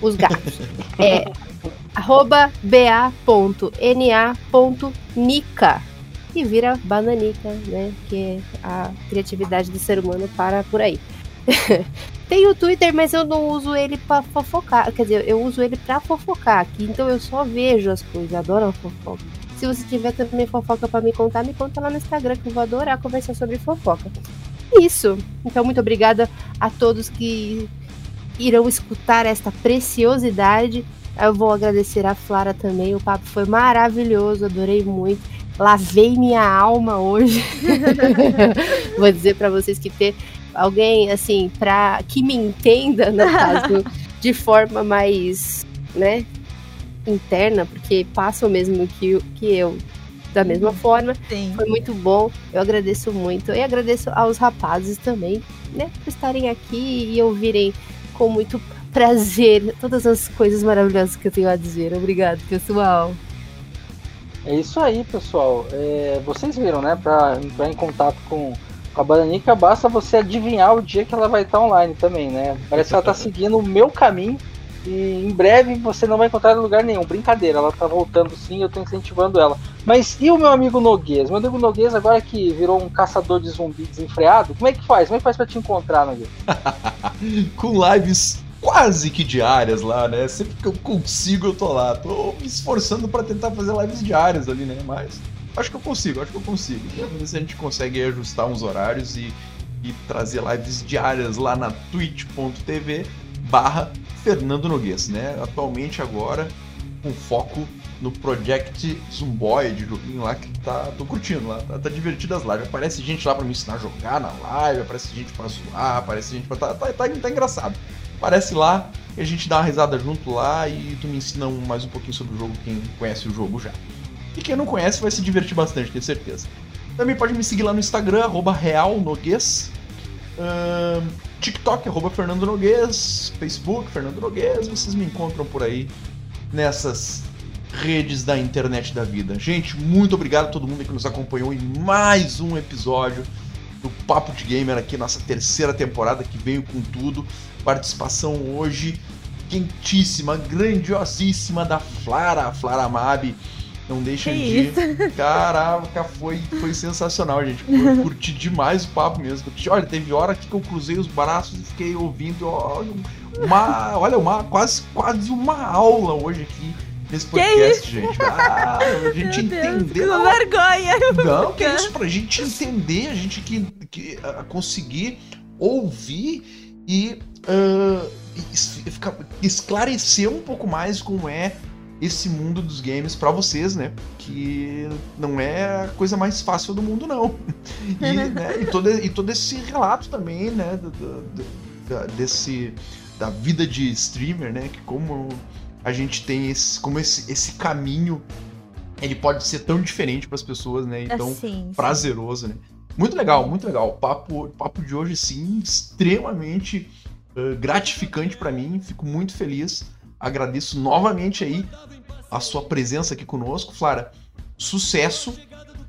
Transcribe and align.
Os 0.00 0.14
gatos. 0.14 0.60
é 0.98 1.24
arroba 1.94 2.52
ba.na.nica 2.62 3.12
e 6.34 6.44
vira 6.44 6.78
bananica, 6.84 7.50
né? 7.66 7.92
Que 8.08 8.42
a 8.62 8.90
criatividade 9.08 9.70
do 9.70 9.78
ser 9.78 9.98
humano 9.98 10.28
para 10.36 10.62
por 10.64 10.80
aí. 10.80 11.00
Tem 12.28 12.46
o 12.46 12.54
Twitter, 12.54 12.94
mas 12.94 13.14
eu 13.14 13.24
não 13.24 13.48
uso 13.48 13.74
ele 13.74 13.96
para 13.96 14.22
fofocar. 14.22 14.92
Quer 14.92 15.02
dizer, 15.02 15.26
eu 15.26 15.42
uso 15.42 15.62
ele 15.62 15.76
para 15.76 15.98
fofocar 15.98 16.60
aqui. 16.60 16.84
Então 16.84 17.08
eu 17.08 17.18
só 17.18 17.42
vejo 17.42 17.90
as 17.90 18.02
coisas. 18.02 18.34
Adoro 18.34 18.66
a 18.66 18.72
fofoca. 18.72 19.24
Se 19.58 19.66
você 19.66 19.84
tiver 19.88 20.12
também 20.12 20.46
fofoca 20.46 20.86
para 20.86 21.00
me 21.00 21.12
contar, 21.12 21.44
me 21.44 21.52
conta 21.52 21.80
lá 21.80 21.90
no 21.90 21.96
Instagram 21.96 22.36
que 22.36 22.48
eu 22.48 22.52
vou 22.52 22.62
adorar 22.62 23.00
conversar 23.00 23.34
sobre 23.34 23.58
fofoca. 23.58 24.08
Isso. 24.80 25.18
Então, 25.44 25.64
muito 25.64 25.80
obrigada 25.80 26.30
a 26.60 26.70
todos 26.70 27.08
que 27.08 27.68
irão 28.38 28.68
escutar 28.68 29.26
esta 29.26 29.50
preciosidade. 29.50 30.84
Eu 31.20 31.34
vou 31.34 31.50
agradecer 31.50 32.06
a 32.06 32.14
Flara 32.14 32.54
também. 32.54 32.94
O 32.94 33.00
papo 33.00 33.26
foi 33.26 33.46
maravilhoso, 33.46 34.44
adorei 34.44 34.84
muito. 34.84 35.20
Lavei 35.58 36.16
minha 36.16 36.48
alma 36.48 36.98
hoje. 36.98 37.42
vou 38.96 39.10
dizer 39.10 39.34
para 39.34 39.50
vocês 39.50 39.76
que 39.76 39.90
ter 39.90 40.14
alguém 40.54 41.10
assim 41.10 41.50
para 41.58 42.00
que 42.06 42.22
me 42.22 42.34
entenda, 42.34 43.10
no 43.10 43.24
caso, 43.28 43.84
de 44.20 44.32
forma 44.32 44.84
mais, 44.84 45.66
né, 45.96 46.24
interna, 47.08 47.66
porque 47.66 48.06
passa 48.14 48.46
o 48.46 48.50
mesmo 48.50 48.86
que, 48.86 49.18
que 49.36 49.56
eu. 49.56 49.76
Da 50.32 50.44
mesma 50.44 50.72
forma, 50.72 51.14
Sim. 51.28 51.52
foi 51.56 51.64
muito 51.66 51.94
bom. 51.94 52.30
Eu 52.52 52.60
agradeço 52.60 53.10
muito. 53.12 53.50
E 53.50 53.62
agradeço 53.62 54.10
aos 54.10 54.36
rapazes 54.36 54.98
também, 54.98 55.42
né, 55.72 55.90
por 56.04 56.08
estarem 56.08 56.50
aqui 56.50 57.14
e 57.14 57.22
ouvirem 57.22 57.72
com 58.12 58.28
muito 58.28 58.60
prazer 58.92 59.74
todas 59.80 60.06
as 60.06 60.28
coisas 60.28 60.62
maravilhosas 60.62 61.16
que 61.16 61.28
eu 61.28 61.32
tenho 61.32 61.48
a 61.48 61.56
dizer. 61.56 61.94
Obrigado, 61.94 62.40
pessoal. 62.48 63.14
É 64.44 64.54
isso 64.54 64.80
aí, 64.80 65.04
pessoal. 65.04 65.66
É, 65.72 66.20
vocês 66.24 66.56
viram, 66.56 66.80
né? 66.80 66.98
Para 67.00 67.38
entrar 67.42 67.68
em 67.68 67.74
contato 67.74 68.16
com, 68.28 68.52
com 68.94 69.00
a 69.00 69.04
Bananica, 69.04 69.54
basta 69.54 69.88
você 69.88 70.18
adivinhar 70.18 70.74
o 70.74 70.82
dia 70.82 71.04
que 71.04 71.14
ela 71.14 71.28
vai 71.28 71.42
estar 71.42 71.60
online 71.60 71.94
também, 71.94 72.30
né? 72.30 72.56
Parece 72.68 72.88
que 72.88 72.94
ela 72.94 73.02
está 73.02 73.14
seguindo 73.14 73.58
o 73.58 73.62
meu 73.62 73.90
caminho 73.90 74.38
e 74.88 75.26
em 75.26 75.30
breve 75.30 75.74
você 75.74 76.06
não 76.06 76.16
vai 76.16 76.28
encontrar 76.28 76.52
em 76.52 76.60
lugar 76.60 76.82
nenhum. 76.82 77.04
Brincadeira, 77.04 77.58
ela 77.58 77.70
tá 77.70 77.86
voltando 77.86 78.34
sim, 78.34 78.62
eu 78.62 78.70
tô 78.70 78.80
incentivando 78.80 79.38
ela. 79.38 79.58
Mas 79.84 80.16
e 80.18 80.30
o 80.30 80.38
meu 80.38 80.48
amigo 80.48 80.80
Noguês? 80.80 81.28
Meu 81.28 81.36
amigo 81.36 81.58
Noguês, 81.58 81.94
agora 81.94 82.18
que 82.22 82.50
virou 82.54 82.82
um 82.82 82.88
caçador 82.88 83.38
de 83.38 83.50
zumbi 83.50 83.84
desenfreado, 83.84 84.54
como 84.54 84.66
é 84.66 84.72
que 84.72 84.84
faz? 84.86 85.08
Como 85.08 85.16
é 85.16 85.18
que 85.18 85.24
faz 85.24 85.36
pra 85.36 85.44
te 85.44 85.58
encontrar, 85.58 86.06
Noguês? 86.06 86.30
Com 87.54 87.74
lives 87.92 88.42
quase 88.62 89.10
que 89.10 89.22
diárias 89.22 89.82
lá, 89.82 90.08
né? 90.08 90.26
Sempre 90.26 90.54
que 90.54 90.66
eu 90.66 90.72
consigo, 90.82 91.48
eu 91.48 91.54
tô 91.54 91.70
lá. 91.70 91.94
Tô 91.94 92.34
me 92.40 92.46
esforçando 92.46 93.06
para 93.06 93.22
tentar 93.22 93.50
fazer 93.50 93.76
lives 93.82 94.02
diárias 94.02 94.48
ali, 94.48 94.64
né? 94.64 94.78
Mas 94.86 95.20
acho 95.54 95.70
que 95.70 95.76
eu 95.76 95.80
consigo, 95.80 96.22
acho 96.22 96.32
que 96.32 96.38
eu 96.38 96.42
consigo. 96.42 96.80
Vamos 96.96 97.20
ver 97.20 97.26
se 97.26 97.36
a 97.36 97.40
gente 97.40 97.56
consegue 97.56 98.02
ajustar 98.04 98.46
uns 98.46 98.62
horários 98.62 99.18
e, 99.18 99.34
e 99.84 99.92
trazer 100.06 100.42
lives 100.42 100.82
diárias 100.82 101.36
lá 101.36 101.54
na 101.54 101.72
twitch.tv 101.92 103.04
barra 103.50 103.90
Fernando 104.22 104.68
Noguês, 104.68 105.08
né? 105.08 105.38
Atualmente 105.42 106.02
agora 106.02 106.48
com 107.02 107.12
foco 107.12 107.66
no 108.00 108.10
Project 108.10 109.00
Zumboid, 109.12 109.84
joguinho 109.84 110.22
lá 110.22 110.34
que 110.34 110.48
tá. 110.60 110.92
tô 110.96 111.04
curtindo 111.04 111.48
lá, 111.48 111.58
tá, 111.62 111.78
tá 111.78 111.88
divertido 111.88 112.34
as 112.34 112.42
lives. 112.42 112.68
Aparece 112.68 113.02
gente 113.02 113.26
lá 113.26 113.34
pra 113.34 113.44
me 113.44 113.50
ensinar 113.50 113.74
a 113.74 113.78
jogar 113.78 114.20
na 114.20 114.30
live, 114.30 114.82
aparece 114.82 115.14
gente 115.14 115.32
pra 115.32 115.48
zoar, 115.48 115.96
aparece 115.96 116.34
gente 116.34 116.46
pra. 116.46 116.56
Tá, 116.56 116.74
tá, 116.74 116.92
tá, 116.92 117.08
tá 117.08 117.30
engraçado. 117.30 117.76
Aparece 118.16 118.54
lá 118.54 118.90
e 119.16 119.20
a 119.20 119.24
gente 119.24 119.48
dá 119.48 119.58
uma 119.58 119.64
risada 119.64 119.98
junto 119.98 120.32
lá 120.32 120.68
e 120.68 120.96
tu 121.00 121.06
me 121.06 121.16
ensina 121.16 121.48
mais 121.48 121.84
um 121.84 121.88
pouquinho 121.88 122.14
sobre 122.14 122.34
o 122.34 122.38
jogo, 122.38 122.52
quem 122.64 122.82
conhece 122.98 123.28
o 123.28 123.34
jogo 123.34 123.58
já. 123.58 123.72
E 124.36 124.40
quem 124.40 124.54
não 124.54 124.66
conhece 124.66 125.00
vai 125.00 125.10
se 125.10 125.20
divertir 125.20 125.54
bastante, 125.54 125.90
tenho 125.90 126.02
certeza. 126.02 126.46
Também 126.96 127.16
pode 127.16 127.32
me 127.32 127.44
seguir 127.44 127.62
lá 127.62 127.72
no 127.72 127.78
Instagram, 127.78 128.24
arroba 128.24 128.52
realnoguês. 128.52 129.70
TikTok, 131.40 131.88
arroba 131.88 132.10
Fernando 132.10 132.46
Noguês, 132.46 133.32
Facebook, 133.38 133.90
Fernando 133.90 134.20
Noguês, 134.20 134.68
vocês 134.68 134.94
me 134.94 135.04
encontram 135.04 135.44
por 135.44 135.62
aí 135.62 135.88
nessas 136.52 137.22
redes 137.72 138.24
da 138.24 138.38
internet 138.38 138.94
da 138.94 139.04
vida. 139.04 139.38
Gente, 139.38 139.76
muito 139.76 140.14
obrigado 140.14 140.46
a 140.46 140.48
todo 140.48 140.66
mundo 140.66 140.84
que 140.84 140.92
nos 140.92 141.06
acompanhou 141.06 141.52
em 141.52 141.58
mais 141.58 142.40
um 142.40 142.56
episódio 142.56 143.22
do 143.82 143.90
Papo 144.06 144.32
de 144.32 144.44
Gamer 144.44 144.76
aqui, 144.76 144.96
nossa 144.96 145.20
terceira 145.20 145.72
temporada 145.72 146.24
que 146.24 146.38
veio 146.38 146.62
com 146.62 146.80
tudo. 146.80 147.26
Participação 147.64 148.34
hoje 148.56 149.00
quentíssima, 149.48 150.36
grandiosíssima 150.36 151.64
da 151.64 151.78
Flara, 151.78 152.52
Flara 152.52 152.88
Mab 152.88 153.34
não 153.88 154.02
deixa 154.02 154.30
que 154.30 154.36
de. 154.36 154.68
Isso? 154.68 154.80
Caraca, 155.16 156.04
foi, 156.04 156.38
foi 156.60 156.74
sensacional, 156.74 157.44
gente. 157.44 157.64
Eu 157.68 158.02
curti 158.02 158.32
demais 158.32 158.84
o 158.84 158.88
papo 158.88 159.20
mesmo. 159.20 159.50
Olha, 159.70 159.86
teve 159.86 160.12
hora 160.12 160.34
que 160.34 160.52
eu 160.52 160.60
cruzei 160.60 160.98
os 160.98 161.06
braços 161.06 161.58
e 161.58 161.62
fiquei 161.62 161.96
ouvindo. 161.96 162.46
uma, 163.38 163.98
olha, 163.98 164.18
uma, 164.18 164.44
quase, 164.44 164.82
quase 164.94 165.30
uma 165.30 165.64
aula 165.64 166.14
hoje 166.22 166.42
aqui 166.42 166.74
nesse 167.10 167.26
podcast, 167.26 167.90
gente. 167.90 168.18
Ah, 168.22 168.78
a 168.78 169.12
gente 169.12 169.40
entender. 169.40 170.06
Vergonha. 170.06 170.94
Não, 171.24 171.52
que 171.52 171.64
é 171.64 171.74
isso, 171.74 171.90
pra 171.92 172.06
gente 172.06 172.42
entender, 172.42 173.08
a 173.08 173.14
gente 173.14 173.40
que, 173.40 173.60
que 173.90 174.18
uh, 174.18 174.44
conseguir 174.44 175.18
ouvir 175.58 176.76
e 176.86 177.18
uh, 177.48 178.10
esclarecer 179.42 180.28
um 180.28 180.40
pouco 180.40 180.66
mais 180.66 181.00
como 181.00 181.28
é 181.28 181.56
esse 182.00 182.28
mundo 182.28 182.62
dos 182.62 182.80
games 182.80 183.14
para 183.14 183.30
vocês, 183.30 183.74
né? 183.74 183.92
Que 184.18 184.88
não 185.18 185.40
é 185.40 185.84
a 185.84 185.88
coisa 185.88 186.16
mais 186.16 186.40
fácil 186.40 186.74
do 186.74 186.82
mundo, 186.82 187.06
não. 187.06 187.34
E, 188.00 188.12
né, 188.12 188.60
e, 188.60 188.66
todo, 188.66 188.90
e 188.90 189.08
todo 189.08 189.30
esse 189.30 189.56
relato 189.56 190.08
também, 190.08 190.50
né? 190.50 190.78
Do, 190.80 190.90
do, 190.90 191.22
do, 191.22 192.16
desse 192.16 192.72
da 193.18 193.30
vida 193.30 193.66
de 193.66 193.90
streamer, 193.90 194.52
né? 194.52 194.68
Que 194.68 194.80
como 194.82 195.28
a 195.82 195.92
gente 195.92 196.24
tem 196.24 196.50
esse, 196.50 196.78
como 196.80 196.98
esse, 196.98 197.30
esse 197.30 197.52
caminho, 197.52 198.22
ele 199.02 199.14
pode 199.14 199.44
ser 199.44 199.60
tão 199.60 199.80
diferente 199.80 200.28
para 200.28 200.36
as 200.36 200.42
pessoas, 200.42 200.86
né? 200.86 201.04
Então, 201.04 201.28
Assim, 201.30 201.72
prazeroso, 201.74 202.48
né? 202.48 202.54
Muito 202.96 203.16
legal, 203.16 203.48
muito 203.48 203.66
legal. 203.66 203.90
O 203.90 203.92
papo, 203.92 204.48
papo 204.58 204.82
de 204.82 204.94
hoje, 204.94 205.16
sim, 205.16 205.60
extremamente 205.62 206.90
uh, 207.36 207.56
gratificante 207.56 208.36
para 208.36 208.50
mim. 208.50 208.80
Fico 208.80 209.06
muito 209.06 209.32
feliz. 209.34 209.84
Agradeço 210.20 210.78
novamente 210.80 211.44
aí 211.44 211.64
a 212.30 212.40
sua 212.40 212.62
presença 212.62 213.14
aqui 213.14 213.24
conosco, 213.24 213.74
Flara. 213.74 214.12
Sucesso. 214.56 215.34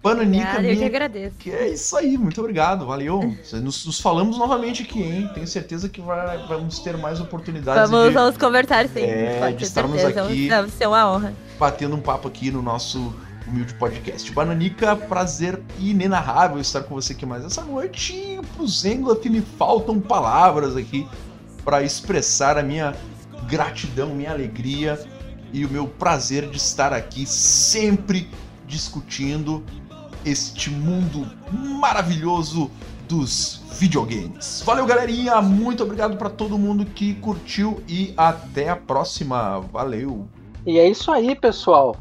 Bananica 0.01 0.51
Obrigada, 0.51 0.61
eu 0.67 0.69
que 0.69 0.75
minha 0.77 0.87
agradeço. 0.87 1.35
que 1.37 1.51
é 1.51 1.67
isso 1.73 1.97
aí, 1.97 2.17
muito 2.17 2.39
obrigado, 2.39 2.85
valeu. 2.85 3.35
Nos, 3.61 3.85
nos 3.85 3.99
falamos 3.99 4.37
novamente 4.37 4.83
aqui, 4.83 5.01
hein? 5.03 5.29
Tenho 5.33 5.45
certeza 5.45 5.89
que 5.89 5.99
vai- 5.99 6.37
vamos 6.47 6.79
ter 6.79 6.95
mais 6.95 7.19
oportunidades 7.19 7.89
Vamos, 7.89 8.07
de 8.07 8.13
vamos 8.13 8.37
conversar 8.37 8.87
sim. 8.87 9.01
É, 9.01 9.39
pode 9.41 9.57
de 9.57 9.63
estarmos 9.65 9.99
certeza. 9.99 10.23
aqui. 10.25 10.47
Deve 10.47 10.69
ser 10.71 10.87
uma 10.87 11.11
honra. 11.11 11.33
batendo 11.59 11.97
um 11.97 11.99
papo 11.99 12.29
aqui 12.29 12.49
no 12.49 12.61
nosso 12.61 13.13
humilde 13.45 13.73
podcast. 13.73 14.31
Bananica, 14.31 14.95
prazer 14.95 15.61
inenarrável 15.77 16.61
estar 16.61 16.81
com 16.83 16.95
você 16.95 17.11
aqui 17.11 17.25
mais 17.25 17.43
essa 17.43 17.61
noite. 17.65 18.13
E 18.13 18.39
pro 18.55 18.65
Zengloff 18.65 19.27
me 19.29 19.41
faltam 19.41 19.99
palavras 19.99 20.77
aqui 20.77 21.05
para 21.65 21.83
expressar 21.83 22.57
a 22.57 22.63
minha 22.63 22.95
gratidão, 23.49 24.13
minha 24.13 24.31
alegria 24.31 24.99
e 25.51 25.65
o 25.65 25.69
meu 25.69 25.87
prazer 25.87 26.47
de 26.49 26.57
estar 26.57 26.93
aqui 26.93 27.25
sempre 27.25 28.29
discutindo 28.67 29.63
este 30.23 30.69
mundo 30.69 31.27
maravilhoso 31.51 32.69
dos 33.07 33.61
videogames. 33.79 34.61
Valeu, 34.65 34.85
galerinha. 34.85 35.41
Muito 35.41 35.83
obrigado 35.83 36.15
para 36.17 36.29
todo 36.29 36.57
mundo 36.57 36.85
que 36.85 37.15
curtiu 37.15 37.81
e 37.87 38.13
até 38.15 38.69
a 38.69 38.75
próxima. 38.75 39.59
Valeu. 39.59 40.27
E 40.65 40.77
é 40.77 40.87
isso 40.87 41.11
aí, 41.11 41.35
pessoal. 41.35 41.95